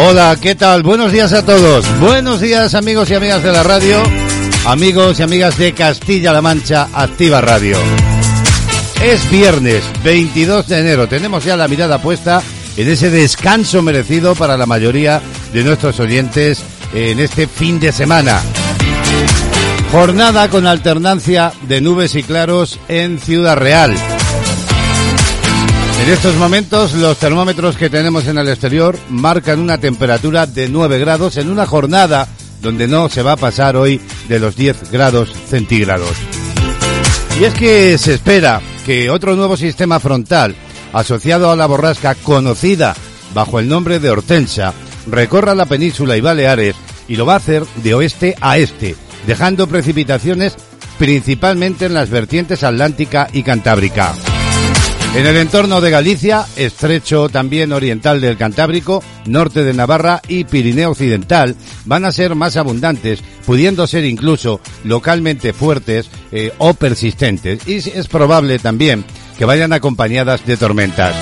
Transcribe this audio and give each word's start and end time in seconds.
Hola, 0.00 0.36
¿qué 0.40 0.54
tal? 0.54 0.84
Buenos 0.84 1.10
días 1.10 1.32
a 1.32 1.44
todos. 1.44 1.84
Buenos 1.98 2.40
días 2.40 2.74
amigos 2.74 3.10
y 3.10 3.14
amigas 3.14 3.42
de 3.42 3.50
la 3.50 3.64
radio, 3.64 4.00
amigos 4.64 5.18
y 5.18 5.24
amigas 5.24 5.58
de 5.58 5.72
Castilla-La 5.72 6.40
Mancha 6.40 6.88
Activa 6.94 7.40
Radio. 7.40 7.76
Es 9.02 9.28
viernes 9.28 9.82
22 10.04 10.68
de 10.68 10.78
enero. 10.78 11.08
Tenemos 11.08 11.42
ya 11.42 11.56
la 11.56 11.66
mirada 11.66 12.00
puesta 12.00 12.40
en 12.76 12.88
ese 12.88 13.10
descanso 13.10 13.82
merecido 13.82 14.36
para 14.36 14.56
la 14.56 14.66
mayoría 14.66 15.20
de 15.52 15.64
nuestros 15.64 15.98
oyentes 15.98 16.62
en 16.94 17.18
este 17.18 17.48
fin 17.48 17.80
de 17.80 17.90
semana. 17.90 18.40
Jornada 19.90 20.48
con 20.48 20.68
alternancia 20.68 21.52
de 21.62 21.80
nubes 21.80 22.14
y 22.14 22.22
claros 22.22 22.78
en 22.86 23.18
Ciudad 23.18 23.56
Real. 23.56 23.96
En 26.00 26.08
estos 26.10 26.36
momentos 26.36 26.94
los 26.94 27.18
termómetros 27.18 27.76
que 27.76 27.90
tenemos 27.90 28.26
en 28.26 28.38
el 28.38 28.48
exterior 28.48 28.98
marcan 29.10 29.60
una 29.60 29.78
temperatura 29.78 30.46
de 30.46 30.68
9 30.68 30.98
grados 30.98 31.36
en 31.36 31.50
una 31.50 31.66
jornada 31.66 32.28
donde 32.62 32.88
no 32.88 33.08
se 33.08 33.22
va 33.22 33.32
a 33.32 33.36
pasar 33.36 33.76
hoy 33.76 34.00
de 34.28 34.38
los 34.38 34.56
10 34.56 34.90
grados 34.90 35.32
centígrados. 35.48 36.16
Y 37.40 37.44
es 37.44 37.54
que 37.54 37.98
se 37.98 38.14
espera 38.14 38.60
que 38.86 39.10
otro 39.10 39.36
nuevo 39.36 39.56
sistema 39.56 40.00
frontal 40.00 40.56
asociado 40.92 41.50
a 41.50 41.56
la 41.56 41.66
borrasca 41.66 42.14
conocida 42.14 42.94
bajo 43.34 43.58
el 43.58 43.68
nombre 43.68 44.00
de 44.00 44.10
Hortensia 44.10 44.72
recorra 45.10 45.54
la 45.54 45.66
península 45.66 46.16
y 46.16 46.20
Baleares 46.20 46.74
y 47.06 47.16
lo 47.16 47.26
va 47.26 47.34
a 47.34 47.38
hacer 47.38 47.64
de 47.82 47.94
oeste 47.94 48.34
a 48.40 48.58
este, 48.58 48.96
dejando 49.26 49.66
precipitaciones 49.66 50.56
principalmente 50.98 51.86
en 51.86 51.94
las 51.94 52.10
vertientes 52.10 52.64
atlántica 52.64 53.28
y 53.32 53.42
cantábrica. 53.42 54.14
En 55.14 55.26
el 55.26 55.36
entorno 55.36 55.80
de 55.80 55.90
Galicia, 55.90 56.46
estrecho 56.54 57.28
también 57.28 57.72
oriental 57.72 58.20
del 58.20 58.36
Cantábrico, 58.36 59.02
norte 59.26 59.64
de 59.64 59.72
Navarra 59.72 60.20
y 60.28 60.44
Pirineo 60.44 60.90
Occidental 60.90 61.56
van 61.86 62.04
a 62.04 62.12
ser 62.12 62.34
más 62.34 62.56
abundantes, 62.56 63.20
pudiendo 63.44 63.86
ser 63.86 64.04
incluso 64.04 64.60
localmente 64.84 65.52
fuertes 65.52 66.08
eh, 66.30 66.52
o 66.58 66.74
persistentes. 66.74 67.66
Y 67.66 67.76
es 67.76 68.06
probable 68.06 68.58
también 68.58 69.04
que 69.38 69.44
vayan 69.44 69.72
acompañadas 69.72 70.44
de 70.46 70.56
tormentas. 70.56 71.16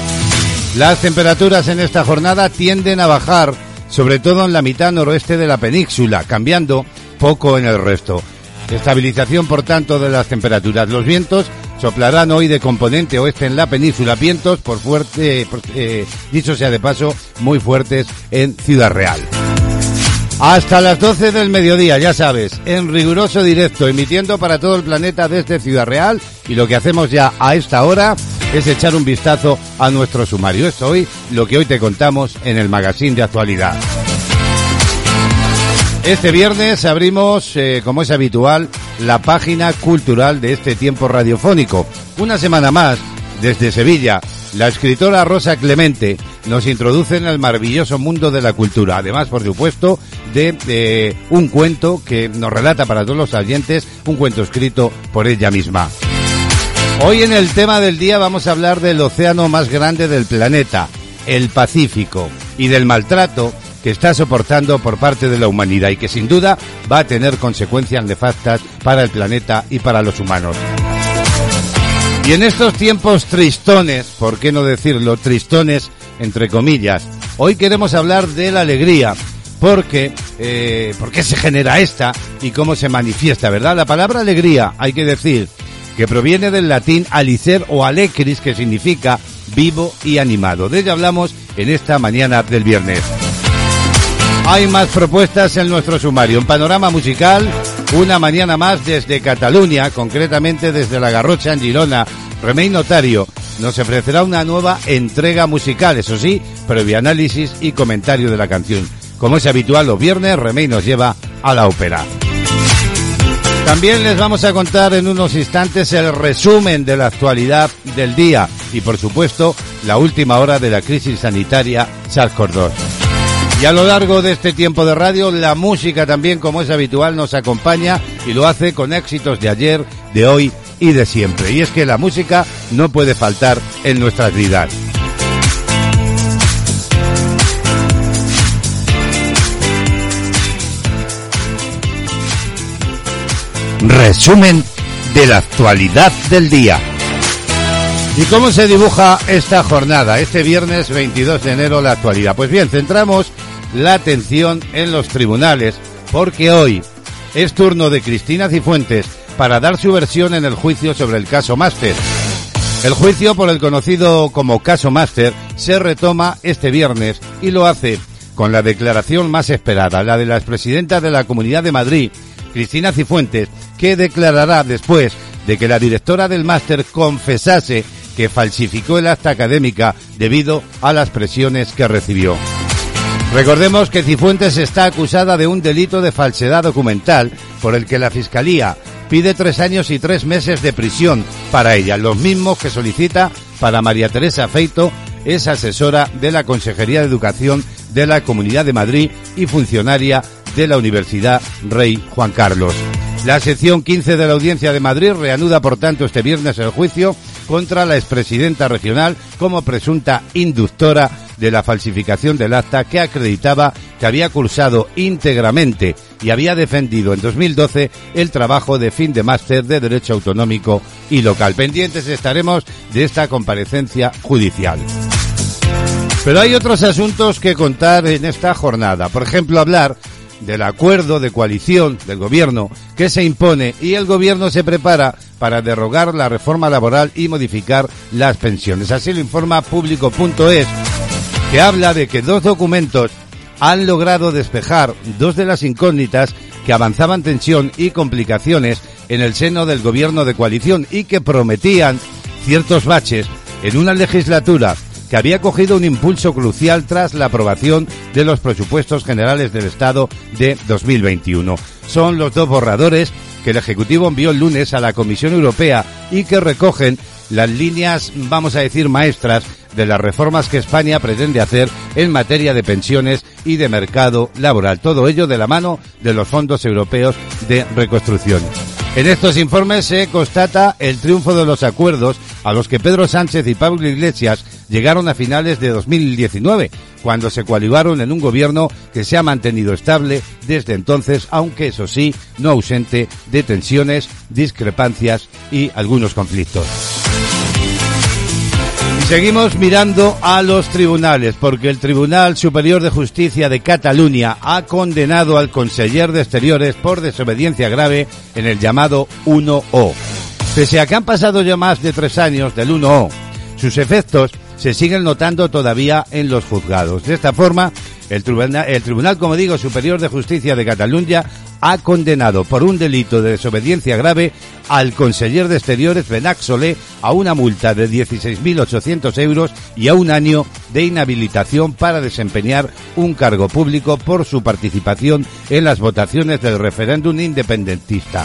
Las 0.76 1.00
temperaturas 1.00 1.68
en 1.68 1.80
esta 1.80 2.04
jornada 2.04 2.50
tienden 2.50 3.00
a 3.00 3.06
bajar, 3.06 3.54
sobre 3.88 4.18
todo 4.18 4.44
en 4.44 4.52
la 4.52 4.62
mitad 4.62 4.92
noroeste 4.92 5.38
de 5.38 5.46
la 5.46 5.56
península, 5.56 6.24
cambiando 6.24 6.84
poco 7.18 7.56
en 7.56 7.64
el 7.64 7.80
resto. 7.80 8.22
Estabilización, 8.70 9.46
por 9.46 9.62
tanto, 9.62 9.98
de 9.98 10.10
las 10.10 10.26
temperaturas. 10.26 10.88
Los 10.88 11.04
vientos 11.04 11.46
soplarán 11.80 12.30
hoy 12.30 12.48
de 12.48 12.60
componente 12.60 13.18
oeste 13.18 13.46
en 13.46 13.56
la 13.56 13.66
península. 13.66 14.14
Vientos, 14.14 14.60
por 14.60 14.78
fuerte, 14.78 15.46
eh, 15.74 16.06
dicho 16.32 16.56
sea 16.56 16.70
de 16.70 16.80
paso, 16.80 17.14
muy 17.40 17.60
fuertes 17.60 18.06
en 18.30 18.54
Ciudad 18.56 18.90
Real. 18.90 19.20
Hasta 20.38 20.82
las 20.82 21.00
12 21.00 21.32
del 21.32 21.48
mediodía, 21.48 21.98
ya 21.98 22.12
sabes, 22.12 22.60
en 22.66 22.92
riguroso 22.92 23.42
directo, 23.42 23.88
emitiendo 23.88 24.36
para 24.36 24.58
todo 24.58 24.76
el 24.76 24.82
planeta 24.82 25.28
desde 25.28 25.60
Ciudad 25.60 25.86
Real. 25.86 26.20
Y 26.46 26.54
lo 26.54 26.66
que 26.66 26.76
hacemos 26.76 27.10
ya 27.10 27.32
a 27.38 27.54
esta 27.54 27.82
hora 27.84 28.16
es 28.52 28.66
echar 28.66 28.94
un 28.94 29.04
vistazo 29.04 29.58
a 29.78 29.90
nuestro 29.90 30.26
sumario. 30.26 30.68
Esto 30.68 30.88
hoy, 30.88 31.08
lo 31.30 31.46
que 31.46 31.56
hoy 31.56 31.64
te 31.64 31.78
contamos 31.78 32.36
en 32.44 32.58
el 32.58 32.68
magazine 32.68 33.16
de 33.16 33.22
actualidad. 33.22 33.74
Este 36.06 36.30
viernes 36.30 36.84
abrimos, 36.84 37.56
eh, 37.56 37.82
como 37.84 38.02
es 38.02 38.12
habitual, 38.12 38.68
la 39.00 39.20
página 39.20 39.72
cultural 39.72 40.40
de 40.40 40.52
este 40.52 40.76
tiempo 40.76 41.08
radiofónico. 41.08 41.84
Una 42.18 42.38
semana 42.38 42.70
más, 42.70 43.00
desde 43.42 43.72
Sevilla, 43.72 44.20
la 44.54 44.68
escritora 44.68 45.24
Rosa 45.24 45.56
Clemente 45.56 46.16
nos 46.46 46.68
introduce 46.68 47.16
en 47.16 47.26
el 47.26 47.40
maravilloso 47.40 47.98
mundo 47.98 48.30
de 48.30 48.40
la 48.40 48.52
cultura. 48.52 48.98
Además, 48.98 49.26
por 49.26 49.42
supuesto, 49.42 49.98
de, 50.32 51.16
un 51.30 51.48
cuento 51.48 52.00
que 52.06 52.28
nos 52.28 52.52
relata 52.52 52.86
para 52.86 53.02
todos 53.02 53.16
los 53.16 53.34
oyentes, 53.34 53.88
un 54.06 54.14
cuento 54.14 54.44
escrito 54.44 54.92
por 55.12 55.26
ella 55.26 55.50
misma. 55.50 55.90
Hoy 57.02 57.24
en 57.24 57.32
el 57.32 57.48
tema 57.48 57.80
del 57.80 57.98
día 57.98 58.18
vamos 58.18 58.46
a 58.46 58.52
hablar 58.52 58.80
del 58.80 59.00
océano 59.00 59.48
más 59.48 59.68
grande 59.68 60.06
del 60.06 60.24
planeta, 60.24 60.86
el 61.26 61.48
Pacífico, 61.48 62.28
y 62.58 62.68
del 62.68 62.86
maltrato 62.86 63.52
que 63.86 63.92
está 63.92 64.12
soportando 64.14 64.80
por 64.80 64.96
parte 64.96 65.28
de 65.28 65.38
la 65.38 65.46
humanidad 65.46 65.90
y 65.90 65.96
que 65.96 66.08
sin 66.08 66.26
duda 66.26 66.58
va 66.90 66.98
a 66.98 67.06
tener 67.06 67.36
consecuencias 67.36 68.04
nefastas 68.04 68.60
para 68.82 69.04
el 69.04 69.10
planeta 69.10 69.64
y 69.70 69.78
para 69.78 70.02
los 70.02 70.18
humanos. 70.18 70.56
Y 72.26 72.32
en 72.32 72.42
estos 72.42 72.74
tiempos 72.74 73.26
tristones, 73.26 74.06
¿por 74.18 74.40
qué 74.40 74.50
no 74.50 74.64
decirlo? 74.64 75.16
Tristones, 75.16 75.88
entre 76.18 76.48
comillas, 76.48 77.06
hoy 77.36 77.54
queremos 77.54 77.94
hablar 77.94 78.26
de 78.26 78.50
la 78.50 78.62
alegría, 78.62 79.14
porque, 79.60 80.12
eh, 80.40 80.92
¿por 80.98 81.12
qué 81.12 81.22
se 81.22 81.36
genera 81.36 81.78
esta 81.78 82.10
y 82.42 82.50
cómo 82.50 82.74
se 82.74 82.88
manifiesta, 82.88 83.50
verdad? 83.50 83.76
La 83.76 83.84
palabra 83.84 84.18
alegría, 84.18 84.74
hay 84.78 84.94
que 84.94 85.04
decir, 85.04 85.48
que 85.96 86.08
proviene 86.08 86.50
del 86.50 86.68
latín 86.68 87.06
alicer 87.10 87.64
o 87.68 87.84
alecris, 87.84 88.40
que 88.40 88.56
significa 88.56 89.20
vivo 89.54 89.94
y 90.02 90.18
animado. 90.18 90.68
De 90.68 90.80
ella 90.80 90.90
hablamos 90.90 91.32
en 91.56 91.68
esta 91.68 92.00
mañana 92.00 92.42
del 92.42 92.64
viernes. 92.64 93.00
Hay 94.48 94.68
más 94.68 94.88
propuestas 94.90 95.56
en 95.56 95.68
nuestro 95.68 95.98
sumario. 95.98 96.38
Un 96.38 96.46
panorama 96.46 96.88
musical, 96.90 97.50
una 97.94 98.20
mañana 98.20 98.56
más 98.56 98.86
desde 98.86 99.20
Cataluña, 99.20 99.90
concretamente 99.90 100.70
desde 100.70 101.00
La 101.00 101.10
Garrocha 101.10 101.52
en 101.52 101.60
Girona. 101.60 102.06
Remey 102.42 102.70
Notario 102.70 103.26
nos 103.58 103.76
ofrecerá 103.80 104.22
una 104.22 104.44
nueva 104.44 104.78
entrega 104.86 105.48
musical, 105.48 105.98
eso 105.98 106.16
sí, 106.16 106.40
previo 106.68 106.96
análisis 106.96 107.56
y 107.60 107.72
comentario 107.72 108.30
de 108.30 108.36
la 108.36 108.46
canción. 108.46 108.88
Como 109.18 109.38
es 109.38 109.46
habitual 109.46 109.88
los 109.88 109.98
viernes, 109.98 110.38
Remey 110.38 110.68
nos 110.68 110.84
lleva 110.84 111.16
a 111.42 111.52
la 111.52 111.66
ópera. 111.66 112.04
También 113.64 114.04
les 114.04 114.16
vamos 114.16 114.44
a 114.44 114.52
contar 114.52 114.94
en 114.94 115.08
unos 115.08 115.34
instantes 115.34 115.92
el 115.92 116.12
resumen 116.14 116.84
de 116.84 116.96
la 116.96 117.06
actualidad 117.06 117.68
del 117.96 118.14
día 118.14 118.48
y 118.72 118.80
por 118.80 118.96
supuesto 118.96 119.56
la 119.86 119.98
última 119.98 120.38
hora 120.38 120.60
de 120.60 120.70
la 120.70 120.82
crisis 120.82 121.18
sanitaria 121.18 121.88
SARS-CoV-2. 122.08 122.85
Y 123.60 123.64
a 123.64 123.72
lo 123.72 123.84
largo 123.84 124.20
de 124.20 124.32
este 124.32 124.52
tiempo 124.52 124.84
de 124.84 124.94
radio, 124.94 125.30
la 125.30 125.54
música 125.54 126.04
también, 126.04 126.38
como 126.38 126.60
es 126.60 126.68
habitual, 126.68 127.16
nos 127.16 127.32
acompaña 127.32 128.00
y 128.26 128.34
lo 128.34 128.46
hace 128.46 128.74
con 128.74 128.92
éxitos 128.92 129.40
de 129.40 129.48
ayer, 129.48 129.84
de 130.12 130.26
hoy 130.26 130.52
y 130.78 130.92
de 130.92 131.06
siempre. 131.06 131.52
Y 131.52 131.62
es 131.62 131.70
que 131.70 131.86
la 131.86 131.96
música 131.96 132.44
no 132.72 132.90
puede 132.90 133.14
faltar 133.14 133.58
en 133.82 133.98
nuestras 133.98 134.34
vidas. 134.34 134.68
Resumen 143.80 144.62
de 145.14 145.26
la 145.26 145.38
actualidad 145.38 146.12
del 146.28 146.50
día. 146.50 146.78
¿Y 148.18 148.22
cómo 148.24 148.50
se 148.50 148.66
dibuja 148.66 149.18
esta 149.28 149.62
jornada, 149.62 150.18
este 150.18 150.42
viernes 150.42 150.88
22 150.88 151.42
de 151.42 151.52
enero, 151.52 151.82
la 151.82 151.92
actualidad? 151.92 152.34
Pues 152.34 152.50
bien, 152.50 152.68
centramos 152.68 153.30
la 153.74 153.94
atención 153.94 154.60
en 154.72 154.92
los 154.92 155.08
tribunales, 155.08 155.76
porque 156.12 156.50
hoy 156.50 156.82
es 157.34 157.52
turno 157.52 157.90
de 157.90 158.00
Cristina 158.00 158.48
Cifuentes 158.48 159.06
para 159.36 159.60
dar 159.60 159.76
su 159.76 159.92
versión 159.92 160.34
en 160.34 160.44
el 160.44 160.54
juicio 160.54 160.94
sobre 160.94 161.18
el 161.18 161.26
caso 161.26 161.56
Máster. 161.56 161.94
El 162.84 162.94
juicio 162.94 163.34
por 163.34 163.50
el 163.50 163.58
conocido 163.58 164.30
como 164.30 164.62
caso 164.62 164.90
Máster 164.90 165.32
se 165.56 165.78
retoma 165.78 166.38
este 166.42 166.70
viernes 166.70 167.20
y 167.42 167.50
lo 167.50 167.66
hace 167.66 167.98
con 168.34 168.52
la 168.52 168.62
declaración 168.62 169.30
más 169.30 169.50
esperada, 169.50 170.02
la 170.02 170.16
de 170.16 170.26
la 170.26 170.36
expresidenta 170.36 171.00
de 171.00 171.10
la 171.10 171.24
Comunidad 171.24 171.62
de 171.62 171.72
Madrid, 171.72 172.10
Cristina 172.52 172.92
Cifuentes, 172.92 173.48
que 173.78 173.96
declarará 173.96 174.62
después 174.62 175.14
de 175.46 175.58
que 175.58 175.68
la 175.68 175.78
directora 175.78 176.28
del 176.28 176.44
máster 176.44 176.84
confesase 176.84 177.84
que 178.16 178.28
falsificó 178.28 178.98
el 178.98 179.06
acta 179.06 179.30
académica 179.30 179.94
debido 180.18 180.62
a 180.80 180.92
las 180.92 181.10
presiones 181.10 181.72
que 181.72 181.86
recibió. 181.86 182.36
Recordemos 183.32 183.90
que 183.90 184.02
Cifuentes 184.02 184.56
está 184.56 184.86
acusada 184.86 185.36
de 185.36 185.46
un 185.46 185.60
delito 185.60 186.00
de 186.00 186.12
falsedad 186.12 186.62
documental 186.62 187.32
por 187.60 187.74
el 187.74 187.84
que 187.84 187.98
la 187.98 188.10
Fiscalía 188.10 188.76
pide 189.10 189.34
tres 189.34 189.60
años 189.60 189.90
y 189.90 189.98
tres 189.98 190.24
meses 190.24 190.62
de 190.62 190.72
prisión 190.72 191.24
para 191.52 191.76
ella, 191.76 191.96
los 191.96 192.16
mismos 192.16 192.58
que 192.58 192.70
solicita 192.70 193.30
para 193.60 193.82
María 193.82 194.08
Teresa 194.08 194.48
Feito, 194.48 194.90
es 195.24 195.48
asesora 195.48 196.08
de 196.20 196.30
la 196.30 196.44
Consejería 196.44 197.00
de 197.00 197.06
Educación 197.06 197.64
de 197.92 198.06
la 198.06 198.22
Comunidad 198.22 198.64
de 198.64 198.72
Madrid 198.72 199.10
y 199.36 199.46
funcionaria 199.46 200.22
de 200.54 200.66
la 200.66 200.78
Universidad 200.78 201.42
Rey 201.68 202.02
Juan 202.10 202.32
Carlos. 202.32 202.74
La 203.24 203.40
sección 203.40 203.82
15 203.82 204.16
de 204.16 204.26
la 204.26 204.34
Audiencia 204.34 204.72
de 204.72 204.80
Madrid 204.80 205.12
reanuda, 205.12 205.60
por 205.60 205.76
tanto, 205.76 206.04
este 206.04 206.22
viernes 206.22 206.58
el 206.58 206.70
juicio 206.70 207.16
contra 207.46 207.86
la 207.86 207.96
expresidenta 207.96 208.68
regional 208.68 209.16
como 209.38 209.62
presunta 209.62 210.22
inductora 210.34 211.10
de 211.36 211.50
la 211.50 211.62
falsificación 211.62 212.36
del 212.36 212.54
acta 212.54 212.84
que 212.84 213.00
acreditaba 213.00 213.72
que 213.98 214.06
había 214.06 214.28
cursado 214.30 214.88
íntegramente 214.96 215.94
y 216.22 216.30
había 216.30 216.54
defendido 216.54 217.12
en 217.12 217.20
2012 217.20 217.90
el 218.14 218.30
trabajo 218.30 218.78
de 218.78 218.90
fin 218.90 219.12
de 219.12 219.22
máster 219.22 219.64
de 219.64 219.80
Derecho 219.80 220.14
Autonómico 220.14 220.82
y 221.10 221.22
Local. 221.22 221.54
Pendientes 221.54 222.06
estaremos 222.08 222.64
de 222.92 223.04
esta 223.04 223.28
comparecencia 223.28 224.12
judicial. 224.22 224.78
Pero 226.24 226.40
hay 226.40 226.54
otros 226.54 226.82
asuntos 226.82 227.38
que 227.38 227.54
contar 227.54 228.06
en 228.06 228.24
esta 228.24 228.52
jornada. 228.52 229.08
Por 229.08 229.22
ejemplo, 229.22 229.60
hablar 229.60 229.96
del 230.40 230.62
acuerdo 230.62 231.20
de 231.20 231.30
coalición 231.30 231.98
del 232.06 232.18
gobierno 232.18 232.70
que 232.96 233.10
se 233.10 233.24
impone 233.24 233.74
y 233.80 233.94
el 233.94 234.06
gobierno 234.06 234.50
se 234.50 234.64
prepara 234.64 235.14
para 235.38 235.62
derogar 235.62 236.14
la 236.14 236.28
reforma 236.28 236.70
laboral 236.70 237.10
y 237.14 237.28
modificar 237.28 237.88
las 238.12 238.36
pensiones. 238.36 238.90
Así 238.90 239.12
lo 239.12 239.20
informa 239.20 239.62
público.es, 239.62 240.66
que 241.50 241.60
habla 241.60 241.94
de 241.94 242.08
que 242.08 242.22
dos 242.22 242.42
documentos 242.42 243.10
han 243.60 243.86
logrado 243.86 244.32
despejar 244.32 244.94
dos 245.18 245.36
de 245.36 245.46
las 245.46 245.62
incógnitas 245.62 246.34
que 246.64 246.72
avanzaban 246.72 247.22
tensión 247.22 247.72
y 247.76 247.90
complicaciones 247.90 248.80
en 249.08 249.20
el 249.20 249.34
seno 249.34 249.66
del 249.66 249.80
gobierno 249.80 250.24
de 250.24 250.34
coalición 250.34 250.86
y 250.90 251.04
que 251.04 251.20
prometían 251.20 251.98
ciertos 252.44 252.84
baches 252.84 253.26
en 253.62 253.76
una 253.76 253.94
legislatura 253.94 254.76
que 255.08 255.16
había 255.16 255.40
cogido 255.40 255.76
un 255.76 255.84
impulso 255.84 256.34
crucial 256.34 256.84
tras 256.84 257.14
la 257.14 257.26
aprobación 257.26 257.86
de 258.14 258.24
los 258.24 258.40
presupuestos 258.40 259.04
generales 259.04 259.52
del 259.52 259.66
Estado 259.66 260.08
de 260.38 260.56
2021. 260.68 261.56
Son 261.86 262.18
los 262.18 262.34
dos 262.34 262.48
borradores 262.48 263.12
que 263.44 263.50
el 263.50 263.56
Ejecutivo 263.56 264.08
envió 264.08 264.30
el 264.30 264.38
lunes 264.38 264.74
a 264.74 264.80
la 264.80 264.92
Comisión 264.92 265.32
Europea 265.32 265.84
y 266.10 266.24
que 266.24 266.40
recogen 266.40 266.98
las 267.30 267.48
líneas, 267.48 268.12
vamos 268.14 268.56
a 268.56 268.60
decir, 268.60 268.88
maestras 268.88 269.44
de 269.76 269.86
las 269.86 270.00
reformas 270.00 270.48
que 270.48 270.58
España 270.58 270.98
pretende 271.00 271.40
hacer 271.40 271.68
en 271.94 272.10
materia 272.10 272.54
de 272.54 272.64
pensiones 272.64 273.24
y 273.44 273.56
de 273.56 273.68
mercado 273.68 274.30
laboral. 274.38 274.80
Todo 274.80 275.06
ello 275.06 275.26
de 275.26 275.38
la 275.38 275.46
mano 275.46 275.78
de 276.00 276.14
los 276.14 276.26
fondos 276.26 276.64
europeos 276.64 277.14
de 277.48 277.64
reconstrucción. 277.76 278.42
En 278.96 279.06
estos 279.06 279.36
informes 279.36 279.84
se 279.84 280.08
constata 280.08 280.74
el 280.78 280.96
triunfo 280.98 281.34
de 281.34 281.44
los 281.44 281.62
acuerdos 281.62 282.16
a 282.44 282.54
los 282.54 282.66
que 282.66 282.80
Pedro 282.80 283.06
Sánchez 283.06 283.46
y 283.46 283.54
Pablo 283.54 283.86
Iglesias 283.86 284.42
llegaron 284.68 285.08
a 285.08 285.14
finales 285.14 285.60
de 285.60 285.68
2019, 285.68 286.70
cuando 287.02 287.30
se 287.30 287.44
coaligaron 287.44 288.00
en 288.00 288.12
un 288.12 288.20
gobierno 288.20 288.68
que 288.92 289.04
se 289.04 289.16
ha 289.16 289.22
mantenido 289.22 289.72
estable 289.72 290.22
desde 290.46 290.74
entonces, 290.74 291.28
aunque 291.30 291.68
eso 291.68 291.86
sí, 291.86 292.14
no 292.38 292.50
ausente 292.50 293.08
de 293.30 293.42
tensiones, 293.42 294.08
discrepancias 294.30 295.28
y 295.50 295.70
algunos 295.74 296.14
conflictos. 296.14 296.66
Seguimos 299.08 299.54
mirando 299.54 300.18
a 300.20 300.42
los 300.42 300.68
tribunales, 300.68 301.36
porque 301.38 301.70
el 301.70 301.78
Tribunal 301.78 302.36
Superior 302.36 302.82
de 302.82 302.90
Justicia 302.90 303.48
de 303.48 303.60
Cataluña 303.60 304.36
ha 304.40 304.62
condenado 304.62 305.38
al 305.38 305.48
conseller 305.48 306.10
de 306.10 306.22
Exteriores 306.22 306.74
por 306.74 307.00
desobediencia 307.00 307.68
grave 307.68 308.08
en 308.34 308.46
el 308.46 308.58
llamado 308.58 309.06
1O. 309.26 309.94
Pese 310.56 310.80
a 310.80 310.86
que 310.86 310.96
han 310.96 311.04
pasado 311.04 311.42
ya 311.42 311.56
más 311.56 311.80
de 311.82 311.92
tres 311.92 312.18
años 312.18 312.56
del 312.56 312.70
1O, 312.70 313.08
sus 313.56 313.78
efectos 313.78 314.32
se 314.56 314.74
siguen 314.74 315.04
notando 315.04 315.48
todavía 315.48 316.04
en 316.10 316.28
los 316.28 316.44
juzgados. 316.44 317.04
De 317.04 317.14
esta 317.14 317.32
forma, 317.32 317.72
el 318.10 318.22
tribunal, 318.22 318.66
el 318.68 318.82
tribunal, 318.82 319.18
como 319.18 319.36
digo, 319.36 319.58
Superior 319.58 320.00
de 320.00 320.08
Justicia 320.08 320.56
de 320.56 320.64
Cataluña 320.64 321.24
ha 321.60 321.78
condenado 321.78 322.44
por 322.44 322.62
un 322.62 322.78
delito 322.78 323.22
de 323.22 323.32
desobediencia 323.32 323.96
grave 323.96 324.32
al 324.68 324.92
conseller 324.92 325.48
de 325.48 325.56
Exteriores 325.56 326.08
Benac 326.08 326.38
Solé 326.38 326.76
a 327.02 327.12
una 327.12 327.34
multa 327.34 327.74
de 327.74 327.88
16.800 327.88 329.18
euros 329.18 329.52
y 329.74 329.88
a 329.88 329.94
un 329.94 330.10
año 330.10 330.46
de 330.72 330.84
inhabilitación 330.84 331.72
para 331.72 332.00
desempeñar 332.00 332.70
un 332.96 333.14
cargo 333.14 333.48
público 333.48 333.96
por 333.96 334.24
su 334.24 334.42
participación 334.42 335.26
en 335.50 335.64
las 335.64 335.78
votaciones 335.78 336.40
del 336.42 336.58
referéndum 336.58 337.18
independentista. 337.20 338.24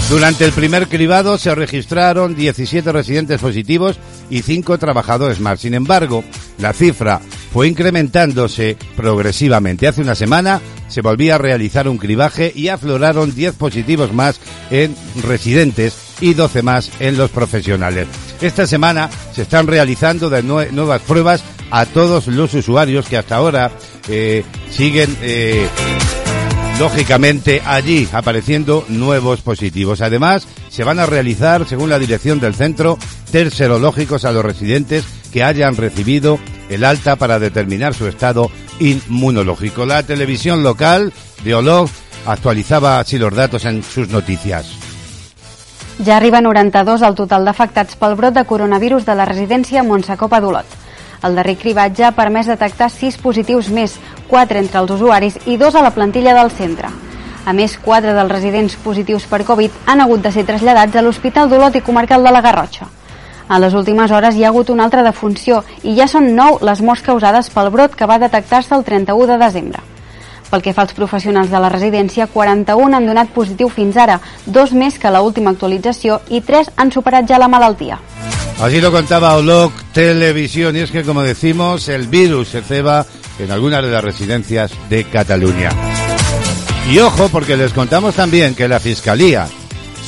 Durante 0.08 0.44
el 0.44 0.52
primer 0.52 0.86
cribado 0.86 1.38
se 1.38 1.54
registraron 1.54 2.34
17 2.34 2.92
residentes 2.92 3.40
positivos 3.40 3.98
y 4.28 4.42
5 4.42 4.78
trabajadores 4.78 5.40
más. 5.40 5.60
Sin 5.60 5.72
embargo, 5.72 6.22
la 6.58 6.74
cifra 6.74 7.20
fue 7.54 7.68
incrementándose 7.68 8.76
progresivamente. 8.96 9.86
Hace 9.86 10.00
una 10.00 10.16
semana 10.16 10.60
se 10.88 11.02
volvía 11.02 11.36
a 11.36 11.38
realizar 11.38 11.86
un 11.86 11.98
cribaje 11.98 12.52
y 12.52 12.66
afloraron 12.66 13.32
10 13.32 13.54
positivos 13.54 14.12
más 14.12 14.40
en 14.72 14.96
residentes 15.22 15.94
y 16.20 16.34
12 16.34 16.62
más 16.62 16.90
en 16.98 17.16
los 17.16 17.30
profesionales. 17.30 18.08
Esta 18.40 18.66
semana 18.66 19.08
se 19.32 19.42
están 19.42 19.68
realizando 19.68 20.30
nuevas 20.42 21.02
pruebas 21.02 21.44
a 21.70 21.86
todos 21.86 22.26
los 22.26 22.52
usuarios 22.54 23.06
que 23.06 23.18
hasta 23.18 23.36
ahora 23.36 23.70
eh, 24.08 24.42
siguen 24.72 25.16
eh, 25.22 25.68
lógicamente 26.80 27.62
allí 27.64 28.08
apareciendo 28.12 28.84
nuevos 28.88 29.42
positivos. 29.42 30.00
Además, 30.00 30.48
se 30.74 30.82
van 30.82 30.98
a 30.98 31.06
realizar, 31.06 31.68
según 31.68 31.88
la 31.88 32.00
dirección 32.00 32.40
del 32.40 32.56
centro, 32.56 32.98
test 33.30 33.56
serológicos 33.56 34.24
a 34.24 34.32
los 34.32 34.44
residentes 34.44 35.04
que 35.32 35.44
hayan 35.44 35.76
recibido 35.76 36.40
el 36.68 36.82
alta 36.82 37.14
para 37.14 37.38
determinar 37.38 37.94
su 37.94 38.08
estado 38.08 38.50
inmunológico. 38.80 39.86
La 39.86 40.02
televisión 40.02 40.64
local 40.64 41.12
de 41.44 41.54
Olog 41.54 41.88
actualizaba 42.26 42.98
así 42.98 43.18
los 43.18 43.32
datos 43.32 43.64
en 43.66 43.84
sus 43.84 44.08
noticias. 44.08 44.66
Ja 46.04 46.16
arriba 46.16 46.40
92 46.40 47.02
el 47.06 47.14
total 47.14 47.46
d'afectats 47.46 47.94
pel 47.94 48.18
brot 48.18 48.34
de 48.34 48.42
coronavirus 48.42 49.06
de 49.06 49.14
la 49.14 49.30
residència 49.30 49.86
Montsacopa 49.86 50.42
d'Olot. 50.42 50.66
El 51.22 51.38
darrer 51.38 51.54
cribatge 51.54 52.02
ha 52.02 52.16
permès 52.18 52.50
detectar 52.50 52.90
6 52.90 53.22
positius 53.22 53.70
més, 53.70 53.94
4 54.26 54.58
entre 54.58 54.82
els 54.82 54.90
usuaris 54.98 55.38
i 55.46 55.54
2 55.56 55.78
a 55.78 55.86
la 55.86 55.94
plantilla 55.94 56.34
del 56.34 56.50
centre. 56.50 56.90
A 57.44 57.52
més, 57.52 57.76
4 57.76 58.14
dels 58.16 58.32
residents 58.32 58.76
positius 58.80 59.26
per 59.28 59.44
Covid 59.44 59.72
han 59.86 60.00
hagut 60.00 60.22
de 60.24 60.32
ser 60.32 60.46
traslladats 60.48 60.96
a 60.96 61.02
l'Hospital 61.04 61.50
d'Olot 61.50 61.76
i 61.76 61.82
Comarcal 61.84 62.24
de 62.24 62.32
la 62.32 62.40
Garrotxa. 62.40 62.88
A 63.48 63.58
les 63.60 63.74
últimes 63.76 64.10
hores 64.10 64.36
hi 64.36 64.44
ha 64.44 64.48
hagut 64.48 64.70
una 64.72 64.84
altra 64.84 65.02
defunció 65.04 65.62
i 65.82 65.92
ja 65.98 66.06
són 66.08 66.30
9 66.36 66.64
les 66.64 66.80
morts 66.80 67.04
causades 67.04 67.50
pel 67.52 67.68
brot 67.70 67.94
que 67.94 68.08
va 68.08 68.18
detectar-se 68.18 68.74
el 68.74 68.84
31 68.84 69.26
de 69.34 69.38
desembre. 69.44 69.82
Pel 70.50 70.62
que 70.62 70.72
fa 70.72 70.84
als 70.86 70.94
professionals 70.96 71.50
de 71.50 71.60
la 71.60 71.68
residència, 71.68 72.28
41 72.32 72.96
han 72.96 73.06
donat 73.08 73.32
positiu 73.34 73.68
fins 73.68 73.96
ara, 74.00 74.20
dos 74.46 74.72
més 74.72 74.98
que 74.98 75.12
la 75.12 75.20
última 75.20 75.50
actualització 75.50 76.20
i 76.30 76.40
3 76.40 76.72
han 76.76 76.92
superat 76.92 77.28
ja 77.28 77.40
la 77.42 77.48
malaltia. 77.48 77.98
Así 78.62 78.80
lo 78.80 78.92
contaba 78.92 79.34
Olog 79.36 79.72
Televisión 79.92 80.76
y 80.76 80.80
es 80.80 80.90
que 80.90 81.02
como 81.02 81.22
decimos 81.22 81.88
el 81.88 82.06
virus 82.06 82.48
se 82.48 82.62
ceba 82.62 83.04
en 83.38 83.50
algunas 83.50 83.82
de 83.82 83.90
las 83.90 84.04
residencias 84.04 84.72
de 84.88 85.04
Cataluña. 85.04 85.93
Y 86.90 86.98
ojo 86.98 87.28
porque 87.30 87.56
les 87.56 87.72
contamos 87.72 88.14
también 88.14 88.54
que 88.54 88.68
la 88.68 88.78
Fiscalía 88.78 89.48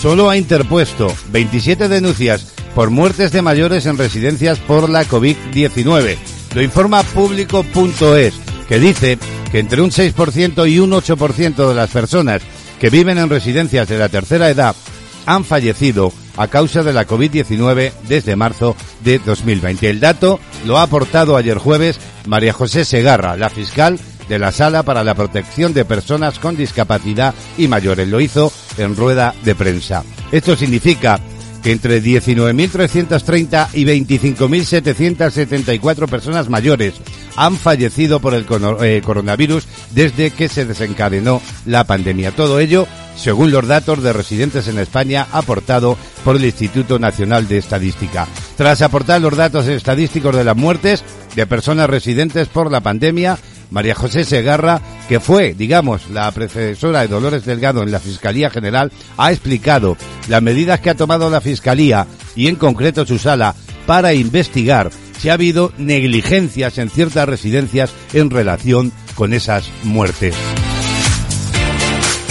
solo 0.01 0.29
ha 0.29 0.37
interpuesto 0.37 1.13
27 1.33 1.89
denuncias 1.89 2.53
por 2.75 2.91
muertes 2.91 3.33
de 3.33 3.41
mayores 3.41 3.87
en 3.87 3.97
residencias 3.97 4.59
por 4.59 4.91
la 4.91 5.05
COVID-19. 5.05 6.17
Lo 6.55 6.63
informa 6.63 7.03
público.es, 7.03 8.35
que 8.69 8.79
dice 8.79 9.19
que 9.51 9.59
entre 9.59 9.81
un 9.81 9.91
6% 9.91 10.71
y 10.71 10.79
un 10.79 10.91
8% 10.91 11.69
de 11.69 11.75
las 11.75 11.91
personas 11.91 12.43
que 12.79 12.91
viven 12.91 13.17
en 13.17 13.31
residencias 13.31 13.89
de 13.89 13.99
la 13.99 14.11
tercera 14.11 14.51
edad 14.51 14.77
han 15.25 15.45
fallecido 15.45 16.13
a 16.37 16.49
causa 16.49 16.83
de 16.83 16.93
la 16.93 17.07
COVID-19 17.07 17.93
desde 18.07 18.37
marzo 18.37 18.77
de 19.03 19.19
2020. 19.19 19.89
El 19.89 20.01
dato 20.01 20.39
lo 20.67 20.79
ha 20.79 20.83
aportado 20.83 21.37
ayer 21.37 21.57
jueves 21.57 21.99
María 22.27 22.53
José 22.53 22.85
Segarra, 22.85 23.37
la 23.37 23.49
fiscal 23.49 23.99
de 24.29 24.39
la 24.39 24.53
Sala 24.53 24.83
para 24.83 25.05
la 25.05 25.15
Protección 25.15 25.75
de 25.75 25.85
Personas 25.85 26.39
con 26.39 26.57
Discapacidad 26.57 27.35
y 27.59 27.69
Mayores. 27.69 28.09
Lo 28.09 28.21
hizo 28.21 28.51
en 28.79 28.97
rueda 28.97 29.35
de 29.45 29.55
prensa. 29.55 30.03
Esto 30.33 30.57
significa 30.57 31.21
que 31.63 31.73
entre 31.73 32.03
19.330 32.03 33.69
y 33.75 33.85
25.774 33.85 36.09
personas 36.09 36.49
mayores 36.49 36.95
han 37.37 37.57
fallecido 37.57 38.21
por 38.21 38.35
el 38.35 38.47
eh, 38.83 39.03
coronavirus 39.05 39.67
desde 39.93 40.31
que 40.31 40.49
se 40.49 40.65
desencadenó 40.65 41.43
la 41.65 41.83
pandemia. 41.85 42.31
Todo 42.31 42.61
ello 42.61 42.87
según 43.17 43.51
los 43.51 43.67
datos 43.67 44.03
de 44.03 44.13
residentes 44.13 44.69
en 44.69 44.79
España 44.79 45.27
aportado 45.33 45.97
por 46.25 46.37
el 46.37 46.45
Instituto 46.45 46.99
Nacional 46.99 47.49
de 47.49 47.59
Estadística. 47.59 48.27
Tras 48.57 48.83
aportar 48.83 49.21
los 49.21 49.37
datos 49.37 49.67
estadísticos 49.67 50.37
de 50.37 50.45
las 50.45 50.57
muertes 50.57 51.03
de 51.35 51.47
personas 51.47 51.91
residentes 51.91 52.49
por 52.49 52.71
la 52.71 52.81
pandemia, 52.81 53.39
María 53.71 53.95
José 53.95 54.25
Segarra, 54.25 54.81
que 55.09 55.21
fue, 55.21 55.55
digamos, 55.55 56.11
la 56.11 56.31
predecesora 56.31 57.01
de 57.01 57.09
Dolores 57.09 57.45
Delgado 57.45 57.83
en 57.83 57.91
la 57.91 58.01
Fiscalía 58.01 58.51
General, 58.51 58.93
ha 59.17 59.33
explicado 59.33 59.97
las 60.29 60.43
medidas 60.43 60.81
que 60.81 60.91
ha 60.91 60.95
tomado 60.95 61.31
la 61.31 61.41
Fiscalía 61.41 62.07
y 62.35 62.49
en 62.49 62.57
concreto 62.57 63.07
su 63.07 63.19
sala 63.19 63.55
para 63.87 64.15
investigar 64.15 64.91
si 65.19 65.29
ha 65.29 65.35
habido 65.35 65.73
negligencias 65.79 66.79
en 66.79 66.91
ciertas 66.91 67.29
residencias 67.29 67.91
en 68.13 68.31
relación 68.31 68.93
con 69.15 69.33
esas 69.33 69.71
muertes. 69.83 70.35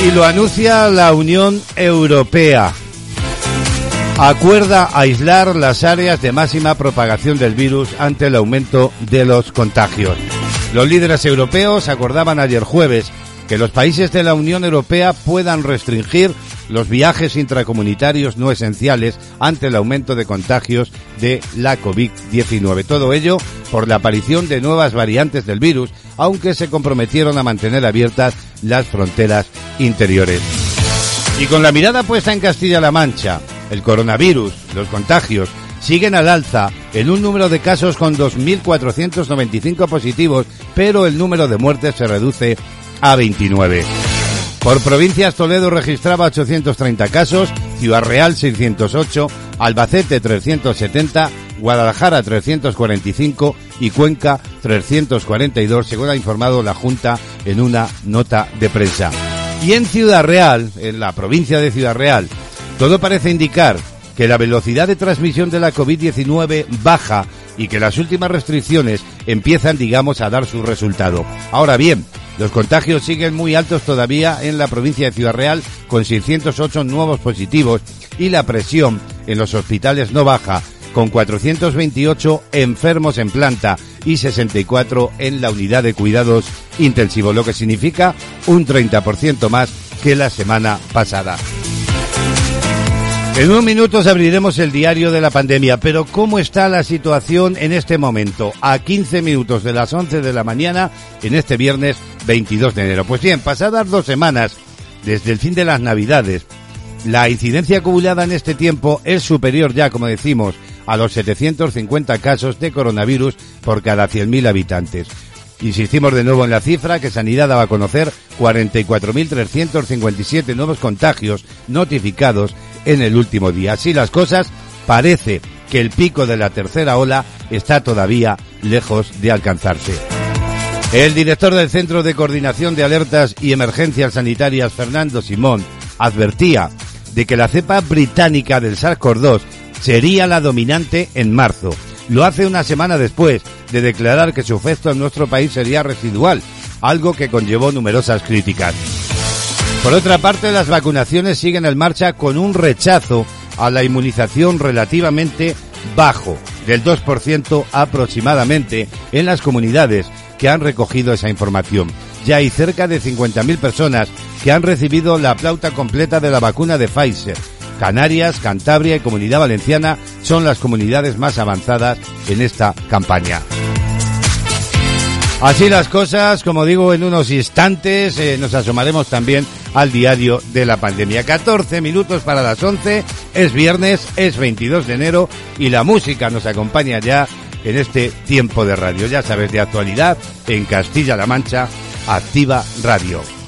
Y 0.06 0.12
lo 0.12 0.24
anuncia 0.24 0.88
la 0.90 1.14
Unión 1.14 1.62
Europea. 1.76 2.74
Acuerda 4.18 4.90
aislar 4.94 5.56
las 5.56 5.84
áreas 5.84 6.22
de 6.22 6.32
máxima 6.32 6.76
propagación 6.76 7.38
del 7.38 7.54
virus 7.54 7.90
ante 8.00 8.28
el 8.28 8.36
aumento 8.36 8.94
de 9.10 9.26
los 9.26 9.52
contagios. 9.52 10.16
Los 10.76 10.90
líderes 10.90 11.24
europeos 11.24 11.88
acordaban 11.88 12.38
ayer 12.38 12.62
jueves 12.62 13.10
que 13.48 13.58
los 13.58 13.72
países 13.72 14.12
de 14.12 14.24
la 14.24 14.34
Unión 14.34 14.66
Europea 14.66 15.14
puedan 15.14 15.64
restringir 15.64 16.34
los 16.68 16.90
viajes 16.90 17.38
intracomunitarios 17.38 18.36
no 18.36 18.52
esenciales 18.52 19.18
ante 19.40 19.68
el 19.68 19.78
aumento 19.78 20.16
de 20.16 20.26
contagios 20.26 20.92
de 21.22 21.40
la 21.56 21.80
COVID-19. 21.80 22.84
Todo 22.86 23.14
ello 23.14 23.38
por 23.72 23.88
la 23.88 23.96
aparición 23.96 24.50
de 24.50 24.60
nuevas 24.60 24.92
variantes 24.92 25.46
del 25.46 25.62
virus, 25.62 25.92
aunque 26.18 26.54
se 26.54 26.70
comprometieron 26.70 27.38
a 27.38 27.44
mantener 27.44 27.86
abiertas 27.86 28.34
las 28.62 28.86
fronteras 28.86 29.46
interiores. 29.80 30.42
Y 31.40 31.46
con 31.46 31.64
la 31.64 31.72
mirada 31.72 32.04
puesta 32.04 32.34
en 32.34 32.42
Castilla-La 32.42 32.92
Mancha, 32.92 33.40
el 33.72 33.82
coronavirus, 33.82 34.54
los 34.76 34.90
contagios, 34.90 35.48
siguen 35.86 36.16
al 36.16 36.28
alza 36.28 36.72
en 36.94 37.12
un 37.12 37.22
número 37.22 37.48
de 37.48 37.60
casos 37.60 37.96
con 37.96 38.18
2.495 38.18 39.88
positivos, 39.88 40.48
pero 40.74 41.06
el 41.06 41.16
número 41.18 41.48
de 41.48 41.58
muertes 41.58 41.94
se 41.96 42.08
reduce 42.08 42.58
a 43.02 43.16
29. 43.16 43.86
Por 44.62 44.82
provincias, 44.82 45.36
Toledo 45.36 45.70
registraba 45.70 46.26
830 46.26 47.08
casos, 47.10 47.50
Ciudad 47.80 48.02
Real 48.02 48.36
608, 48.36 49.28
Albacete 49.60 50.20
370, 50.20 51.30
Guadalajara 51.60 52.24
345 52.24 53.56
y 53.80 53.92
Cuenca 53.92 54.40
342, 54.64 55.86
según 55.86 56.10
ha 56.10 56.16
informado 56.16 56.64
la 56.64 56.74
Junta 56.74 57.20
en 57.46 57.62
una 57.62 57.88
nota 58.06 58.48
de 58.60 58.70
prensa. 58.70 59.12
Y 59.64 59.74
en 59.74 59.86
Ciudad 59.86 60.24
Real, 60.24 60.72
en 60.78 61.00
la 61.00 61.12
provincia 61.12 61.60
de 61.60 61.70
Ciudad 61.70 61.94
Real, 61.94 62.28
todo 62.80 62.98
parece 62.98 63.30
indicar 63.30 63.78
que 64.16 64.28
la 64.28 64.38
velocidad 64.38 64.88
de 64.88 64.96
transmisión 64.96 65.50
de 65.50 65.60
la 65.60 65.74
COVID-19 65.74 66.66
baja 66.84 67.26
y 67.58 67.68
que 67.68 67.80
las 67.80 67.98
últimas 67.98 68.32
restricciones 68.32 69.02
empiezan, 69.26 69.78
digamos, 69.78 70.22
a 70.22 70.30
dar 70.30 70.46
su 70.46 70.62
resultado. 70.62 71.26
Ahora 71.52 71.78
bien, 71.78 72.06
los 72.38 72.52
contagios 72.52 73.04
siguen 73.04 73.34
muy 73.34 73.56
altos 73.56 73.84
todavía 73.84 74.40
en 74.44 74.58
la 74.58 74.68
provincia 74.68 75.06
de 75.06 75.14
Ciudad 75.14 75.34
Real, 75.34 75.64
con 75.88 76.04
608 76.04 76.84
nuevos 76.84 77.20
positivos 77.20 77.82
y 78.18 78.30
la 78.30 78.44
presión 78.44 79.00
en 79.28 79.38
los 79.38 79.54
hospitales 79.54 80.12
no 80.12 80.24
baja, 80.26 80.62
con 80.94 81.10
428 81.10 82.44
enfermos 82.52 83.18
en 83.18 83.30
planta 83.30 83.78
y 84.06 84.18
64 84.18 85.12
en 85.18 85.42
la 85.42 85.52
unidad 85.52 85.84
de 85.84 85.94
cuidados 85.94 86.46
intensivos, 86.78 87.36
lo 87.36 87.44
que 87.44 87.54
significa 87.54 88.16
un 88.48 88.66
30% 88.66 89.50
más 89.50 89.70
que 90.04 90.16
la 90.16 90.30
semana 90.30 90.80
pasada. 90.94 91.38
En 93.38 93.52
unos 93.52 93.66
minutos 93.66 94.08
abriremos 94.08 94.58
el 94.60 94.72
diario 94.72 95.12
de 95.12 95.20
la 95.20 95.30
pandemia, 95.30 95.76
pero 95.78 96.06
¿cómo 96.06 96.40
está 96.40 96.70
la 96.70 96.84
situación 96.84 97.58
en 97.60 97.74
este 97.74 97.98
momento? 97.98 98.54
A 98.62 98.80
15 98.80 99.22
minutos 99.22 99.62
de 99.62 99.74
las 99.74 99.92
11 99.92 100.22
de 100.22 100.32
la 100.32 100.46
mañana, 100.46 100.90
en 101.22 101.36
este 101.36 101.58
viernes 101.58 101.98
22 102.26 102.74
de 102.74 102.86
enero. 102.86 103.04
Pues 103.04 103.20
bien, 103.20 103.42
pasadas 103.42 103.90
dos 103.90 104.06
semanas, 104.06 104.56
desde 105.04 105.34
el 105.34 105.40
fin 105.40 105.54
de 105.54 105.66
las 105.66 105.82
Navidades, 105.82 106.46
la 107.04 107.28
incidencia 107.28 107.80
acumulada 107.80 108.24
en 108.24 108.32
este 108.32 108.56
tiempo 108.56 109.02
es 109.04 109.24
superior 109.24 109.74
ya, 109.74 109.90
como 109.90 110.08
decimos, 110.08 110.56
a 110.86 110.96
los 110.96 111.12
750 111.12 112.18
casos 112.20 112.58
de 112.62 112.72
coronavirus 112.72 113.36
por 113.66 113.84
cada 113.84 114.08
100.000 114.08 114.48
habitantes. 114.48 115.10
Insistimos 115.62 116.14
de 116.14 116.24
nuevo 116.24 116.46
en 116.46 116.52
la 116.52 116.62
cifra 116.62 117.02
que 117.02 117.12
Sanidad 117.12 117.50
daba 117.50 117.64
a 117.64 117.68
conocer 117.68 118.14
44.357 118.40 120.56
nuevos 120.56 120.80
contagios 120.80 121.44
notificados 121.68 122.56
en 122.86 123.02
el 123.02 123.16
último 123.16 123.52
día. 123.52 123.74
Así 123.74 123.94
las 123.94 124.12
cosas, 124.12 124.48
parece 124.86 125.42
que 125.70 125.82
el 125.82 125.90
pico 125.90 126.26
de 126.26 126.38
la 126.38 126.50
tercera 126.50 126.98
ola 126.98 127.26
está 127.50 127.82
todavía 127.82 128.38
lejos 128.62 129.22
de 129.22 129.32
alcanzarse. 129.32 129.94
El 130.94 131.14
director 131.14 131.54
del 131.54 131.70
Centro 131.70 132.04
de 132.04 132.16
Coordinación 132.16 132.76
de 132.76 132.84
Alertas 132.84 133.36
y 133.42 133.52
Emergencias 133.52 134.14
Sanitarias, 134.14 134.72
Fernando 134.72 135.22
Simón, 135.22 135.64
advertía 135.98 136.70
de 137.14 137.26
que 137.26 137.38
la 137.38 137.48
cepa 137.48 137.82
británica 137.82 138.60
del 138.60 138.78
SARS-CoV-2 138.78 139.42
sería 139.82 140.28
la 140.28 140.42
dominante 140.42 141.10
en 141.16 141.34
marzo. 141.34 141.72
Lo 142.08 142.24
hace 142.24 142.46
una 142.46 142.64
semana 142.64 142.98
después 142.98 143.42
de 143.72 143.82
declarar 143.82 144.34
que 144.34 144.44
su 144.44 144.56
efecto 144.56 144.92
en 144.92 145.00
nuestro 145.00 145.28
país 145.28 145.52
sería 145.52 145.84
residual, 145.84 146.42
algo 146.82 147.14
que 147.14 147.30
conllevó 147.30 147.72
numerosas 147.72 148.22
críticas. 148.22 149.05
Por 149.86 149.94
otra 149.94 150.18
parte, 150.18 150.52
las 150.52 150.68
vacunaciones 150.68 151.38
siguen 151.38 151.64
en 151.64 151.78
marcha 151.78 152.14
con 152.14 152.40
un 152.40 152.56
rechazo 152.56 153.24
a 153.56 153.70
la 153.70 153.84
inmunización 153.84 154.58
relativamente 154.58 155.56
bajo, 155.96 156.40
del 156.66 156.84
2% 156.84 157.66
aproximadamente, 157.72 158.88
en 159.12 159.28
las 159.28 159.44
comunidades 159.44 160.08
que 160.40 160.50
han 160.50 160.62
recogido 160.62 161.14
esa 161.14 161.30
información. 161.30 161.88
Ya 162.26 162.38
hay 162.38 162.50
cerca 162.50 162.88
de 162.88 163.00
50.000 163.00 163.60
personas 163.60 164.10
que 164.44 164.52
han 164.52 164.64
recibido 164.64 165.20
la 165.20 165.38
plauta 165.38 165.70
completa 165.70 166.20
de 166.20 166.32
la 166.32 166.40
vacuna 166.40 166.80
de 166.80 166.88
Pfizer. 166.88 167.38
Canarias, 167.80 168.40
Cantabria 168.40 168.96
y 168.96 169.02
Comunidad 169.02 169.42
Valenciana 169.42 170.00
son 170.24 170.44
las 170.46 170.58
comunidades 170.58 171.20
más 171.20 171.38
avanzadas 171.38 172.00
en 172.28 172.42
esta 172.42 172.74
campaña. 172.90 173.40
Así 175.42 175.70
las 175.70 175.90
cosas, 175.90 176.42
como 176.44 176.66
digo, 176.66 176.92
en 176.92 177.04
unos 177.04 177.30
instantes 177.30 178.18
eh, 178.18 178.38
nos 178.40 178.56
asomaremos 178.56 179.08
también 179.08 179.46
al 179.76 179.92
diario 179.92 180.42
de 180.54 180.66
la 180.66 180.78
pandemia. 180.78 181.24
14 181.24 181.82
minutos 181.82 182.24
para 182.24 182.42
las 182.42 182.62
11, 182.64 183.04
es 183.36 183.54
viernes, 183.54 184.08
es 184.16 184.38
22 184.38 184.88
de 184.88 184.94
enero 184.96 185.30
y 185.60 185.70
la 185.70 185.84
música 185.84 186.32
nos 186.32 186.48
acompaña 186.48 187.00
ya 187.00 187.28
en 187.64 187.78
este 187.78 188.12
tiempo 188.26 188.66
de 188.66 188.76
radio. 188.76 189.06
Ya 189.06 189.22
sabes, 189.22 189.52
de 189.52 189.60
actualidad 189.60 190.18
en 190.48 190.66
Castilla-La 190.66 191.28
Mancha, 191.28 191.68
Activa 192.08 192.64
Radio. 192.82 193.45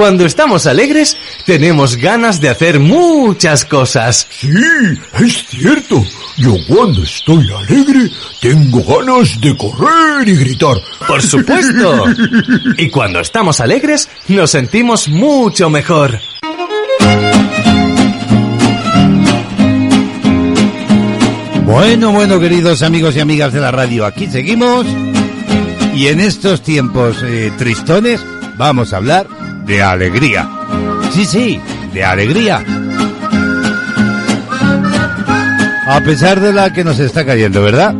Cuando 0.00 0.24
estamos 0.24 0.66
alegres, 0.66 1.14
tenemos 1.44 1.96
ganas 1.96 2.40
de 2.40 2.48
hacer 2.48 2.80
muchas 2.80 3.66
cosas. 3.66 4.26
Sí, 4.30 4.48
es 5.22 5.44
cierto. 5.46 6.02
Yo 6.38 6.54
cuando 6.66 7.02
estoy 7.02 7.46
alegre, 7.52 8.10
tengo 8.40 8.82
ganas 8.82 9.38
de 9.42 9.54
correr 9.58 10.26
y 10.26 10.36
gritar. 10.36 10.78
Por 11.06 11.20
supuesto. 11.20 12.06
Y 12.78 12.88
cuando 12.88 13.20
estamos 13.20 13.60
alegres, 13.60 14.08
nos 14.28 14.52
sentimos 14.52 15.06
mucho 15.06 15.68
mejor. 15.68 16.18
Bueno, 21.66 22.12
bueno, 22.12 22.40
queridos 22.40 22.80
amigos 22.82 23.16
y 23.16 23.20
amigas 23.20 23.52
de 23.52 23.60
la 23.60 23.70
radio, 23.70 24.06
aquí 24.06 24.28
seguimos. 24.28 24.86
Y 25.94 26.06
en 26.06 26.20
estos 26.20 26.62
tiempos 26.62 27.22
eh, 27.22 27.52
tristones 27.58 28.24
vamos 28.56 28.94
a 28.94 28.96
hablar 28.96 29.39
de 29.70 29.82
alegría. 29.84 30.50
Sí, 31.12 31.24
sí, 31.24 31.60
de 31.94 32.02
alegría. 32.02 32.64
A 35.86 36.00
pesar 36.04 36.40
de 36.40 36.52
la 36.52 36.72
que 36.72 36.82
nos 36.82 36.98
está 36.98 37.24
cayendo, 37.24 37.62
¿verdad? 37.62 37.94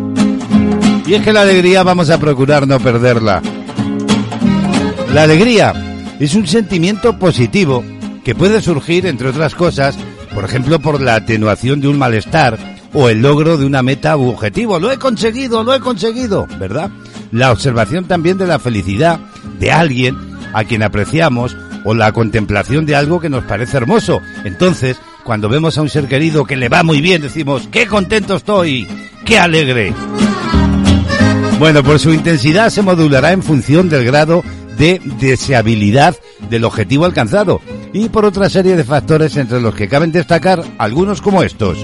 Y 1.06 1.14
es 1.14 1.22
que 1.22 1.32
la 1.32 1.42
alegría 1.42 1.84
vamos 1.84 2.10
a 2.10 2.18
procurar 2.18 2.66
no 2.66 2.80
perderla. 2.80 3.40
La 5.14 5.22
alegría 5.22 5.72
es 6.18 6.34
un 6.34 6.48
sentimiento 6.48 7.16
positivo 7.20 7.84
que 8.24 8.34
puede 8.34 8.60
surgir, 8.60 9.06
entre 9.06 9.28
otras 9.28 9.54
cosas, 9.54 9.96
por 10.34 10.44
ejemplo, 10.44 10.80
por 10.80 11.00
la 11.00 11.14
atenuación 11.14 11.80
de 11.80 11.86
un 11.86 11.98
malestar 11.98 12.58
o 12.92 13.08
el 13.08 13.22
logro 13.22 13.56
de 13.56 13.66
una 13.66 13.84
meta 13.84 14.16
u 14.16 14.28
objetivo. 14.28 14.80
Lo 14.80 14.90
he 14.90 14.98
conseguido, 14.98 15.62
lo 15.62 15.72
he 15.72 15.78
conseguido, 15.78 16.48
¿verdad? 16.58 16.90
La 17.30 17.52
observación 17.52 18.06
también 18.06 18.38
de 18.38 18.48
la 18.48 18.58
felicidad 18.58 19.20
de 19.60 19.70
alguien 19.70 20.29
a 20.52 20.64
quien 20.64 20.82
apreciamos 20.82 21.56
o 21.84 21.94
la 21.94 22.12
contemplación 22.12 22.86
de 22.86 22.96
algo 22.96 23.20
que 23.20 23.28
nos 23.28 23.44
parece 23.44 23.76
hermoso. 23.76 24.20
Entonces, 24.44 24.98
cuando 25.24 25.48
vemos 25.48 25.78
a 25.78 25.82
un 25.82 25.88
ser 25.88 26.06
querido 26.06 26.44
que 26.44 26.56
le 26.56 26.68
va 26.68 26.82
muy 26.82 27.00
bien, 27.00 27.22
decimos, 27.22 27.68
qué 27.70 27.86
contento 27.86 28.36
estoy, 28.36 28.86
qué 29.24 29.38
alegre. 29.38 29.92
Bueno, 31.58 31.82
por 31.82 31.98
su 31.98 32.12
intensidad 32.12 32.70
se 32.70 32.82
modulará 32.82 33.32
en 33.32 33.42
función 33.42 33.88
del 33.88 34.04
grado 34.04 34.42
de 34.78 35.00
deseabilidad 35.20 36.16
del 36.48 36.64
objetivo 36.64 37.04
alcanzado 37.04 37.60
y 37.92 38.08
por 38.08 38.24
otra 38.24 38.48
serie 38.48 38.76
de 38.76 38.84
factores 38.84 39.36
entre 39.36 39.60
los 39.60 39.74
que 39.74 39.88
caben 39.88 40.10
destacar 40.10 40.62
algunos 40.78 41.20
como 41.20 41.42
estos. 41.42 41.78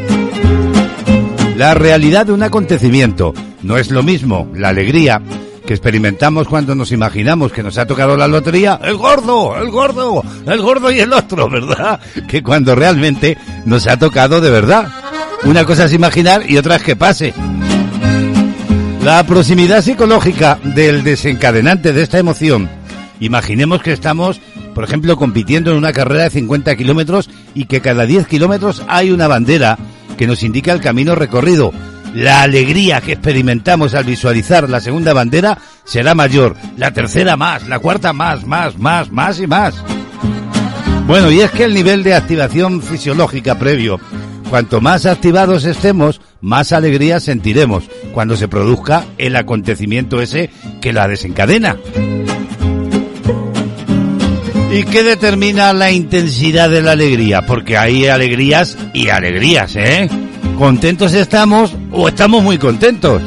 La 1.57 1.74
realidad 1.74 2.26
de 2.26 2.33
un 2.33 2.42
acontecimiento 2.42 3.35
no 3.62 3.76
es 3.76 3.90
lo 3.90 4.02
mismo 4.02 4.50
la 4.55 4.68
alegría 4.68 5.20
que 5.66 5.74
experimentamos 5.74 6.46
cuando 6.46 6.74
nos 6.74 6.92
imaginamos 6.92 7.52
que 7.52 7.62
nos 7.62 7.76
ha 7.76 7.87
tocado 7.87 8.16
la 8.16 8.29
lotería, 8.29 8.81
el 8.83 8.96
gordo, 8.96 9.57
el 9.61 9.70
gordo, 9.70 10.22
el 10.46 10.62
gordo 10.62 10.90
y 10.90 11.00
el 11.00 11.12
otro, 11.12 11.50
¿verdad? 11.50 12.00
Que 12.29 12.42
cuando 12.42 12.74
realmente 12.74 13.37
nos 13.64 13.87
ha 13.87 13.98
tocado 13.98 14.40
de 14.40 14.50
verdad. 14.50 14.88
Una 15.44 15.64
cosa 15.64 15.85
es 15.85 15.92
imaginar 15.92 16.48
y 16.48 16.57
otra 16.57 16.76
es 16.76 16.83
que 16.83 16.96
pase. 16.96 17.35
La 19.02 19.24
proximidad 19.24 19.83
psicológica 19.83 20.59
del 20.62 21.05
desencadenante 21.05 21.92
de 21.92 22.02
esta 22.02 22.18
emoción. 22.18 22.68
Imaginemos 23.20 23.83
que 23.83 23.92
estamos, 23.92 24.40
por 24.74 24.85
ejemplo, 24.85 25.16
compitiendo 25.16 25.70
en 25.72 25.76
una 25.76 25.92
carrera 25.92 26.24
de 26.24 26.31
50 26.31 26.76
kilómetros 26.76 27.29
y 27.55 27.66
que 27.66 27.81
cada 27.81 28.07
10 28.07 28.26
kilómetros 28.26 28.83
hay 28.88 29.11
una 29.11 29.29
bandera 29.29 29.79
que 30.16 30.26
nos 30.26 30.42
indica 30.42 30.72
el 30.72 30.81
camino 30.81 31.14
recorrido 31.14 31.72
la 32.14 32.42
alegría 32.42 33.01
que 33.01 33.12
experimentamos 33.12 33.95
al 33.95 34.05
visualizar 34.05 34.69
la 34.69 34.81
segunda 34.81 35.12
bandera 35.12 35.59
será 35.85 36.14
mayor, 36.14 36.57
la 36.77 36.92
tercera 36.92 37.37
más, 37.37 37.69
la 37.69 37.79
cuarta 37.79 38.12
más, 38.12 38.47
más, 38.47 38.79
más, 38.79 39.11
más 39.11 39.40
y 39.40 39.47
más. 39.47 39.75
Bueno, 41.07 41.31
y 41.31 41.40
es 41.40 41.51
que 41.51 41.64
el 41.64 41.75
nivel 41.75 42.03
de 42.03 42.14
activación 42.14 42.83
fisiológica 42.83 43.59
previo, 43.59 44.01
cuanto 44.51 44.81
más 44.81 45.07
activados 45.07 45.64
estemos, 45.64 46.21
más 46.40 46.73
alegría 46.73 47.21
sentiremos 47.21 47.85
cuando 48.12 48.37
se 48.37 48.49
produzca 48.49 49.05
el 49.19 49.37
acontecimiento 49.37 50.21
ese 50.21 50.51
que 50.81 50.92
la 50.92 51.07
desencadena. 51.07 51.77
¿Y 54.73 54.83
qué 54.85 55.03
determina 55.05 55.73
la 55.73 55.90
intensidad 55.90 56.69
de 56.69 56.83
la 56.83 56.92
alegría? 56.92 57.47
Porque 57.47 57.79
hay 57.79 58.09
alegrías 58.09 58.77
y 58.92 59.09
alegrías, 59.09 59.75
¿eh? 59.77 60.09
Contentos 60.57 61.14
estamos 61.14 61.75
o 61.92 62.09
estamos 62.09 62.42
muy 62.42 62.59
contentos. 62.59 63.23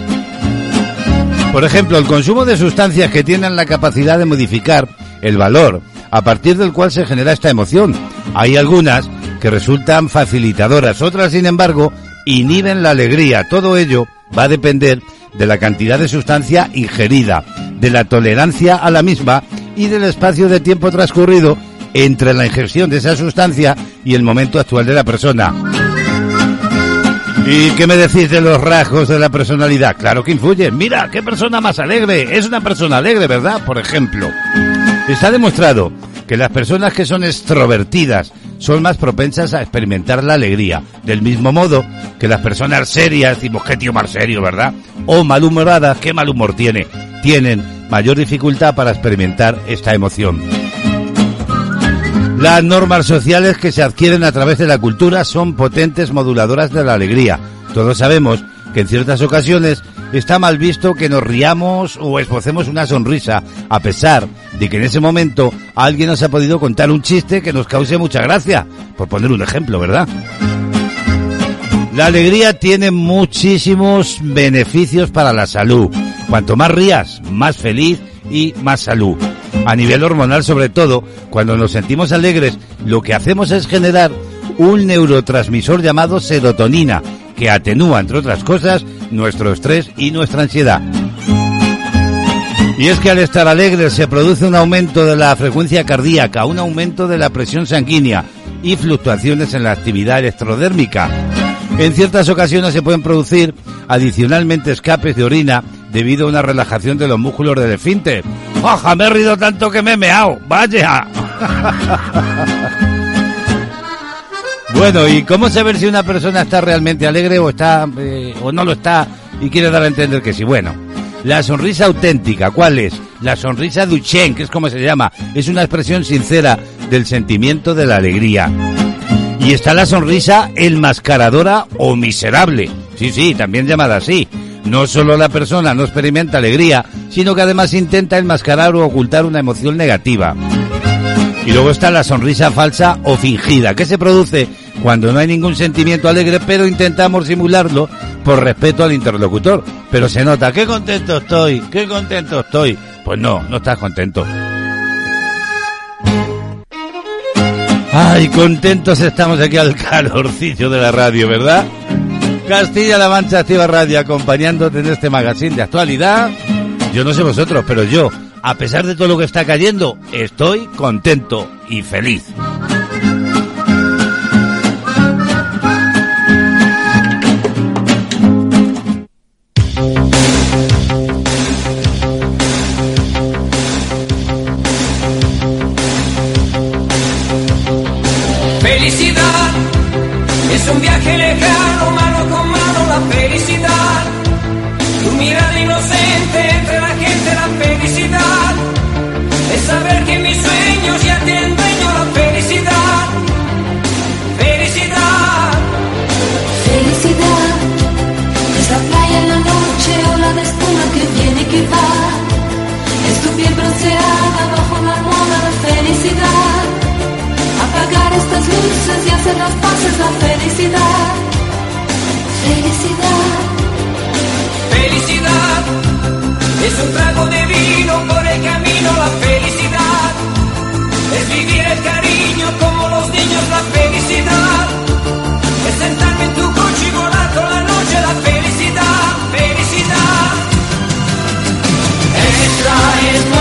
Por 1.52 1.64
ejemplo, 1.64 1.98
el 1.98 2.06
consumo 2.06 2.46
de 2.46 2.58
sustancias 2.58 3.12
que 3.12 3.24
tienen 3.24 3.56
la 3.56 3.66
capacidad 3.66 4.18
de 4.18 4.26
modificar 4.26 4.88
el 5.22 5.38
valor 5.38 5.82
a 6.12 6.22
partir 6.22 6.58
del 6.58 6.74
cual 6.74 6.92
se 6.92 7.06
genera 7.06 7.32
esta 7.32 7.50
emoción. 7.50 7.96
Hay 8.34 8.58
algunas 8.58 9.10
que 9.40 9.50
resultan 9.50 10.10
facilitadoras, 10.10 11.02
otras, 11.02 11.32
sin 11.32 11.46
embargo, 11.46 11.94
inhiben 12.26 12.84
la 12.84 12.92
alegría. 12.92 13.48
Todo 13.50 13.78
ello 13.78 14.08
va 14.38 14.44
a 14.44 14.50
depender 14.50 15.02
de 15.34 15.46
la 15.46 15.58
cantidad 15.58 16.00
de 16.00 16.08
sustancia 16.08 16.70
ingerida, 16.74 17.44
de 17.80 17.90
la 17.90 18.06
tolerancia 18.06 18.76
a 18.76 18.90
la 18.92 19.04
misma 19.04 19.44
y 19.76 19.88
del 19.88 20.04
espacio 20.04 20.50
de 20.50 20.60
tiempo 20.60 20.92
transcurrido 20.92 21.58
entre 21.94 22.34
la 22.34 22.46
ingestión 22.46 22.90
de 22.90 22.98
esa 22.98 23.16
sustancia 23.16 23.76
y 24.04 24.16
el 24.16 24.24
momento 24.24 24.60
actual 24.60 24.86
de 24.86 24.94
la 24.94 25.04
persona. 25.04 25.54
¿Y 27.52 27.72
qué 27.72 27.88
me 27.88 27.98
decís 27.98 28.30
de 28.30 28.42
los 28.42 28.62
rasgos 28.62 29.08
de 29.08 29.18
la 29.18 29.30
personalidad? 29.30 29.98
Claro 29.98 30.24
que 30.24 30.32
influye. 30.32 30.70
Mira, 30.70 31.10
qué 31.12 31.24
persona 31.24 31.60
más 31.60 31.80
alegre. 31.80 32.38
Es 32.38 32.46
una 32.46 32.62
persona 32.62 32.98
alegre, 32.98 33.26
¿verdad? 33.26 33.66
Por 33.66 33.80
ejemplo. 33.80 34.30
Está 35.08 35.32
demostrado 35.32 35.92
que 36.28 36.38
las 36.38 36.52
personas 36.52 36.94
que 36.94 37.08
son 37.08 37.24
extrovertidas 37.24 38.32
son 38.60 38.84
más 38.84 38.98
propensas 38.98 39.56
a 39.56 39.64
experimentar 39.64 40.24
la 40.24 40.36
alegría. 40.36 40.84
Del 41.02 41.24
mismo 41.24 41.52
modo 41.52 41.84
que 42.20 42.28
las 42.28 42.42
personas 42.42 42.88
serias, 42.88 43.38
decimos, 43.38 43.64
qué 43.64 43.78
tío 43.78 43.94
más 43.94 44.12
serio, 44.12 44.44
¿verdad? 44.44 44.72
O 45.08 45.24
malhumoradas, 45.24 45.98
qué 45.98 46.14
mal 46.14 46.30
humor 46.30 46.54
tiene. 46.54 46.86
Tienen 47.24 47.64
mayor 47.90 48.16
dificultad 48.16 48.76
para 48.76 48.92
experimentar 48.92 49.58
esta 49.68 49.96
emoción. 49.96 50.69
Las 52.40 52.64
normas 52.64 53.06
sociales 53.06 53.58
que 53.58 53.74
se 53.74 53.84
adquieren 53.84 54.24
a 54.24 54.32
través 54.32 54.58
de 54.58 54.66
la 54.66 54.78
cultura 54.78 55.26
son 55.26 55.56
potentes 55.56 56.14
moduladoras 56.14 56.72
de 56.72 56.86
la 56.86 56.94
alegría. 56.94 57.38
Todos 57.74 57.98
sabemos 57.98 58.42
que 58.74 58.80
en 58.80 58.88
ciertas 58.88 59.22
ocasiones 59.22 59.84
está 60.14 60.40
mal 60.40 60.58
visto 60.58 60.94
que 60.94 61.10
nos 61.10 61.22
riamos 61.22 61.98
o 62.00 62.18
esbocemos 62.18 62.70
una 62.70 62.88
sonrisa, 62.88 63.44
a 63.68 63.82
pesar 63.82 64.26
de 64.58 64.70
que 64.70 64.78
en 64.78 64.84
ese 64.84 65.02
momento 65.02 65.52
alguien 65.76 66.08
nos 66.08 66.24
ha 66.24 66.30
podido 66.30 66.62
contar 66.62 66.92
un 66.92 67.02
chiste 67.02 67.42
que 67.42 67.52
nos 67.52 67.68
cause 67.68 67.98
mucha 67.98 68.22
gracia, 68.22 68.66
por 68.96 69.10
poner 69.10 69.34
un 69.34 69.42
ejemplo, 69.42 69.78
¿verdad? 69.78 70.08
La 71.94 72.06
alegría 72.06 72.58
tiene 72.58 72.90
muchísimos 72.90 74.20
beneficios 74.22 75.12
para 75.12 75.34
la 75.34 75.46
salud. 75.46 75.90
Cuanto 76.30 76.56
más 76.56 76.72
rías, 76.72 77.22
más 77.30 77.58
feliz 77.58 78.00
y 78.32 78.54
más 78.62 78.80
salud. 78.80 79.18
A 79.70 79.76
nivel 79.76 80.04
hormonal 80.04 80.44
sobre 80.44 80.70
todo, 80.70 81.04
cuando 81.30 81.56
nos 81.56 81.74
sentimos 81.74 82.12
alegres, 82.12 82.58
lo 82.88 83.04
que 83.04 83.14
hacemos 83.14 83.52
es 83.52 83.68
generar 83.68 84.10
un 84.58 84.88
neurotransmisor 84.88 85.84
llamado 85.84 86.20
serotonina, 86.20 87.04
que 87.38 87.52
atenúa, 87.52 88.00
entre 88.00 88.18
otras 88.18 88.44
cosas, 88.44 88.84
nuestro 89.12 89.54
estrés 89.54 89.92
y 89.96 90.10
nuestra 90.10 90.42
ansiedad. 90.42 90.82
Y 92.80 92.88
es 92.88 93.00
que 93.00 93.12
al 93.12 93.20
estar 93.20 93.48
alegres 93.48 93.94
se 93.94 94.08
produce 94.08 94.48
un 94.48 94.56
aumento 94.56 95.06
de 95.06 95.16
la 95.16 95.36
frecuencia 95.36 95.86
cardíaca, 95.86 96.46
un 96.46 96.58
aumento 96.58 97.08
de 97.08 97.20
la 97.20 97.30
presión 97.30 97.68
sanguínea 97.68 98.26
y 98.64 98.76
fluctuaciones 98.76 99.54
en 99.54 99.62
la 99.62 99.72
actividad 99.74 100.18
electrodérmica. 100.18 101.12
En 101.78 101.94
ciertas 101.94 102.28
ocasiones 102.28 102.74
se 102.74 102.82
pueden 102.82 103.04
producir 103.04 103.54
adicionalmente 103.88 104.72
escapes 104.72 105.16
de 105.16 105.26
orina 105.26 105.64
debido 105.92 106.26
a 106.26 106.30
una 106.30 106.42
relajación 106.42 106.98
de 106.98 107.08
los 107.08 107.20
músculos 107.20 107.56
del 107.56 107.72
esfínter. 107.72 108.24
¡Oja! 108.62 108.96
Me 108.96 109.06
he 109.06 109.10
rido 109.10 109.38
tanto 109.38 109.72
que 109.72 109.82
me 109.82 109.94
he 109.94 109.98
meado. 109.98 110.38
¡Vaya! 110.48 111.08
bueno, 114.74 115.08
¿y 115.08 115.24
cómo 115.24 115.50
saber 115.50 115.78
si 115.78 115.86
una 115.86 116.04
persona 116.04 116.42
está 116.42 116.60
realmente 116.62 117.08
alegre 117.08 117.40
o 117.40 117.50
está 117.50 117.88
eh, 117.98 118.36
o 118.42 118.52
no 118.52 118.66
lo 118.66 118.74
está 118.74 119.08
y 119.42 119.50
quiere 119.50 119.72
dar 119.72 119.84
a 119.84 119.88
entender 119.88 120.22
que 120.22 120.34
sí? 120.34 120.44
Bueno, 120.44 120.76
la 121.24 121.42
sonrisa 121.44 121.86
auténtica, 121.86 122.52
¿cuál 122.52 122.80
es? 122.80 122.94
La 123.22 123.36
sonrisa 123.36 123.86
Duchenne, 123.86 124.36
que 124.36 124.44
es 124.44 124.50
como 124.50 124.70
se 124.70 124.80
llama, 124.80 125.12
es 125.36 125.50
una 125.50 125.64
expresión 125.64 126.06
sincera 126.06 126.58
del 126.90 127.06
sentimiento 127.06 127.76
de 127.76 127.86
la 127.86 127.98
alegría. 127.98 128.50
Y 129.40 129.54
está 129.54 129.74
la 129.74 129.86
sonrisa 129.86 130.52
enmascaradora 130.56 131.66
o 131.78 131.96
miserable. 131.96 132.70
Sí, 132.96 133.12
sí, 133.12 133.34
también 133.34 133.68
llamada 133.68 133.98
así. 133.98 134.28
No 134.66 134.88
solo 134.88 135.18
la 135.18 135.30
persona 135.30 135.74
no 135.74 135.84
experimenta 135.84 136.38
alegría, 136.38 136.86
sino 137.10 137.34
que 137.36 137.42
además 137.42 137.74
intenta 137.74 138.18
enmascarar 138.18 138.76
o 138.76 138.86
ocultar 138.86 139.26
una 139.26 139.40
emoción 139.40 139.78
negativa. 139.78 140.36
Y 141.46 141.52
luego 141.52 141.72
está 141.72 141.90
la 141.90 142.04
sonrisa 142.04 142.52
falsa 142.52 143.00
o 143.04 143.18
fingida, 143.18 143.74
que 143.74 143.86
se 143.86 143.98
produce 143.98 144.48
cuando 144.84 145.12
no 145.12 145.20
hay 145.20 145.28
ningún 145.28 145.56
sentimiento 145.56 146.08
alegre, 146.08 146.40
pero 146.46 146.68
intentamos 146.68 147.28
simularlo 147.28 147.90
por 148.24 148.44
respeto 148.44 148.84
al 148.84 148.94
interlocutor. 148.94 149.64
Pero 149.92 150.08
se 150.08 150.24
nota, 150.24 150.52
qué 150.52 150.66
contento 150.66 151.18
estoy, 151.18 151.62
qué 151.72 151.88
contento 151.88 152.42
estoy. 152.42 152.78
Pues 153.04 153.20
no, 153.20 153.42
no 153.44 153.58
estás 153.58 153.78
contento. 153.78 154.26
Ay, 157.92 158.28
contentos 158.30 159.00
estamos 159.00 159.40
aquí 159.40 159.58
al 159.58 159.76
calorcillo 159.90 160.70
de 160.70 160.80
la 160.80 160.92
radio, 160.92 161.28
¿verdad? 161.28 161.66
Castilla-La 162.50 163.10
Mancha 163.10 163.40
Activa 163.42 163.68
Radio 163.68 164.00
acompañándote 164.00 164.80
en 164.80 164.88
este 164.88 165.08
magazine 165.08 165.56
de 165.56 165.62
actualidad. 165.62 166.32
Yo 166.96 167.04
no 167.04 167.14
sé 167.14 167.22
vosotros, 167.22 167.64
pero 167.68 167.84
yo, 167.84 168.10
a 168.42 168.56
pesar 168.56 168.88
de 168.88 168.96
todo 168.96 169.08
lo 169.08 169.20
que 169.20 169.26
está 169.26 169.46
cayendo, 169.46 170.00
estoy 170.12 170.66
contento 170.76 171.48
y 171.70 171.84
feliz. 171.84 172.24
Felicidad 188.60 189.52
es 190.52 190.68
un 190.68 190.82
viaje 190.82 191.16
lejano, 191.16 191.92
mano 191.92 192.19
felicidad. 193.12 194.04
Tu 195.04 195.12
mirada 195.12 195.60
inocente 195.60 196.40
entre 196.58 196.82
la 196.82 196.94
gente, 197.04 197.36
la 197.42 197.48
felicidad. 197.64 198.52
Es 199.56 199.62
saber 199.66 200.04
que 200.06 200.20
mis 200.20 200.38
sueños 200.38 201.04
ya 201.04 201.20
tienen 201.26 201.56
dueño, 201.56 201.88
la 202.00 202.06
felicidad. 202.20 203.06
Felicidad. 204.38 205.52
Felicidad 206.66 207.50
es 208.60 208.70
la 208.70 208.78
playa 208.90 209.18
en 209.22 209.30
la 209.30 209.40
noche 209.40 209.94
o 210.12 210.18
la 210.18 210.34
de 210.34 210.42
espuma 210.42 210.84
que 210.94 211.04
viene 211.16 211.42
y 211.42 211.46
que 211.46 211.62
va. 211.74 211.92
Es 213.10 213.22
tu 213.24 213.30
piel 213.38 213.54
bronceada 213.54 214.42
bajo 214.56 214.76
la 214.86 214.94
almohada 214.94 215.38
la 215.46 215.54
felicidad. 215.68 216.64
Apagar 217.66 218.14
estas 218.14 218.44
luces 218.48 219.00
y 219.08 219.10
hacer 219.10 219.38
las 219.38 219.54
paces 219.64 219.94
la 220.04 220.10
felicidad. 220.28 221.39
Felicidad. 222.42 223.30
Felicidad 224.72 225.64
es 226.66 226.74
un 226.84 226.94
trago 226.94 227.26
de 227.26 227.46
vino 227.46 227.94
por 228.08 228.26
el 228.26 228.44
camino, 228.44 228.90
la 229.04 229.10
felicidad. 229.26 230.12
Es 231.18 231.30
vivir 231.30 231.64
el 231.74 231.82
cariño 231.84 232.48
como 232.60 232.90
los 232.90 233.10
niños, 233.10 233.44
la 233.50 233.62
felicidad. 233.78 234.68
Es 235.68 235.76
sentarme 235.76 236.24
en 236.26 236.34
tu 236.36 236.46
coche 236.54 236.88
y 236.88 236.92
volar 236.92 237.34
toda 237.34 237.50
la 237.50 237.62
noche, 237.62 237.96
la 238.02 238.16
felicidad, 238.28 239.18
felicidad. 239.32 240.30
Es 242.16 243.26
nuestra 243.26 243.39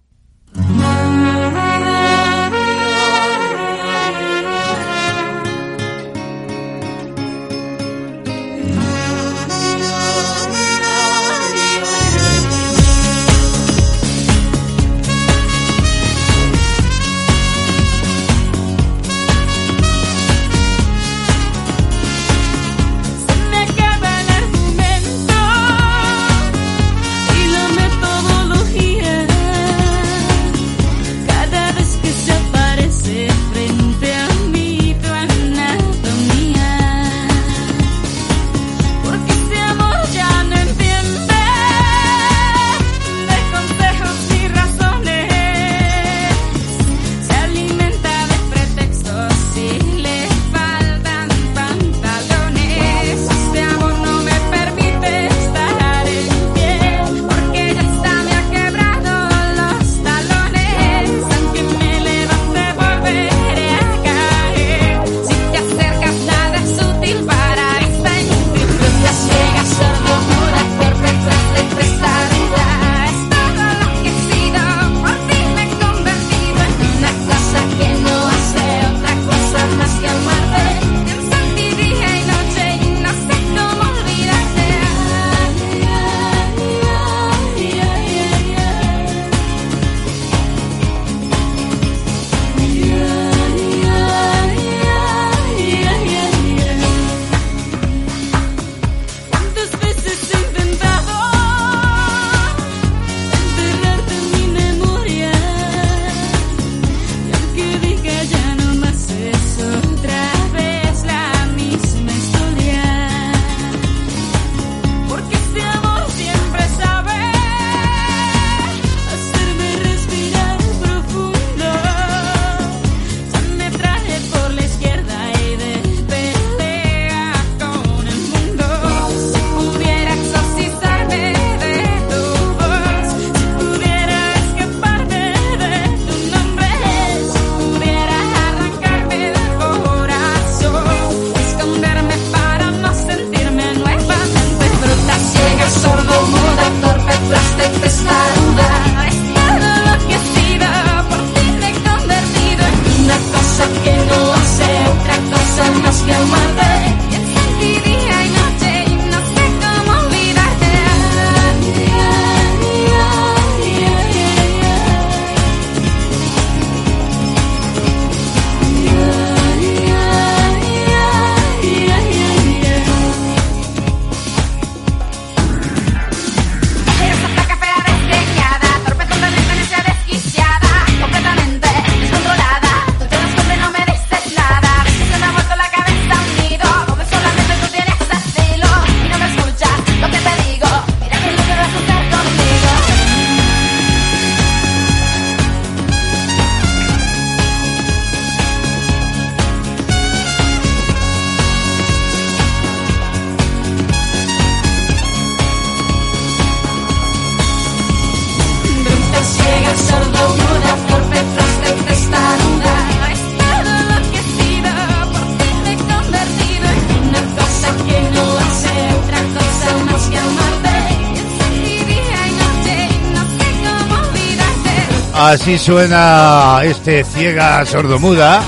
Así 225.18 225.56
suena 225.56 226.60
este 226.62 227.02
ciega 227.02 227.64
sordomuda, 227.64 228.42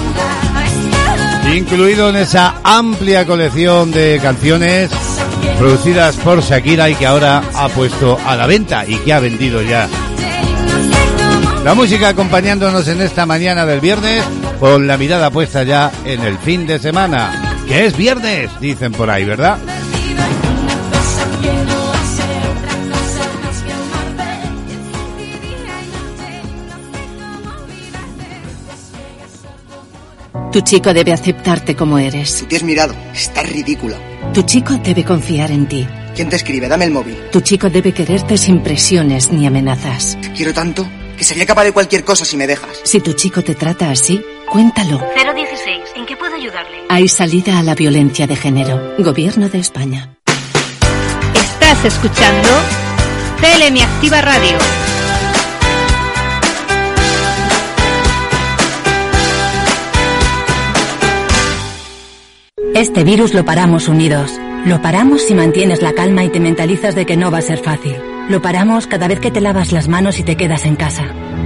incluido 1.55 2.11
en 2.11 2.17
esa 2.17 2.57
amplia 2.63 3.25
colección 3.25 3.91
de 3.91 4.21
canciones 4.23 4.91
producidas 5.59 6.17
por 6.17 6.43
Shakira 6.43 6.91
y 6.91 6.95
que 6.95 7.07
ahora 7.07 7.43
ha 7.55 7.69
puesto 7.71 8.19
a 8.27 8.37
la 8.37 8.47
venta 8.47 8.85
y 8.87 8.97
que 8.97 9.15
ha 9.15 9.19
vendido 9.19 9.63
ya. 9.63 9.89
La 11.65 11.75
música 11.75 12.11
acompañándonos 12.11 12.87
en 12.89 13.01
esta 13.01 13.25
mañana 13.25 13.65
del 13.65 13.81
viernes 13.81 14.23
con 14.61 14.87
la 14.87 14.99
mirada 14.99 15.31
puesta 15.31 15.63
ya 15.63 15.91
en 16.05 16.21
el 16.21 16.37
fin 16.39 16.67
de 16.67 16.79
semana, 16.79 17.57
que 17.67 17.87
es 17.87 17.97
viernes, 17.97 18.51
dicen 18.61 18.93
por 18.93 19.09
ahí, 19.09 19.25
¿verdad? 19.25 19.59
Tu 30.59 30.65
chico 30.65 30.93
debe 30.93 31.13
aceptarte 31.13 31.77
como 31.77 32.01
eres. 32.01 32.45
Te 32.49 32.57
has 32.57 32.65
mirado. 32.65 32.93
Estás 33.15 33.49
ridícula. 33.49 33.97
Tu 34.35 34.43
chico 34.43 34.75
debe 34.83 35.05
confiar 35.05 35.53
en 35.53 35.69
ti. 35.69 35.87
¿Quién 36.17 36.29
te 36.29 36.35
escribe? 36.35 36.67
Dame 36.67 36.87
el 36.87 36.91
móvil. 36.91 37.17
Tu 37.31 37.41
chico 37.43 37.71
debe 37.71 37.93
quererte 37.93 38.37
sin 38.37 38.61
presiones 38.61 39.31
ni 39.31 39.47
amenazas. 39.47 40.19
Te 40.21 40.33
quiero 40.33 40.53
tanto 40.53 40.85
que 41.17 41.23
sería 41.23 41.47
capaz 41.47 41.63
de 41.63 41.71
cualquier 41.71 42.03
cosa 42.03 42.25
si 42.25 42.37
me 42.37 42.49
dejas. 42.49 42.71
Si 42.83 42.99
tu 42.99 43.13
chico 43.13 43.45
te 43.45 43.55
trata 43.55 43.89
así, 43.89 44.21
cuéntalo. 44.51 44.99
016. 45.15 45.79
¿En 45.95 46.07
qué 46.07 46.17
puedo 46.17 46.35
ayudarle? 46.35 46.79
Hay 46.89 47.07
salida 47.07 47.61
a 47.61 47.63
la 47.63 47.77
violencia 47.77 48.27
de 48.27 48.35
género. 48.35 48.97
Gobierno 48.99 49.49
de 49.49 49.61
España. 49.61 50.17
Estás 51.35 51.85
escuchando 51.85 52.49
Tele 53.41 53.71
Mi 53.71 53.83
Activa 53.83 54.21
Radio. 54.23 54.59
Este 62.79 63.03
virus 63.03 63.35
lo 63.35 63.45
paramos 63.45 63.89
unidos. 63.89 64.31
Lo 64.65 64.81
paramos 64.81 65.23
si 65.23 65.35
mantienes 65.35 65.83
la 65.83 65.95
calma 65.95 66.23
y 66.23 66.29
te 66.29 66.39
mentalizas 66.39 66.95
de 66.95 67.07
que 67.07 67.17
no 67.17 67.29
va 67.29 67.39
a 67.39 67.43
ser 67.43 67.59
fácil. 67.59 67.97
Lo 68.29 68.41
paramos 68.41 68.87
cada 68.87 69.09
vez 69.09 69.19
que 69.19 69.33
te 69.33 69.41
lavas 69.41 69.73
las 69.73 69.89
manos 69.89 70.21
y 70.21 70.23
te 70.23 70.37
quedas 70.37 70.65
en 70.65 70.77
casa. 70.77 71.03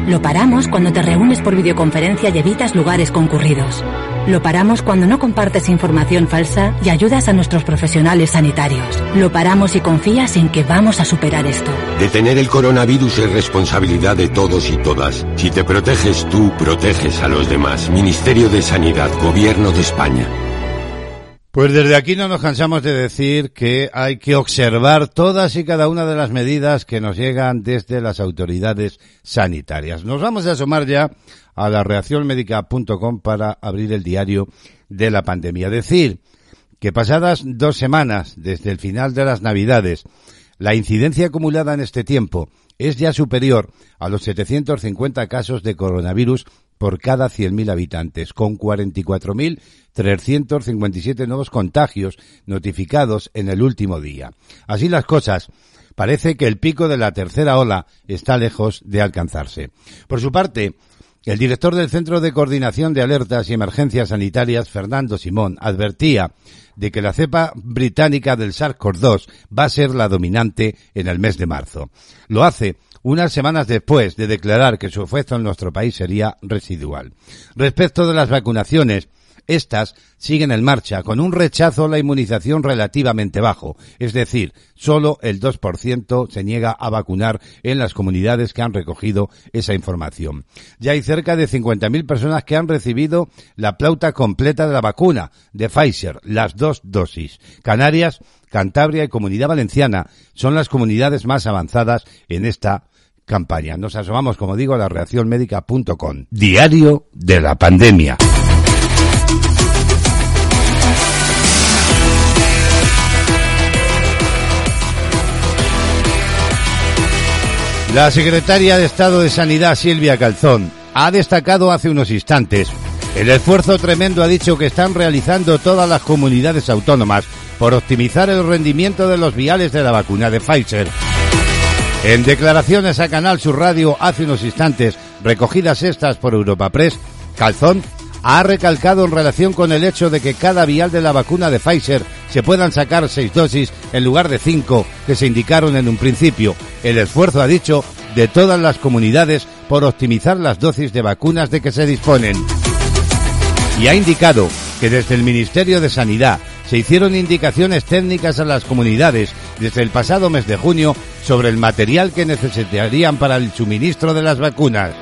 Lo 0.06 0.20
paramos 0.20 0.68
cuando 0.68 0.92
te 0.92 1.00
reúnes 1.00 1.40
por 1.40 1.56
videoconferencia 1.56 2.28
y 2.28 2.36
evitas 2.36 2.74
lugares 2.74 3.10
concurridos. 3.10 3.82
Lo 4.26 4.42
paramos 4.42 4.82
cuando 4.82 5.06
no 5.06 5.18
compartes 5.18 5.70
información 5.70 6.28
falsa 6.28 6.74
y 6.84 6.90
ayudas 6.90 7.28
a 7.28 7.32
nuestros 7.32 7.64
profesionales 7.64 8.32
sanitarios. 8.32 9.02
Lo 9.16 9.32
paramos 9.32 9.74
y 9.74 9.80
confías 9.80 10.36
en 10.36 10.50
que 10.50 10.64
vamos 10.64 11.00
a 11.00 11.06
superar 11.06 11.46
esto. 11.46 11.70
Detener 11.98 12.36
el 12.36 12.48
coronavirus 12.50 13.20
es 13.20 13.32
responsabilidad 13.32 14.18
de 14.18 14.28
todos 14.28 14.68
y 14.68 14.76
todas. 14.76 15.26
Si 15.36 15.50
te 15.50 15.64
proteges 15.64 16.28
tú, 16.28 16.52
proteges 16.58 17.22
a 17.22 17.28
los 17.28 17.48
demás. 17.48 17.88
Ministerio 17.88 18.50
de 18.50 18.60
Sanidad, 18.60 19.10
Gobierno 19.22 19.72
de 19.72 19.80
España. 19.80 20.28
Pues 21.52 21.70
desde 21.74 21.96
aquí 21.96 22.16
no 22.16 22.28
nos 22.28 22.40
cansamos 22.40 22.82
de 22.82 22.94
decir 22.94 23.52
que 23.52 23.90
hay 23.92 24.16
que 24.16 24.36
observar 24.36 25.08
todas 25.08 25.54
y 25.54 25.64
cada 25.64 25.86
una 25.86 26.06
de 26.06 26.16
las 26.16 26.30
medidas 26.30 26.86
que 26.86 26.98
nos 26.98 27.18
llegan 27.18 27.62
desde 27.62 28.00
las 28.00 28.20
autoridades 28.20 28.98
sanitarias. 29.22 30.02
Nos 30.02 30.22
vamos 30.22 30.46
a 30.46 30.52
asomar 30.52 30.86
ya 30.86 31.10
a 31.54 31.68
la 31.68 31.84
reaccionmédica.com 31.84 33.20
para 33.20 33.52
abrir 33.60 33.92
el 33.92 34.02
diario 34.02 34.48
de 34.88 35.10
la 35.10 35.24
pandemia. 35.24 35.68
Decir 35.68 36.20
que 36.80 36.90
pasadas 36.90 37.42
dos 37.44 37.76
semanas 37.76 38.32
desde 38.38 38.70
el 38.70 38.78
final 38.78 39.12
de 39.12 39.26
las 39.26 39.42
Navidades, 39.42 40.04
la 40.56 40.74
incidencia 40.74 41.26
acumulada 41.26 41.74
en 41.74 41.80
este 41.80 42.02
tiempo 42.02 42.48
es 42.78 42.96
ya 42.96 43.12
superior 43.12 43.70
a 43.98 44.08
los 44.08 44.22
750 44.22 45.26
casos 45.26 45.62
de 45.62 45.76
coronavirus 45.76 46.46
por 46.82 46.98
cada 46.98 47.28
100.000 47.28 47.70
habitantes, 47.70 48.32
con 48.32 48.58
44.357 48.58 51.28
nuevos 51.28 51.48
contagios 51.48 52.18
notificados 52.44 53.30
en 53.34 53.48
el 53.48 53.62
último 53.62 54.00
día. 54.00 54.32
Así 54.66 54.88
las 54.88 55.04
cosas, 55.04 55.46
parece 55.94 56.36
que 56.36 56.48
el 56.48 56.58
pico 56.58 56.88
de 56.88 56.96
la 56.96 57.12
tercera 57.12 57.56
ola 57.56 57.86
está 58.08 58.36
lejos 58.36 58.82
de 58.84 59.00
alcanzarse. 59.00 59.70
Por 60.08 60.20
su 60.20 60.32
parte, 60.32 60.74
el 61.24 61.38
director 61.38 61.76
del 61.76 61.88
Centro 61.88 62.20
de 62.20 62.32
Coordinación 62.32 62.94
de 62.94 63.02
Alertas 63.02 63.48
y 63.48 63.52
Emergencias 63.52 64.08
Sanitarias, 64.08 64.68
Fernando 64.68 65.18
Simón, 65.18 65.58
advertía 65.60 66.32
de 66.74 66.90
que 66.90 67.00
la 67.00 67.12
cepa 67.12 67.52
británica 67.54 68.34
del 68.34 68.52
SARS-CoV-2 68.52 69.28
va 69.56 69.66
a 69.66 69.68
ser 69.68 69.94
la 69.94 70.08
dominante 70.08 70.74
en 70.94 71.06
el 71.06 71.20
mes 71.20 71.38
de 71.38 71.46
marzo. 71.46 71.90
Lo 72.26 72.42
hace 72.42 72.74
unas 73.02 73.32
semanas 73.32 73.66
después 73.66 74.16
de 74.16 74.26
declarar 74.26 74.78
que 74.78 74.90
su 74.90 75.02
efecto 75.02 75.36
en 75.36 75.42
nuestro 75.42 75.72
país 75.72 75.94
sería 75.94 76.36
residual. 76.42 77.14
Respecto 77.54 78.06
de 78.06 78.14
las 78.14 78.28
vacunaciones, 78.28 79.08
estas 79.48 79.94
siguen 80.18 80.52
en 80.52 80.62
marcha 80.62 81.02
con 81.02 81.18
un 81.18 81.32
rechazo 81.32 81.86
a 81.86 81.88
la 81.88 81.98
inmunización 81.98 82.62
relativamente 82.62 83.40
bajo, 83.40 83.76
es 83.98 84.12
decir, 84.12 84.52
solo 84.74 85.18
el 85.20 85.40
2% 85.40 86.30
se 86.30 86.44
niega 86.44 86.70
a 86.70 86.90
vacunar 86.90 87.40
en 87.64 87.78
las 87.78 87.92
comunidades 87.92 88.52
que 88.52 88.62
han 88.62 88.72
recogido 88.72 89.30
esa 89.52 89.74
información. 89.74 90.44
Ya 90.78 90.92
hay 90.92 91.02
cerca 91.02 91.34
de 91.34 91.48
50.000 91.48 92.06
personas 92.06 92.44
que 92.44 92.56
han 92.56 92.68
recibido 92.68 93.30
la 93.56 93.76
plauta 93.78 94.12
completa 94.12 94.68
de 94.68 94.74
la 94.74 94.80
vacuna 94.80 95.32
de 95.52 95.68
Pfizer, 95.68 96.20
las 96.22 96.54
dos 96.54 96.80
dosis. 96.84 97.40
Canarias, 97.62 98.20
Cantabria 98.48 99.02
y 99.02 99.08
Comunidad 99.08 99.48
Valenciana 99.48 100.06
son 100.34 100.54
las 100.54 100.68
comunidades 100.68 101.26
más 101.26 101.46
avanzadas 101.46 102.04
en 102.28 102.44
esta 102.44 102.84
campaña. 103.24 103.76
Nos 103.76 103.96
asomamos, 103.96 104.36
como 104.36 104.56
digo, 104.56 104.74
a 104.74 104.78
la 104.78 104.88
reaccionmédica.com. 104.88 106.26
Diario 106.30 107.06
de 107.12 107.40
la 107.40 107.54
pandemia. 107.56 108.16
La 117.94 118.10
secretaria 118.10 118.78
de 118.78 118.86
Estado 118.86 119.20
de 119.20 119.28
Sanidad, 119.28 119.74
Silvia 119.74 120.16
Calzón, 120.16 120.70
ha 120.94 121.10
destacado 121.10 121.72
hace 121.72 121.90
unos 121.90 122.10
instantes 122.10 122.70
el 123.14 123.28
esfuerzo 123.28 123.78
tremendo 123.78 124.22
ha 124.22 124.26
dicho 124.26 124.56
que 124.56 124.66
están 124.66 124.94
realizando 124.94 125.58
todas 125.58 125.88
las 125.88 126.00
comunidades 126.02 126.70
autónomas 126.70 127.24
por 127.58 127.74
optimizar 127.74 128.30
el 128.30 128.46
rendimiento 128.46 129.06
de 129.06 129.18
los 129.18 129.34
viales 129.34 129.70
de 129.70 129.82
la 129.82 129.92
vacuna 129.92 130.30
de 130.30 130.40
Pfizer. 130.40 130.88
En 132.04 132.24
declaraciones 132.24 132.98
a 132.98 133.08
Canal 133.08 133.38
Sur 133.38 133.58
Radio 133.60 133.96
hace 134.00 134.24
unos 134.24 134.42
instantes, 134.42 134.96
recogidas 135.22 135.84
estas 135.84 136.16
por 136.16 136.34
Europa 136.34 136.68
Press, 136.70 136.98
Calzón 137.36 137.80
ha 138.24 138.42
recalcado 138.42 139.04
en 139.04 139.12
relación 139.12 139.52
con 139.52 139.70
el 139.70 139.84
hecho 139.84 140.10
de 140.10 140.20
que 140.20 140.34
cada 140.34 140.64
vial 140.64 140.90
de 140.90 141.00
la 141.00 141.12
vacuna 141.12 141.48
de 141.48 141.60
Pfizer 141.60 142.02
se 142.28 142.42
puedan 142.42 142.72
sacar 142.72 143.08
seis 143.08 143.32
dosis 143.32 143.72
en 143.92 144.02
lugar 144.02 144.28
de 144.28 144.40
cinco 144.40 144.84
que 145.06 145.14
se 145.14 145.26
indicaron 145.26 145.76
en 145.76 145.88
un 145.88 145.96
principio. 145.96 146.56
El 146.82 146.98
esfuerzo, 146.98 147.40
ha 147.40 147.46
dicho, 147.46 147.84
de 148.16 148.26
todas 148.26 148.60
las 148.60 148.78
comunidades 148.78 149.46
por 149.68 149.84
optimizar 149.84 150.36
las 150.38 150.58
dosis 150.58 150.92
de 150.92 151.02
vacunas 151.02 151.50
de 151.50 151.60
que 151.60 151.70
se 151.70 151.86
disponen. 151.86 152.36
Y 153.80 153.86
ha 153.86 153.94
indicado 153.94 154.48
que 154.80 154.90
desde 154.90 155.14
el 155.14 155.22
Ministerio 155.22 155.80
de 155.80 155.88
Sanidad 155.88 156.40
se 156.72 156.78
hicieron 156.78 157.14
indicaciones 157.14 157.84
técnicas 157.84 158.40
a 158.40 158.46
las 158.46 158.64
comunidades 158.64 159.34
desde 159.60 159.82
el 159.82 159.90
pasado 159.90 160.30
mes 160.30 160.46
de 160.46 160.56
junio 160.56 160.96
sobre 161.22 161.50
el 161.50 161.58
material 161.58 162.12
que 162.12 162.24
necesitarían 162.24 163.18
para 163.18 163.36
el 163.36 163.52
suministro 163.52 164.14
de 164.14 164.22
las 164.22 164.38
vacunas. 164.38 164.94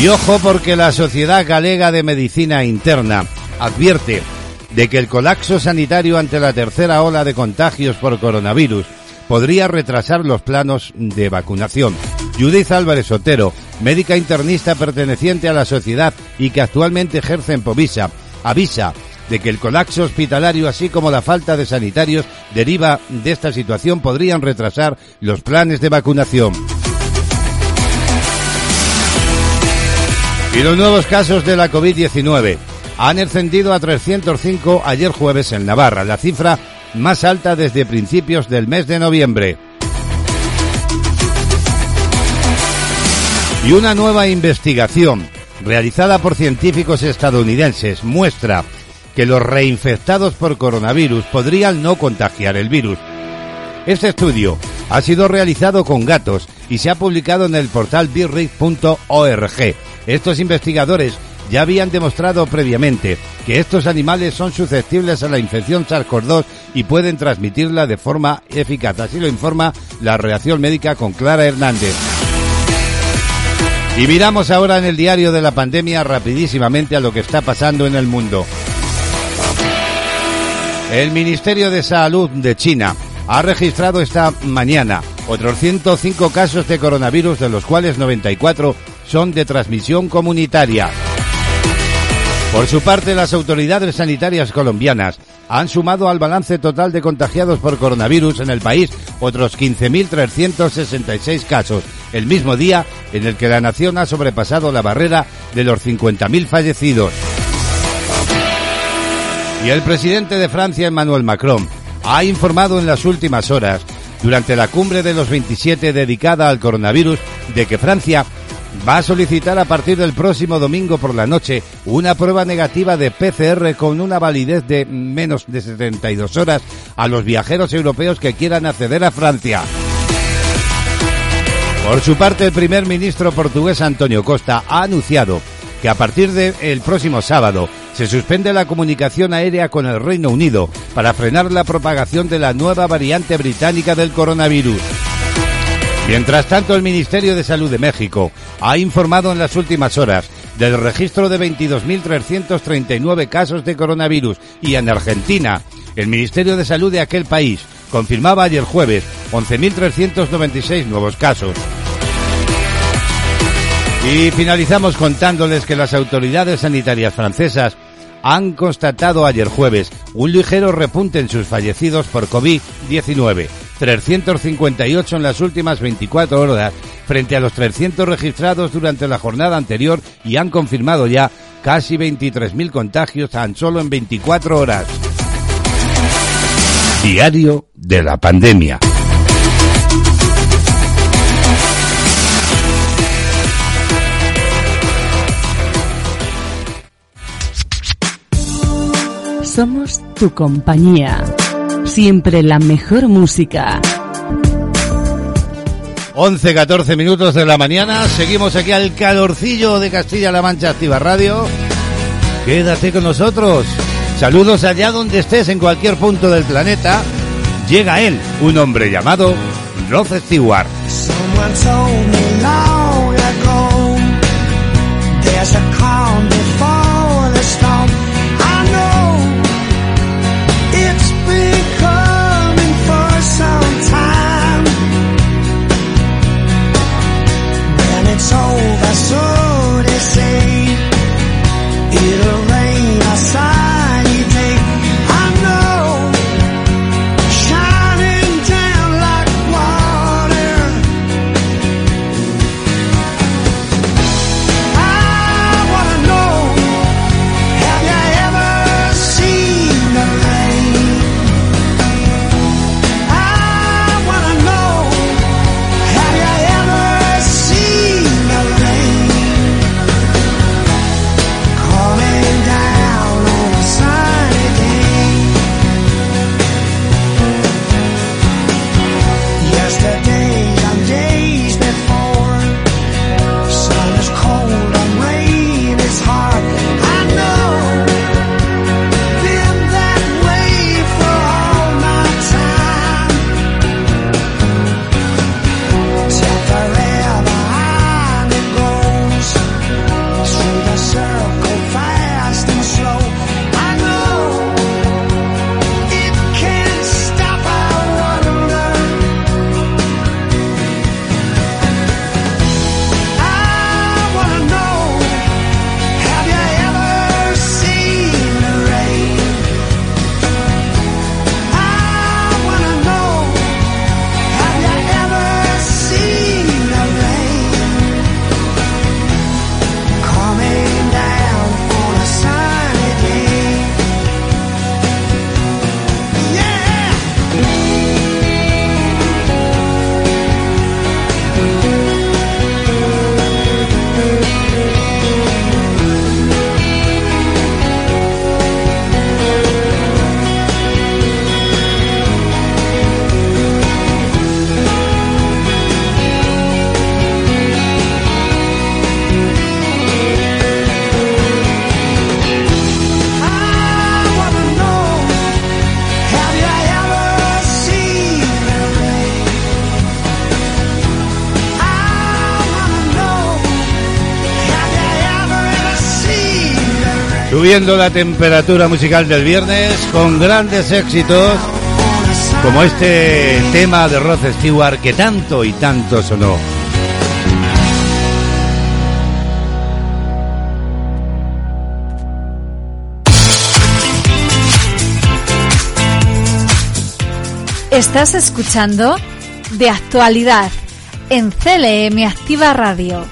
Y 0.00 0.08
ojo 0.08 0.40
porque 0.42 0.74
la 0.74 0.90
Sociedad 0.90 1.46
Galega 1.46 1.92
de 1.92 2.02
Medicina 2.02 2.64
Interna 2.64 3.24
advierte 3.60 4.20
de 4.74 4.88
que 4.88 4.98
el 4.98 5.06
colapso 5.06 5.60
sanitario 5.60 6.18
ante 6.18 6.40
la 6.40 6.52
tercera 6.52 7.04
ola 7.04 7.22
de 7.22 7.34
contagios 7.34 7.94
por 7.94 8.18
coronavirus 8.18 8.84
podría 9.28 9.68
retrasar 9.68 10.26
los 10.26 10.42
planos 10.42 10.92
de 10.96 11.28
vacunación. 11.28 11.94
Judith 12.38 12.70
Álvarez 12.70 13.10
Otero, 13.10 13.52
médica 13.80 14.16
internista 14.16 14.74
perteneciente 14.74 15.48
a 15.48 15.52
la 15.52 15.64
sociedad 15.64 16.12
y 16.38 16.50
que 16.50 16.60
actualmente 16.60 17.18
ejerce 17.18 17.54
en 17.54 17.62
Povisa, 17.62 18.10
avisa 18.44 18.92
de 19.30 19.38
que 19.38 19.48
el 19.48 19.58
colapso 19.58 20.04
hospitalario 20.04 20.68
así 20.68 20.88
como 20.88 21.10
la 21.10 21.22
falta 21.22 21.56
de 21.56 21.66
sanitarios 21.66 22.26
deriva 22.54 23.00
de 23.08 23.32
esta 23.32 23.52
situación 23.52 24.00
podrían 24.00 24.42
retrasar 24.42 24.96
los 25.20 25.40
planes 25.40 25.80
de 25.80 25.88
vacunación. 25.88 26.52
Y 30.54 30.62
los 30.62 30.76
nuevos 30.76 31.06
casos 31.06 31.44
de 31.44 31.56
la 31.56 31.70
COVID-19 31.70 32.56
han 32.98 33.18
ascendido 33.18 33.74
a 33.74 33.80
305 33.80 34.82
ayer 34.84 35.10
jueves 35.10 35.52
en 35.52 35.66
Navarra, 35.66 36.04
la 36.04 36.16
cifra 36.16 36.58
más 36.94 37.24
alta 37.24 37.56
desde 37.56 37.84
principios 37.84 38.48
del 38.48 38.66
mes 38.66 38.86
de 38.86 38.98
noviembre. 38.98 39.65
Y 43.66 43.72
una 43.72 43.96
nueva 43.96 44.28
investigación 44.28 45.28
realizada 45.64 46.20
por 46.20 46.36
científicos 46.36 47.02
estadounidenses 47.02 48.04
muestra 48.04 48.62
que 49.16 49.26
los 49.26 49.42
reinfectados 49.42 50.34
por 50.34 50.56
coronavirus 50.56 51.24
podrían 51.24 51.82
no 51.82 51.96
contagiar 51.96 52.56
el 52.56 52.68
virus. 52.68 52.96
Este 53.84 54.10
estudio 54.10 54.56
ha 54.88 55.02
sido 55.02 55.26
realizado 55.26 55.84
con 55.84 56.04
gatos 56.04 56.48
y 56.70 56.78
se 56.78 56.90
ha 56.90 56.94
publicado 56.94 57.46
en 57.46 57.56
el 57.56 57.66
portal 57.66 58.06
birrig.org. 58.06 59.74
Estos 60.06 60.38
investigadores 60.38 61.14
ya 61.50 61.62
habían 61.62 61.90
demostrado 61.90 62.46
previamente 62.46 63.18
que 63.46 63.58
estos 63.58 63.88
animales 63.88 64.34
son 64.34 64.52
susceptibles 64.52 65.24
a 65.24 65.28
la 65.28 65.40
infección 65.40 65.84
SARS-CoV-2 65.84 66.44
y 66.74 66.84
pueden 66.84 67.16
transmitirla 67.16 67.88
de 67.88 67.96
forma 67.96 68.44
eficaz. 68.48 69.00
Así 69.00 69.18
lo 69.18 69.26
informa 69.26 69.72
la 70.00 70.16
reacción 70.16 70.60
médica 70.60 70.94
con 70.94 71.12
Clara 71.12 71.46
Hernández. 71.46 72.15
Y 73.98 74.06
miramos 74.06 74.50
ahora 74.50 74.76
en 74.76 74.84
el 74.84 74.96
diario 74.96 75.32
de 75.32 75.40
la 75.40 75.52
pandemia 75.52 76.04
rapidísimamente 76.04 76.96
a 76.96 77.00
lo 77.00 77.12
que 77.12 77.20
está 77.20 77.40
pasando 77.40 77.86
en 77.86 77.94
el 77.94 78.06
mundo. 78.06 78.44
El 80.92 81.12
Ministerio 81.12 81.70
de 81.70 81.82
Salud 81.82 82.28
de 82.28 82.54
China 82.56 82.94
ha 83.26 83.40
registrado 83.40 84.02
esta 84.02 84.32
mañana 84.42 85.02
otros 85.28 85.58
105 85.58 86.30
casos 86.30 86.68
de 86.68 86.78
coronavirus, 86.78 87.40
de 87.40 87.48
los 87.48 87.64
cuales 87.64 87.98
94 87.98 88.76
son 89.06 89.32
de 89.32 89.44
transmisión 89.44 90.08
comunitaria. 90.08 90.90
Por 92.52 92.66
su 92.66 92.80
parte, 92.80 93.14
las 93.14 93.32
autoridades 93.32 93.96
sanitarias 93.96 94.52
colombianas 94.52 95.18
han 95.48 95.68
sumado 95.68 96.08
al 96.08 96.18
balance 96.18 96.58
total 96.58 96.92
de 96.92 97.00
contagiados 97.00 97.58
por 97.58 97.78
coronavirus 97.78 98.40
en 98.40 98.50
el 98.50 98.60
país 98.60 98.90
otros 99.20 99.58
15.366 99.58 101.44
casos, 101.44 101.84
el 102.12 102.26
mismo 102.26 102.56
día 102.56 102.84
en 103.12 103.26
el 103.26 103.36
que 103.36 103.48
la 103.48 103.60
nación 103.60 103.98
ha 103.98 104.06
sobrepasado 104.06 104.72
la 104.72 104.82
barrera 104.82 105.26
de 105.54 105.64
los 105.64 105.84
50.000 105.84 106.46
fallecidos. 106.46 107.12
Y 109.64 109.70
el 109.70 109.82
presidente 109.82 110.36
de 110.36 110.48
Francia, 110.48 110.86
Emmanuel 110.86 111.24
Macron, 111.24 111.68
ha 112.04 112.22
informado 112.24 112.78
en 112.78 112.86
las 112.86 113.04
últimas 113.04 113.50
horas, 113.50 113.82
durante 114.22 114.54
la 114.54 114.68
cumbre 114.68 115.02
de 115.02 115.14
los 115.14 115.28
27 115.28 115.92
dedicada 115.92 116.48
al 116.48 116.60
coronavirus, 116.60 117.18
de 117.54 117.66
que 117.66 117.78
Francia 117.78 118.24
va 118.86 118.98
a 118.98 119.02
solicitar 119.02 119.58
a 119.58 119.64
partir 119.64 119.96
del 119.98 120.12
próximo 120.12 120.58
domingo 120.58 120.98
por 120.98 121.14
la 121.14 121.26
noche 121.26 121.62
una 121.84 122.14
prueba 122.14 122.44
negativa 122.44 122.96
de 122.96 123.10
PCR 123.10 123.74
con 123.76 124.00
una 124.00 124.18
validez 124.18 124.66
de 124.66 124.84
menos 124.84 125.44
de 125.46 125.60
72 125.60 126.36
horas 126.36 126.62
a 126.96 127.08
los 127.08 127.24
viajeros 127.24 127.72
europeos 127.72 128.18
que 128.18 128.34
quieran 128.34 128.66
acceder 128.66 129.04
a 129.04 129.10
Francia. 129.10 129.62
Por 131.88 132.00
su 132.00 132.16
parte, 132.16 132.44
el 132.44 132.52
primer 132.52 132.86
ministro 132.86 133.30
portugués 133.30 133.80
Antonio 133.80 134.24
Costa 134.24 134.64
ha 134.68 134.82
anunciado 134.82 135.40
que 135.80 135.88
a 135.88 135.94
partir 135.94 136.32
del 136.32 136.80
próximo 136.80 137.22
sábado 137.22 137.68
se 137.94 138.06
suspende 138.06 138.52
la 138.52 138.66
comunicación 138.66 139.32
aérea 139.32 139.68
con 139.68 139.86
el 139.86 140.00
Reino 140.00 140.30
Unido 140.30 140.68
para 140.94 141.14
frenar 141.14 141.52
la 141.52 141.64
propagación 141.64 142.28
de 142.28 142.38
la 142.38 142.52
nueva 142.52 142.86
variante 142.86 143.36
británica 143.36 143.94
del 143.94 144.10
coronavirus. 144.10 144.80
Mientras 146.08 146.46
tanto, 146.46 146.76
el 146.76 146.82
Ministerio 146.82 147.34
de 147.34 147.42
Salud 147.42 147.68
de 147.68 147.78
México 147.78 148.30
ha 148.60 148.78
informado 148.78 149.32
en 149.32 149.38
las 149.38 149.56
últimas 149.56 149.98
horas 149.98 150.28
del 150.56 150.78
registro 150.78 151.28
de 151.28 151.38
22.339 151.38 153.28
casos 153.28 153.64
de 153.64 153.76
coronavirus 153.76 154.38
y 154.62 154.76
en 154.76 154.88
Argentina, 154.88 155.62
el 155.96 156.06
Ministerio 156.06 156.56
de 156.56 156.64
Salud 156.64 156.92
de 156.92 157.00
aquel 157.00 157.24
país 157.24 157.60
confirmaba 157.90 158.44
ayer 158.44 158.62
jueves 158.62 159.04
11.396 159.32 160.86
nuevos 160.86 161.16
casos. 161.16 161.56
Y 164.08 164.30
finalizamos 164.30 164.96
contándoles 164.96 165.66
que 165.66 165.74
las 165.74 165.92
autoridades 165.92 166.60
sanitarias 166.60 167.14
francesas 167.14 167.76
han 168.22 168.52
constatado 168.52 169.26
ayer 169.26 169.48
jueves 169.48 169.90
un 170.14 170.30
ligero 170.30 170.70
repunte 170.70 171.18
en 171.18 171.28
sus 171.28 171.48
fallecidos 171.48 172.06
por 172.06 172.28
COVID-19, 172.28 173.48
358 173.78 175.16
en 175.16 175.22
las 175.22 175.40
últimas 175.40 175.80
24 175.80 176.40
horas 176.40 176.72
frente 177.06 177.36
a 177.36 177.40
los 177.40 177.52
300 177.52 178.08
registrados 178.08 178.72
durante 178.72 179.08
la 179.08 179.18
jornada 179.18 179.56
anterior 179.56 180.00
y 180.24 180.36
han 180.36 180.50
confirmado 180.50 181.06
ya 181.06 181.30
casi 181.62 181.96
23.000 181.96 182.70
contagios 182.70 183.30
tan 183.30 183.54
solo 183.54 183.80
en 183.80 183.90
24 183.90 184.58
horas. 184.58 184.86
Diario 187.02 187.68
de 187.74 188.02
la 188.02 188.16
pandemia. 188.16 188.78
Somos 199.42 200.00
tu 200.16 200.34
compañía. 200.34 201.24
Siempre 201.96 202.42
la 202.42 202.58
mejor 202.58 203.08
música. 203.08 203.80
11, 206.14 206.54
14 206.54 206.94
minutos 206.94 207.32
de 207.32 207.46
la 207.46 207.56
mañana. 207.56 208.06
Seguimos 208.06 208.54
aquí 208.54 208.70
al 208.70 208.94
calorcillo 208.94 209.80
de 209.80 209.90
Castilla-La 209.90 210.42
Mancha 210.42 210.68
Activa 210.68 210.98
Radio. 210.98 211.46
Quédate 212.44 212.92
con 212.92 213.02
nosotros. 213.02 213.64
Saludos 214.20 214.64
allá 214.64 214.92
donde 214.92 215.20
estés, 215.20 215.48
en 215.48 215.58
cualquier 215.58 215.96
punto 215.96 216.30
del 216.30 216.44
planeta. 216.44 217.00
Llega 217.66 218.02
él, 218.02 218.20
un 218.42 218.58
hombre 218.58 218.90
llamado 218.90 219.34
Rod 219.88 220.18
Stewart. 220.18 220.66
Subiendo 377.46 377.76
la 377.76 377.90
temperatura 377.90 378.66
musical 378.66 379.06
del 379.06 379.22
viernes 379.22 379.72
con 379.92 380.18
grandes 380.18 380.72
éxitos 380.72 381.38
como 382.42 382.64
este 382.64 383.40
tema 383.52 383.86
de 383.88 384.00
Rod 384.00 384.18
Stewart 384.40 384.80
que 384.80 384.92
tanto 384.92 385.44
y 385.44 385.52
tanto 385.52 386.02
sonó. 386.02 386.36
Estás 397.70 398.16
escuchando 398.16 398.96
De 399.52 399.70
Actualidad 399.70 400.50
en 401.10 401.30
CLM 401.30 402.08
Activa 402.08 402.54
Radio. 402.54 403.06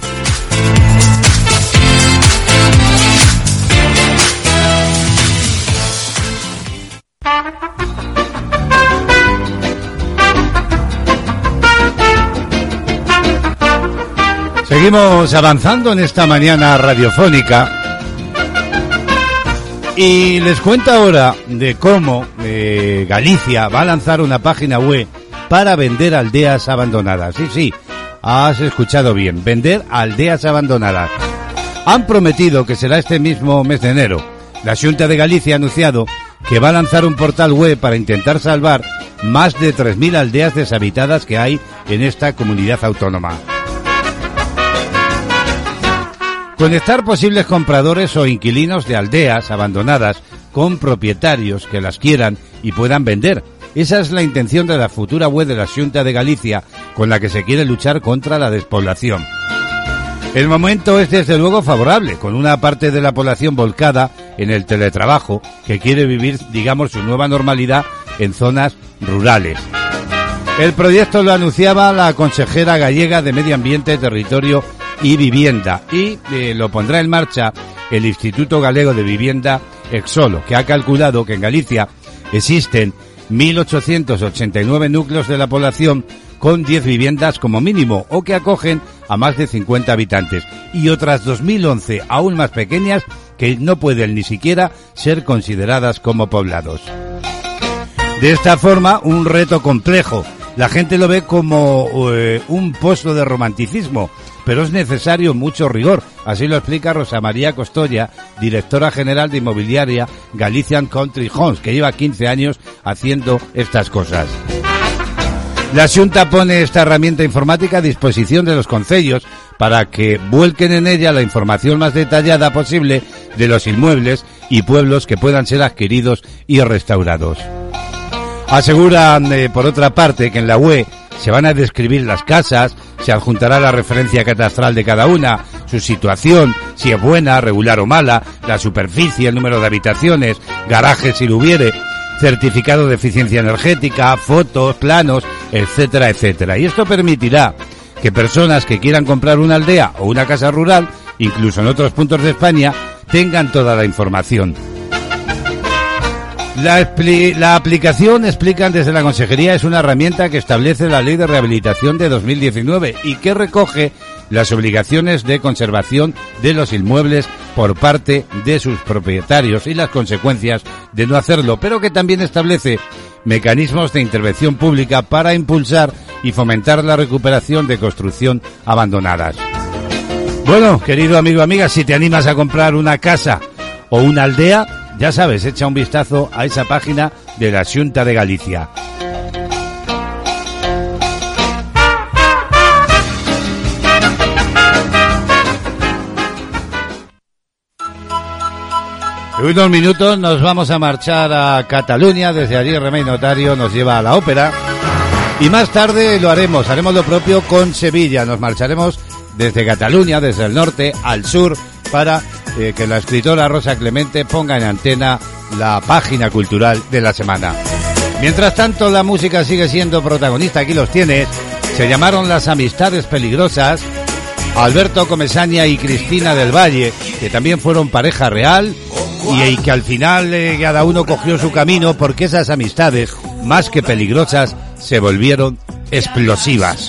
Seguimos 14.75 15.33
avanzando 15.35 15.93
en 15.93 16.01
esta 16.01 16.27
mañana 16.27 16.77
radiofónica 16.77 18.03
y 19.95 20.41
les 20.41 20.59
cuento 20.59 20.91
ahora 20.91 21.37
de 21.47 21.77
cómo 21.77 22.27
eh, 22.43 23.07
Galicia 23.09 23.69
va 23.69 23.83
a 23.83 23.85
lanzar 23.85 24.21
una 24.21 24.41
página 24.41 24.81
web 24.81 25.07
para 25.49 25.77
vender 25.77 26.17
aldeas 26.17 26.69
abandonadas. 26.69 27.37
Sí, 27.37 27.47
sí, 27.53 27.75
has 28.21 28.59
escuchado 28.59 29.15
bien, 29.15 29.45
vender 29.45 29.85
aldeas 29.91 30.45
abandonadas. 30.45 31.09
Han 31.87 32.05
prometido 32.09 32.67
que 32.67 32.75
será 32.75 32.99
este 32.99 33.21
mismo 33.21 33.63
mes 33.63 33.81
de 33.81 33.91
enero. 33.91 34.25
La 34.65 34.75
Junta 34.75 35.07
de 35.07 35.17
Galicia 35.17 35.55
ha 35.55 35.57
anunciado 35.57 36.05
que 36.49 36.59
va 36.59 36.71
a 36.71 36.73
lanzar 36.73 37.05
un 37.05 37.15
portal 37.15 37.53
web 37.53 37.79
para 37.79 37.95
intentar 37.95 38.41
salvar 38.41 38.83
más 39.23 39.57
de 39.61 39.73
3.000 39.73 40.17
aldeas 40.17 40.57
deshabitadas 40.57 41.27
que 41.27 41.39
hay 41.39 41.61
en 41.89 42.03
esta 42.03 42.33
comunidad 42.33 42.85
autónoma. 42.85 43.39
Conectar 46.59 47.05
posibles 47.05 47.47
compradores 47.47 48.17
o 48.17 48.27
inquilinos 48.27 48.87
de 48.87 48.97
aldeas 48.97 49.51
abandonadas 49.51 50.23
con 50.53 50.79
propietarios 50.79 51.67
que 51.67 51.81
las 51.81 51.99
quieran 51.99 52.39
y 52.63 52.73
puedan 52.73 53.05
vender. 53.05 53.43
Esa 53.75 53.99
es 53.99 54.13
la 54.13 54.23
intención 54.23 54.67
de 54.67 54.79
la 54.79 54.89
futura 54.89 55.27
web 55.27 55.49
de 55.49 55.57
la 55.57 55.67
Junta 55.67 56.05
de 56.05 56.13
Galicia 56.13 56.63
con 56.95 57.09
la 57.09 57.19
que 57.19 57.29
se 57.29 57.43
quiere 57.43 57.65
luchar 57.65 58.01
contra 58.01 58.39
la 58.39 58.51
despoblación. 58.51 59.27
El 60.35 60.49
momento 60.49 61.01
es 61.01 61.11
desde 61.11 61.39
luego 61.39 61.63
favorable, 61.63 62.17
con 62.17 62.35
una 62.35 62.61
parte 62.61 62.91
de 62.91 63.01
la 63.01 63.13
población 63.13 63.57
volcada 63.57 64.11
en 64.37 64.51
el 64.51 64.65
teletrabajo 64.65 65.43
que 65.67 65.79
quiere 65.79 66.07
vivir, 66.07 66.39
digamos, 66.51 66.93
su 66.93 67.03
nueva 67.03 67.29
normalidad 67.29 67.85
en 68.19 68.33
zonas 68.33 68.77
rurales. 69.01 69.59
El 70.59 70.73
proyecto 70.73 71.25
lo 71.25 71.33
anunciaba 71.33 71.93
la 71.93 72.13
consejera 72.15 72.79
gallega 72.79 73.23
de 73.23 73.33
Medio 73.33 73.57
Ambiente, 73.57 73.99
Territorio 73.99 74.65
y 75.03 75.17
Vivienda 75.17 75.83
y 75.93 76.19
eh, 76.33 76.55
lo 76.55 76.71
pondrá 76.71 77.01
en 77.01 77.11
marcha 77.11 77.53
el 77.91 78.07
Instituto 78.07 78.61
Galego 78.61 78.95
de 78.95 79.03
Vivienda 79.03 79.61
Exolo, 79.91 80.45
que 80.47 80.57
ha 80.57 80.65
calculado 80.65 81.25
que 81.25 81.35
en 81.35 81.41
Galicia 81.41 81.89
existen 82.33 82.93
1.889 83.31 84.91
núcleos 84.91 85.29
de 85.29 85.39
la 85.39 85.47
población 85.47 86.05
con 86.39 86.63
10 86.63 86.85
viviendas 86.85 87.39
como 87.39 87.61
mínimo 87.61 88.07
o 88.11 88.23
que 88.23 88.35
acogen 88.35 88.81
a 89.09 89.17
más 89.17 89.37
de 89.37 89.47
50 89.47 89.93
habitantes 89.93 90.45
y 90.73 90.89
otras 90.89 91.27
2.011 91.27 92.05
aún 92.09 92.37
más 92.37 92.51
pequeñas 92.51 93.03
que 93.39 93.57
no 93.57 93.79
pueden 93.79 94.15
ni 94.15 94.23
siquiera 94.23 94.73
ser 94.95 95.25
consideradas 95.25 96.01
como 96.01 96.29
poblados. 96.29 96.83
De 98.21 98.33
esta 98.33 98.57
forma, 98.57 99.01
un 99.03 99.25
reto 99.25 99.61
complejo. 99.63 100.25
La 100.57 100.69
gente 100.69 100.99
lo 100.99 101.09
ve 101.09 101.23
como 101.23 101.89
eh, 102.13 102.41
un 102.49 102.73
pozo 102.73 103.13
de 103.13 103.25
romanticismo, 103.25 104.09
pero 104.45 104.63
es 104.63 104.71
necesario 104.71 105.35
mucho 105.35 105.69
rigor. 105.69 106.03
Así 106.25 106.47
lo 106.47 106.57
explica 106.57 106.93
Rosa 106.93 107.21
María 107.21 107.55
Costoya, 107.55 108.11
directora 108.41 108.91
general 108.91 109.31
de 109.31 109.39
inmobiliaria 109.39 110.09
Galician 110.33 110.87
Country 110.87 111.31
Homes, 111.35 111.61
que 111.61 111.73
lleva 111.73 111.93
15 111.93 112.29
años 112.29 112.61
haciendo 112.85 113.41
estas 113.55 113.91
cosas. 113.91 114.27
La 115.75 115.89
Junta 115.89 116.31
pone 116.31 116.63
esta 116.63 116.83
herramienta 116.83 117.25
informática 117.25 117.79
a 117.79 117.83
disposición 117.83 118.45
de 118.45 118.55
los 118.55 118.69
concellos 118.69 119.27
para 119.59 119.91
que 119.91 120.21
vuelquen 120.31 120.71
en 120.71 120.87
ella 120.87 121.11
la 121.11 121.21
información 121.21 121.81
más 121.81 121.95
detallada 121.95 122.53
posible 122.53 123.03
de 123.37 123.49
los 123.49 123.67
inmuebles 123.67 124.25
y 124.51 124.63
pueblos 124.63 125.07
que 125.07 125.17
puedan 125.17 125.47
ser 125.47 125.63
adquiridos 125.63 126.23
y 126.47 126.61
restaurados. 126.61 127.39
Aseguran, 128.47 129.33
eh, 129.33 129.51
por 129.53 129.67
otra 129.67 129.95
parte, 129.95 130.31
que 130.31 130.39
en 130.39 130.47
la 130.47 130.57
web 130.57 130.87
se 131.19 131.31
van 131.31 131.47
a 131.47 131.55
describir 131.55 132.03
las 132.03 132.23
casas, 132.23 132.77
se 133.03 133.13
adjuntará 133.13 133.61
la 133.61 133.73
referencia 133.73 134.25
catastral 134.25 134.75
de 134.75 134.85
cada 134.85 135.07
una, 135.07 135.45
su 135.67 135.81
situación, 135.81 136.55
si 136.75 136.93
es 136.93 137.01
buena, 137.01 137.41
regular 137.41 137.81
o 137.81 137.87
mala, 137.87 138.23
la 138.47 138.59
superficie, 138.59 139.29
el 139.29 139.35
número 139.35 139.61
de 139.61 139.67
habitaciones, 139.67 140.41
garajes 140.69 141.17
si 141.17 141.27
lo 141.27 141.39
hubiere, 141.39 141.73
certificado 142.21 142.89
de 142.89 142.95
eficiencia 142.95 143.41
energética, 143.41 144.17
fotos, 144.17 144.77
planos, 144.77 145.25
etcétera, 145.53 146.09
etcétera. 146.09 146.59
Y 146.59 146.67
esto 146.67 146.87
permitirá 146.87 147.55
que 148.03 148.13
personas 148.13 148.67
que 148.67 148.81
quieran 148.81 149.05
comprar 149.05 149.39
una 149.39 149.57
aldea 149.57 149.93
o 149.99 150.07
una 150.07 150.27
casa 150.27 150.51
rural, 150.51 150.89
incluso 151.19 151.61
en 151.61 151.69
otros 151.69 151.93
puntos 151.93 152.23
de 152.23 152.31
España, 152.31 152.73
tengan 153.11 153.51
toda 153.51 153.75
la 153.77 153.85
información. 153.85 154.74
La, 156.57 157.57
aplicación, 157.57 158.25
explican 158.25 158.73
desde 158.73 158.93
la 158.93 159.03
Consejería, 159.03 159.55
es 159.55 159.65
una 159.65 159.81
herramienta 159.81 160.29
que 160.29 160.39
establece 160.39 160.89
la 160.89 161.03
Ley 161.03 161.17
de 161.17 161.27
Rehabilitación 161.27 161.99
de 161.99 162.09
2019 162.09 162.95
y 163.03 163.17
que 163.17 163.35
recoge 163.35 163.93
las 164.31 164.53
obligaciones 164.53 165.25
de 165.25 165.41
conservación 165.41 166.15
de 166.43 166.55
los 166.55 166.73
inmuebles 166.73 167.27
por 167.57 167.75
parte 167.75 168.25
de 168.45 168.61
sus 168.61 168.79
propietarios 168.81 169.67
y 169.67 169.75
las 169.75 169.89
consecuencias 169.89 170.63
de 170.93 171.07
no 171.09 171.17
hacerlo, 171.17 171.59
pero 171.59 171.81
que 171.81 171.91
también 171.91 172.21
establece 172.21 172.79
mecanismos 173.25 173.93
de 173.93 174.03
intervención 174.03 174.55
pública 174.55 175.03
para 175.03 175.35
impulsar 175.35 175.93
y 176.23 176.31
fomentar 176.31 176.85
la 176.85 176.97
recuperación 176.97 177.67
de 177.67 177.79
construcción 177.79 178.41
abandonadas. 178.65 179.37
Bueno, 180.47 180.81
querido 180.81 181.19
amigo 181.19 181.43
amiga, 181.43 181.69
si 181.69 181.85
te 181.85 181.95
animas 181.95 182.27
a 182.27 182.35
comprar 182.35 182.75
una 182.75 182.99
casa 182.99 183.41
o 183.91 184.01
una 184.01 184.23
aldea, 184.23 184.84
ya 184.99 185.13
sabes, 185.13 185.45
echa 185.45 185.67
un 185.67 185.75
vistazo 185.75 186.31
a 186.33 186.45
esa 186.45 186.65
página 186.65 187.13
de 187.39 187.51
la 187.51 187.65
Junta 187.65 188.05
de 188.05 188.15
Galicia. 188.15 188.69
En 199.45 199.51
unos 199.51 199.69
minutos 199.69 200.19
nos 200.19 200.41
vamos 200.41 200.71
a 200.71 200.79
marchar 200.79 201.31
a 201.33 201.67
Cataluña, 201.69 202.33
desde 202.33 202.57
allí 202.57 202.79
Remey 202.79 203.05
Notario 203.05 203.55
nos 203.57 203.75
lleva 203.75 203.99
a 203.99 204.03
la 204.03 204.17
ópera. 204.17 204.51
Y 205.39 205.51
más 205.51 205.69
tarde 205.71 206.19
lo 206.19 206.31
haremos, 206.31 206.71
haremos 206.71 206.95
lo 206.95 207.03
propio 207.03 207.43
con 207.43 207.75
Sevilla, 207.75 208.25
nos 208.25 208.41
marcharemos 208.41 208.99
desde 209.37 209.67
Cataluña, 209.67 210.21
desde 210.21 210.47
el 210.47 210.55
norte 210.55 210.93
al 211.03 211.27
sur, 211.27 211.59
para 211.93 212.23
eh, 212.59 212.73
que 212.77 212.87
la 212.87 212.99
escritora 212.99 213.49
Rosa 213.49 213.77
Clemente 213.77 214.25
ponga 214.25 214.57
en 214.57 214.65
antena 214.65 215.19
la 215.59 215.81
página 215.81 216.31
cultural 216.31 216.83
de 216.91 217.01
la 217.01 217.13
semana. 217.13 217.55
Mientras 218.21 218.55
tanto, 218.55 218.91
la 218.91 219.03
música 219.03 219.45
sigue 219.45 219.69
siendo 219.69 220.03
protagonista, 220.03 220.61
aquí 220.61 220.73
los 220.73 220.91
tienes, 220.91 221.29
se 221.77 221.89
llamaron 221.89 222.29
Las 222.29 222.49
Amistades 222.49 223.07
Peligrosas, 223.07 223.81
Alberto 224.57 225.07
Comesaña 225.09 225.67
y 225.67 225.77
Cristina 225.77 226.35
del 226.35 226.55
Valle, 226.55 226.93
que 227.21 227.29
también 227.29 227.59
fueron 227.59 227.89
pareja 227.89 228.31
real 228.31 228.75
y, 229.33 229.57
que 229.57 229.71
al 229.71 229.83
final 229.83 230.33
eh, 230.33 230.57
cada 230.61 230.85
uno 230.85 231.05
cogió 231.05 231.39
su 231.39 231.51
camino 231.51 231.95
porque 231.95 232.27
esas 232.27 232.51
amistades, 232.51 233.15
más 233.43 233.71
que 233.71 233.83
peligrosas, 233.83 234.55
se 234.79 235.01
volvieron 235.01 235.59
explosivas. 235.91 236.89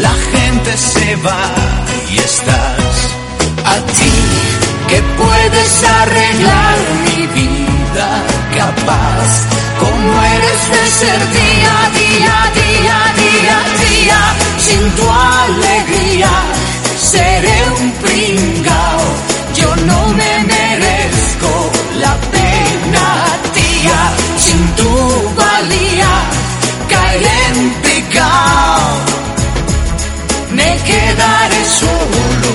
La 0.00 0.14
gente 0.32 0.76
se 0.76 1.16
va 1.16 1.42
y 2.10 2.18
estás 2.18 2.94
a 3.64 3.76
ti 3.96 4.12
que 4.88 5.02
puedes 5.22 5.84
arreglar 5.84 6.76
mi 7.04 7.26
vida 7.38 8.08
capaz 8.54 9.28
como 9.78 10.22
eres 10.36 10.62
de 10.74 10.86
ser 11.00 11.20
día 11.40 11.76
día 12.02 12.36
día 12.62 12.98
día 13.22 13.58
día 13.86 14.20
sin 14.58 14.90
tu 14.96 15.06
alegría 15.10 16.30
seré 16.98 17.58
un 17.80 17.90
pringao 18.02 19.04
yo 19.54 19.76
no 19.76 20.08
me 20.08 20.32
merezco 20.44 21.70
la 22.00 22.14
pena 22.36 23.06
tía 23.54 24.00
sin 24.36 24.62
tu 24.78 24.90
valía 25.34 26.12
caeré 26.88 27.45
solo. 31.66 32.52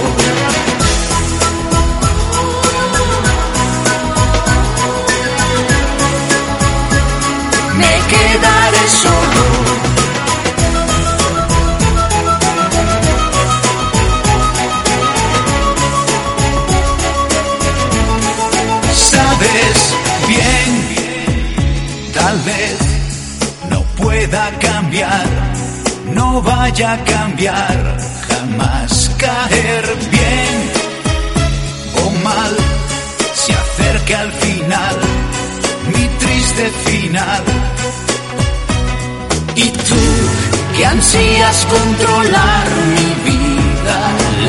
Me 7.76 7.94
quedaré 8.12 8.86
solo. 9.04 9.44
Sabes 18.94 19.78
bien, 20.28 20.70
tal 22.14 22.40
vez 22.42 22.78
no 23.70 23.82
pueda 23.98 24.52
cambiar, 24.60 25.26
no 26.14 26.42
vaya 26.42 26.94
a 26.94 27.04
cambiar 27.04 28.21
jamás 28.42 29.12
caer 29.18 29.86
bien 30.10 30.58
o 32.04 32.10
mal, 32.24 32.56
se 33.34 33.54
acerca 33.54 34.20
al 34.22 34.32
final, 34.32 34.96
mi 35.94 36.06
triste 36.22 36.72
final. 36.86 37.44
Y 39.56 39.70
tú 39.70 40.04
que 40.76 40.86
ansías 40.86 41.68
controlar 41.78 42.68
mi 42.96 43.10
vida, 43.32 44.00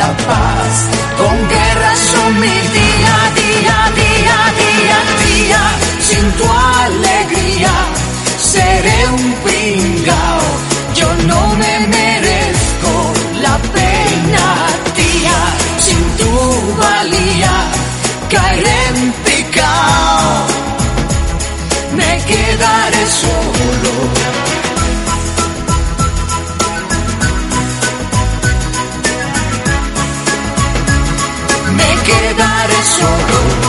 la 0.01 0.11
paz, 0.29 0.75
con 1.19 1.37
guerras 1.55 1.99
son 1.99 2.41
mi 2.41 2.57
día, 2.79 3.17
día, 3.41 3.79
día, 4.01 4.39
día, 4.63 4.99
día, 5.25 5.63
sin 6.09 6.27
tu 6.39 6.47
alegría 6.81 7.75
seré 8.53 9.07
un 9.19 9.33
pringao, 9.45 10.41
yo 10.95 11.09
no 11.27 11.55
me 11.57 11.87
merezco 11.89 12.12
caeré 18.33 18.79
en 18.89 18.99
me 21.99 22.13
quedaré 22.31 23.05
solo. 23.21 23.93
me 31.77 31.91
quedaré 32.09 32.81
solo. 32.97 33.62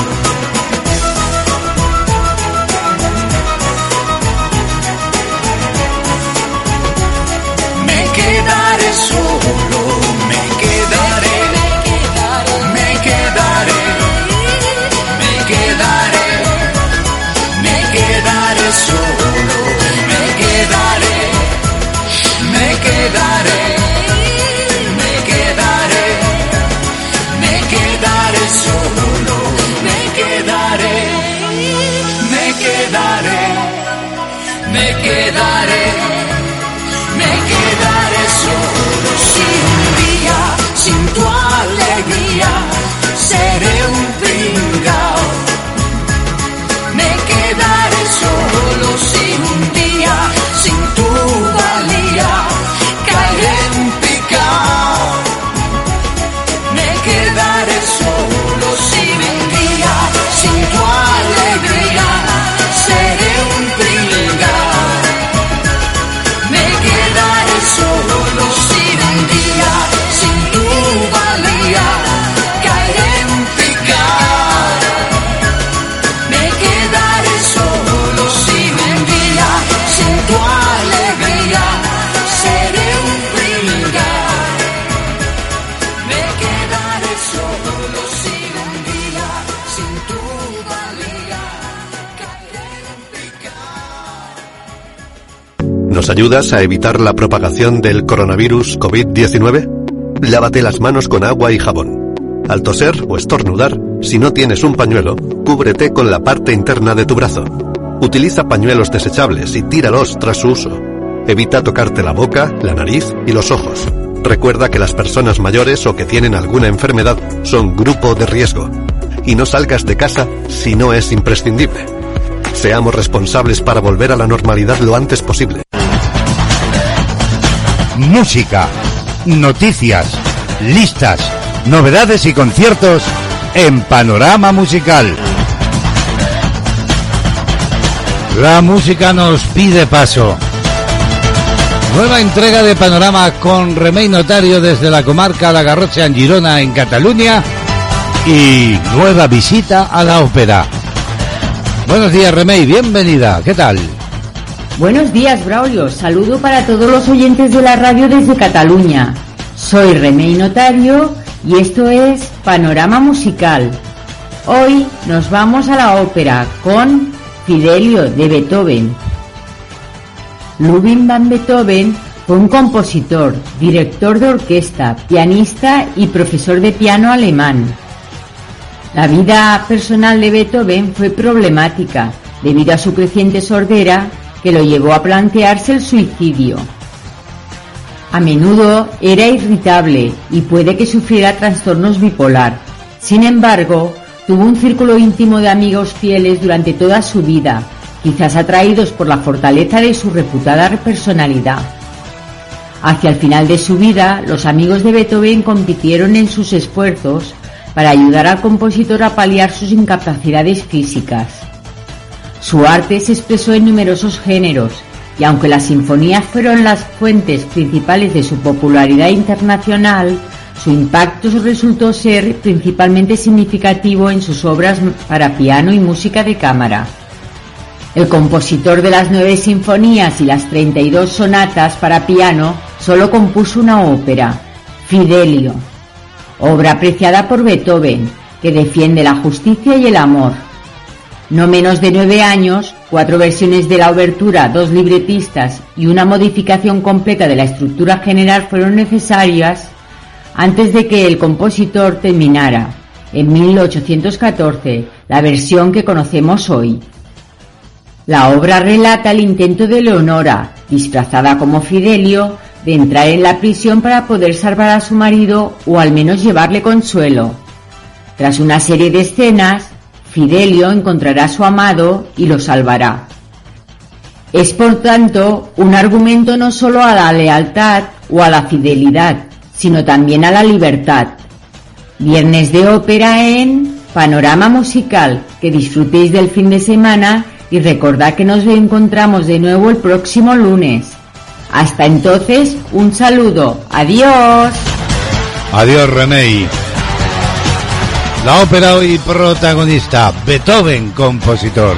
Ayudas 96.13 96.53
a 96.53 96.61
evitar 96.61 97.01
la 97.01 97.13
propagación 97.13 97.81
del 97.81 98.05
coronavirus 98.05 98.77
COVID-19? 98.77 100.21
Lávate 100.21 100.61
las 100.61 100.79
manos 100.79 101.07
con 101.07 101.23
agua 101.23 101.51
y 101.51 101.57
jabón. 101.57 102.13
Al 102.47 102.61
toser 102.61 103.03
o 103.07 103.17
estornudar, 103.17 103.79
si 104.03 104.19
no 104.19 104.31
tienes 104.31 104.63
un 104.63 104.75
pañuelo, 104.75 105.15
cúbrete 105.15 105.91
con 105.91 106.11
la 106.11 106.19
parte 106.19 106.53
interna 106.53 106.93
de 106.93 107.07
tu 107.07 107.15
brazo. 107.15 107.43
Utiliza 107.99 108.47
pañuelos 108.47 108.91
desechables 108.91 109.55
y 109.55 109.63
tíralos 109.63 110.19
tras 110.19 110.37
su 110.37 110.49
uso. 110.49 110.79
Evita 111.25 111.63
tocarte 111.63 112.03
la 112.03 112.11
boca, 112.11 112.53
la 112.61 112.75
nariz 112.75 113.11
y 113.25 113.31
los 113.31 113.49
ojos. 113.49 113.87
Recuerda 114.23 114.69
que 114.69 114.77
las 114.77 114.93
personas 114.93 115.39
mayores 115.39 115.83
o 115.87 115.95
que 115.95 116.05
tienen 116.05 116.35
alguna 116.35 116.67
enfermedad 116.67 117.17
son 117.41 117.75
grupo 117.75 118.13
de 118.13 118.27
riesgo. 118.27 118.69
Y 119.25 119.33
no 119.33 119.47
salgas 119.47 119.83
de 119.83 119.97
casa 119.97 120.27
si 120.47 120.75
no 120.75 120.93
es 120.93 121.11
imprescindible. 121.11 121.87
Seamos 122.53 122.93
responsables 122.93 123.61
para 123.61 123.81
volver 123.81 124.11
a 124.11 124.15
la 124.15 124.27
normalidad 124.27 124.77
lo 124.77 124.95
antes 124.95 125.23
posible. 125.23 125.63
Música, 127.97 128.67
noticias, 129.25 130.07
listas, 130.61 131.19
novedades 131.65 132.25
y 132.25 132.33
conciertos 132.33 133.03
en 133.53 133.81
Panorama 133.81 134.51
Musical. 134.51 135.15
La 138.39 138.61
música 138.61 139.13
nos 139.13 139.41
pide 139.41 139.85
paso. 139.85 140.35
Nueva 141.95 142.19
entrega 142.19 142.63
de 142.63 142.75
Panorama 142.75 143.31
con 143.39 143.75
Remey 143.75 144.09
Notario 144.09 144.59
desde 144.59 144.89
la 144.89 145.03
comarca 145.03 145.51
La 145.51 145.61
Garrocha 145.61 146.05
en 146.05 146.15
Girona, 146.15 146.61
en 146.61 146.71
Cataluña. 146.71 147.43
Y 148.25 148.79
nueva 148.95 149.27
visita 149.27 149.89
a 149.91 150.03
la 150.03 150.21
ópera. 150.21 150.65
Buenos 151.87 152.11
días, 152.11 152.33
Remey, 152.33 152.65
bienvenida. 152.65 153.41
¿Qué 153.43 153.53
tal? 153.53 153.77
Buenos 154.79 155.13
días, 155.13 155.45
Braulio. 155.45 155.87
Saludo 155.87 156.39
para 156.39 156.65
todos 156.65 156.89
los 156.89 157.07
oyentes 157.07 157.53
de 157.53 157.61
la 157.61 157.75
radio 157.75 158.09
desde 158.09 158.35
Cataluña. 158.35 159.13
Soy 159.55 159.93
Remey 159.93 160.33
Notario 160.33 161.13
y 161.47 161.59
esto 161.59 161.87
es 161.87 162.23
Panorama 162.43 162.99
Musical. 162.99 163.69
Hoy 164.47 164.87
nos 165.05 165.29
vamos 165.29 165.69
a 165.69 165.75
la 165.75 166.01
ópera 166.01 166.47
con 166.63 167.11
Fidelio 167.45 168.09
de 168.09 168.27
Beethoven. 168.27 168.95
Ludwig 170.57 171.05
van 171.05 171.29
Beethoven 171.29 171.95
fue 172.25 172.37
un 172.37 172.47
compositor, 172.47 173.35
director 173.59 174.17
de 174.17 174.29
orquesta, 174.29 174.95
pianista 175.07 175.85
y 175.95 176.07
profesor 176.07 176.59
de 176.59 176.71
piano 176.71 177.11
alemán. 177.11 177.63
La 178.95 179.05
vida 179.05 179.63
personal 179.67 180.19
de 180.19 180.31
Beethoven 180.31 180.95
fue 180.95 181.11
problemática 181.11 182.11
debido 182.41 182.73
a 182.73 182.77
su 182.79 182.93
creciente 182.95 183.39
sordera 183.39 184.07
que 184.43 184.51
lo 184.51 184.61
llevó 184.61 184.93
a 184.93 185.01
plantearse 185.01 185.73
el 185.73 185.81
suicidio. 185.81 186.57
A 188.11 188.19
menudo 188.19 188.89
era 189.01 189.25
irritable 189.25 190.11
y 190.29 190.41
puede 190.41 190.77
que 190.77 190.85
sufriera 190.85 191.35
trastornos 191.35 191.99
bipolar. 191.99 192.59
Sin 192.99 193.23
embargo, 193.23 193.93
tuvo 194.27 194.43
un 194.43 194.55
círculo 194.55 194.97
íntimo 194.97 195.39
de 195.39 195.49
amigos 195.49 195.93
fieles 195.93 196.41
durante 196.41 196.73
toda 196.73 197.01
su 197.01 197.23
vida, 197.23 197.63
quizás 198.03 198.35
atraídos 198.35 198.91
por 198.91 199.07
la 199.07 199.17
fortaleza 199.17 199.81
de 199.81 199.93
su 199.93 200.11
reputada 200.11 200.69
personalidad. 200.77 201.59
Hacia 202.83 203.11
el 203.11 203.15
final 203.15 203.47
de 203.47 203.57
su 203.57 203.77
vida, 203.77 204.21
los 204.27 204.45
amigos 204.45 204.83
de 204.83 204.91
Beethoven 204.91 205.41
compitieron 205.41 206.15
en 206.15 206.27
sus 206.27 206.51
esfuerzos 206.53 207.33
para 207.73 207.89
ayudar 207.89 208.27
al 208.27 208.41
compositor 208.41 209.01
a 209.01 209.15
paliar 209.15 209.51
sus 209.51 209.71
incapacidades 209.71 210.63
físicas. 210.63 211.52
Su 212.43 212.65
arte 212.65 212.99
se 212.99 213.13
expresó 213.13 213.53
en 213.53 213.63
numerosos 213.63 214.19
géneros 214.19 214.73
y 215.17 215.23
aunque 215.23 215.47
las 215.47 215.67
sinfonías 215.67 216.25
fueron 216.25 216.65
las 216.65 216.83
fuentes 216.99 217.45
principales 217.45 218.13
de 218.13 218.21
su 218.21 218.35
popularidad 218.35 219.07
internacional, 219.07 220.19
su 220.61 220.69
impacto 220.69 221.29
resultó 221.41 221.93
ser 221.93 222.35
principalmente 222.35 223.15
significativo 223.15 224.09
en 224.09 224.21
sus 224.21 224.43
obras 224.43 224.79
para 225.07 225.37
piano 225.37 225.71
y 225.71 225.79
música 225.79 226.23
de 226.23 226.35
cámara. 226.35 226.85
El 227.95 228.09
compositor 228.09 228.81
de 228.81 228.89
las 228.89 229.09
nueve 229.09 229.37
sinfonías 229.37 230.19
y 230.19 230.25
las 230.25 230.49
32 230.49 231.09
sonatas 231.09 231.75
para 231.75 232.05
piano 232.05 232.55
solo 232.77 233.09
compuso 233.09 233.61
una 233.61 233.83
ópera, 233.83 234.37
Fidelio, 234.87 235.53
obra 236.39 236.71
apreciada 236.71 237.29
por 237.29 237.41
Beethoven, 237.41 238.09
que 238.41 238.51
defiende 238.51 239.01
la 239.01 239.15
justicia 239.15 239.77
y 239.77 239.87
el 239.87 239.95
amor. 239.95 240.33
No 241.29 241.47
menos 241.47 241.81
de 241.81 241.91
nueve 241.91 242.21
años, 242.21 242.75
cuatro 242.89 243.17
versiones 243.17 243.69
de 243.69 243.77
la 243.77 243.89
obertura, 243.89 244.49
dos 244.49 244.69
libretistas 244.69 245.61
y 245.75 245.87
una 245.87 246.05
modificación 246.05 246.81
completa 246.81 247.27
de 247.27 247.35
la 247.35 247.43
estructura 247.43 247.99
general 247.99 248.47
fueron 248.49 248.75
necesarias 248.75 249.69
antes 250.35 250.73
de 250.73 250.87
que 250.87 251.07
el 251.07 251.17
compositor 251.17 251.95
terminara, 251.95 252.69
en 253.13 253.31
1814, 253.31 254.87
la 255.07 255.21
versión 255.21 255.71
que 255.71 255.85
conocemos 255.85 256.49
hoy. 256.49 256.79
La 258.05 258.29
obra 258.29 258.59
relata 258.59 259.11
el 259.11 259.21
intento 259.21 259.65
de 259.65 259.81
Leonora, 259.81 260.51
disfrazada 260.69 261.37
como 261.37 261.61
Fidelio, 261.61 262.37
de 262.65 262.73
entrar 262.75 263.07
en 263.07 263.23
la 263.23 263.39
prisión 263.39 263.81
para 263.81 264.07
poder 264.07 264.33
salvar 264.33 264.69
a 264.69 264.81
su 264.81 264.93
marido 264.93 265.53
o 265.65 265.79
al 265.79 265.91
menos 265.91 266.21
llevarle 266.21 266.61
consuelo. 266.61 267.31
Tras 268.17 268.39
una 268.39 268.59
serie 268.59 268.91
de 268.91 269.01
escenas, 269.01 269.72
Fidelio 270.13 270.71
encontrará 270.71 271.23
a 271.23 271.27
su 271.27 271.43
amado 271.43 272.07
y 272.15 272.27
lo 272.27 272.37
salvará. 272.37 273.07
Es 274.31 274.53
por 274.53 274.75
tanto 274.75 275.51
un 275.57 275.73
argumento 275.73 276.37
no 276.37 276.51
solo 276.51 276.83
a 276.83 276.93
la 276.93 277.11
lealtad 277.11 277.85
o 278.11 278.21
a 278.21 278.29
la 278.29 278.43
fidelidad, 278.43 279.25
sino 279.55 279.83
también 279.83 280.23
a 280.23 280.29
la 280.29 280.43
libertad. 280.43 281.07
Viernes 281.97 282.51
de 282.51 282.67
ópera 282.67 283.27
en 283.27 283.79
Panorama 283.91 284.49
Musical. 284.49 285.23
Que 285.41 285.49
disfrutéis 285.49 286.11
del 286.11 286.29
fin 286.29 286.51
de 286.51 286.59
semana 286.59 287.25
y 287.49 287.59
recordad 287.59 288.13
que 288.13 288.23
nos 288.23 288.45
encontramos 288.45 289.25
de 289.25 289.39
nuevo 289.39 289.71
el 289.71 289.77
próximo 289.77 290.35
lunes. 290.35 290.85
Hasta 291.51 291.85
entonces, 291.85 292.55
un 292.71 292.93
saludo. 292.93 293.61
Adiós. 293.71 294.53
Adiós, 295.51 295.89
Remey. 295.89 296.47
La 298.25 298.41
ópera 298.41 298.75
hoy 298.75 298.97
protagonista, 298.99 300.13
Beethoven, 300.25 300.91
compositor. 300.91 301.75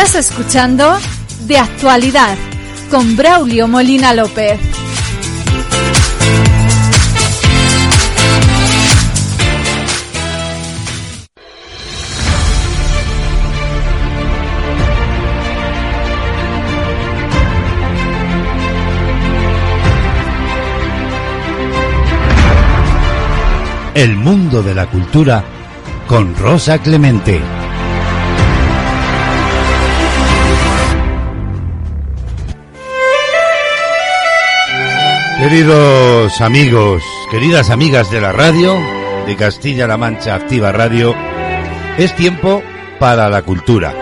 Estás 0.00 0.30
escuchando 0.30 0.96
De 1.48 1.58
Actualidad 1.58 2.38
con 2.88 3.16
Braulio 3.16 3.66
Molina 3.66 4.14
López. 4.14 4.60
El 23.94 24.14
mundo 24.14 24.62
de 24.62 24.76
la 24.76 24.86
cultura 24.86 25.42
con 26.06 26.36
Rosa 26.36 26.78
Clemente. 26.78 27.42
Queridos 35.38 36.40
amigos, 36.40 37.00
queridas 37.30 37.70
amigas 37.70 38.10
de 38.10 38.20
la 38.20 38.32
radio, 38.32 38.76
de 39.24 39.36
Castilla-La 39.36 39.96
Mancha 39.96 40.34
Activa 40.34 40.72
Radio, 40.72 41.14
es 41.96 42.12
tiempo 42.16 42.60
para 42.98 43.28
la 43.28 43.42
cultura. 43.42 43.94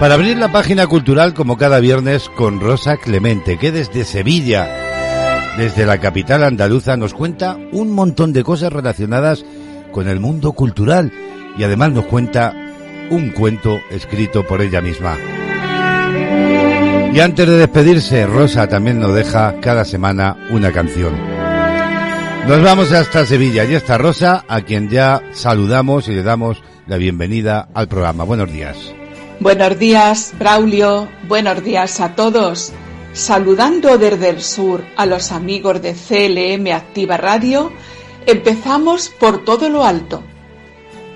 Para 0.00 0.14
abrir 0.14 0.36
la 0.36 0.50
página 0.50 0.88
cultural 0.88 1.32
como 1.32 1.56
cada 1.56 1.78
viernes 1.78 2.28
con 2.28 2.58
Rosa 2.58 2.96
Clemente, 2.96 3.56
que 3.56 3.70
desde 3.70 4.02
Sevilla, 4.02 4.68
desde 5.58 5.86
la 5.86 6.00
capital 6.00 6.42
andaluza, 6.42 6.96
nos 6.96 7.14
cuenta 7.14 7.56
un 7.70 7.92
montón 7.92 8.32
de 8.32 8.42
cosas 8.42 8.72
relacionadas 8.72 9.44
con 9.92 10.08
el 10.08 10.18
mundo 10.18 10.54
cultural 10.54 11.12
y 11.56 11.62
además 11.62 11.92
nos 11.92 12.06
cuenta 12.06 12.52
un 13.10 13.30
cuento 13.30 13.80
escrito 13.92 14.44
por 14.44 14.60
ella 14.60 14.80
misma. 14.80 15.16
Y 17.14 17.20
antes 17.20 17.46
de 17.46 17.58
despedirse, 17.58 18.26
Rosa 18.26 18.68
también 18.68 18.98
nos 18.98 19.14
deja 19.14 19.60
cada 19.60 19.84
semana 19.84 20.48
una 20.50 20.72
canción. 20.72 21.14
Nos 22.48 22.60
vamos 22.60 22.90
hasta 22.90 23.24
Sevilla 23.24 23.64
y 23.64 23.76
está 23.76 23.98
Rosa, 23.98 24.44
a 24.48 24.62
quien 24.62 24.90
ya 24.90 25.22
saludamos 25.30 26.08
y 26.08 26.10
le 26.10 26.24
damos 26.24 26.60
la 26.88 26.96
bienvenida 26.96 27.68
al 27.72 27.86
programa. 27.86 28.24
Buenos 28.24 28.52
días. 28.52 28.92
Buenos 29.38 29.78
días, 29.78 30.34
Braulio. 30.40 31.08
Buenos 31.28 31.62
días 31.62 32.00
a 32.00 32.16
todos. 32.16 32.72
Saludando 33.12 33.96
desde 33.96 34.30
el 34.30 34.42
sur 34.42 34.84
a 34.96 35.06
los 35.06 35.30
amigos 35.30 35.80
de 35.82 35.94
CLM 35.94 36.74
Activa 36.74 37.16
Radio, 37.16 37.70
empezamos 38.26 39.08
por 39.08 39.44
todo 39.44 39.68
lo 39.68 39.84
alto. 39.84 40.24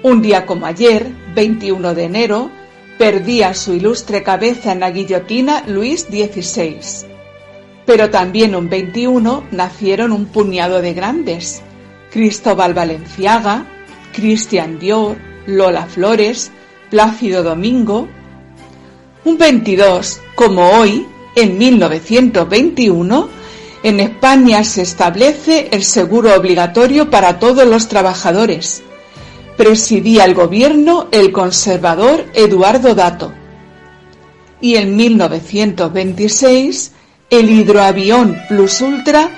Un 0.04 0.22
día 0.22 0.46
como 0.46 0.64
ayer, 0.64 1.10
21 1.34 1.92
de 1.94 2.04
enero, 2.04 2.52
perdía 2.98 3.54
su 3.54 3.74
ilustre 3.74 4.22
cabeza 4.22 4.72
en 4.72 4.80
la 4.80 4.90
guillotina 4.90 5.64
Luis 5.68 6.02
XVI. 6.10 7.06
Pero 7.86 8.10
también 8.10 8.54
un 8.54 8.68
21 8.68 9.44
nacieron 9.52 10.12
un 10.12 10.26
puñado 10.26 10.82
de 10.82 10.92
grandes. 10.92 11.62
Cristóbal 12.10 12.74
Valenciaga, 12.74 13.66
Cristian 14.12 14.78
Dior, 14.78 15.16
Lola 15.46 15.86
Flores, 15.86 16.50
Plácido 16.90 17.42
Domingo. 17.42 18.08
Un 19.24 19.38
22, 19.38 20.20
como 20.34 20.68
hoy, 20.70 21.06
en 21.36 21.56
1921, 21.56 23.28
en 23.84 24.00
España 24.00 24.64
se 24.64 24.82
establece 24.82 25.68
el 25.70 25.84
seguro 25.84 26.34
obligatorio 26.34 27.10
para 27.10 27.38
todos 27.38 27.66
los 27.66 27.88
trabajadores. 27.88 28.82
Presidía 29.58 30.24
el 30.24 30.34
gobierno 30.34 31.08
el 31.10 31.32
conservador 31.32 32.24
Eduardo 32.32 32.94
Dato. 32.94 33.32
Y 34.60 34.76
en 34.76 34.94
1926, 34.94 36.92
el 37.28 37.50
hidroavión 37.50 38.38
Plus 38.48 38.80
Ultra 38.80 39.30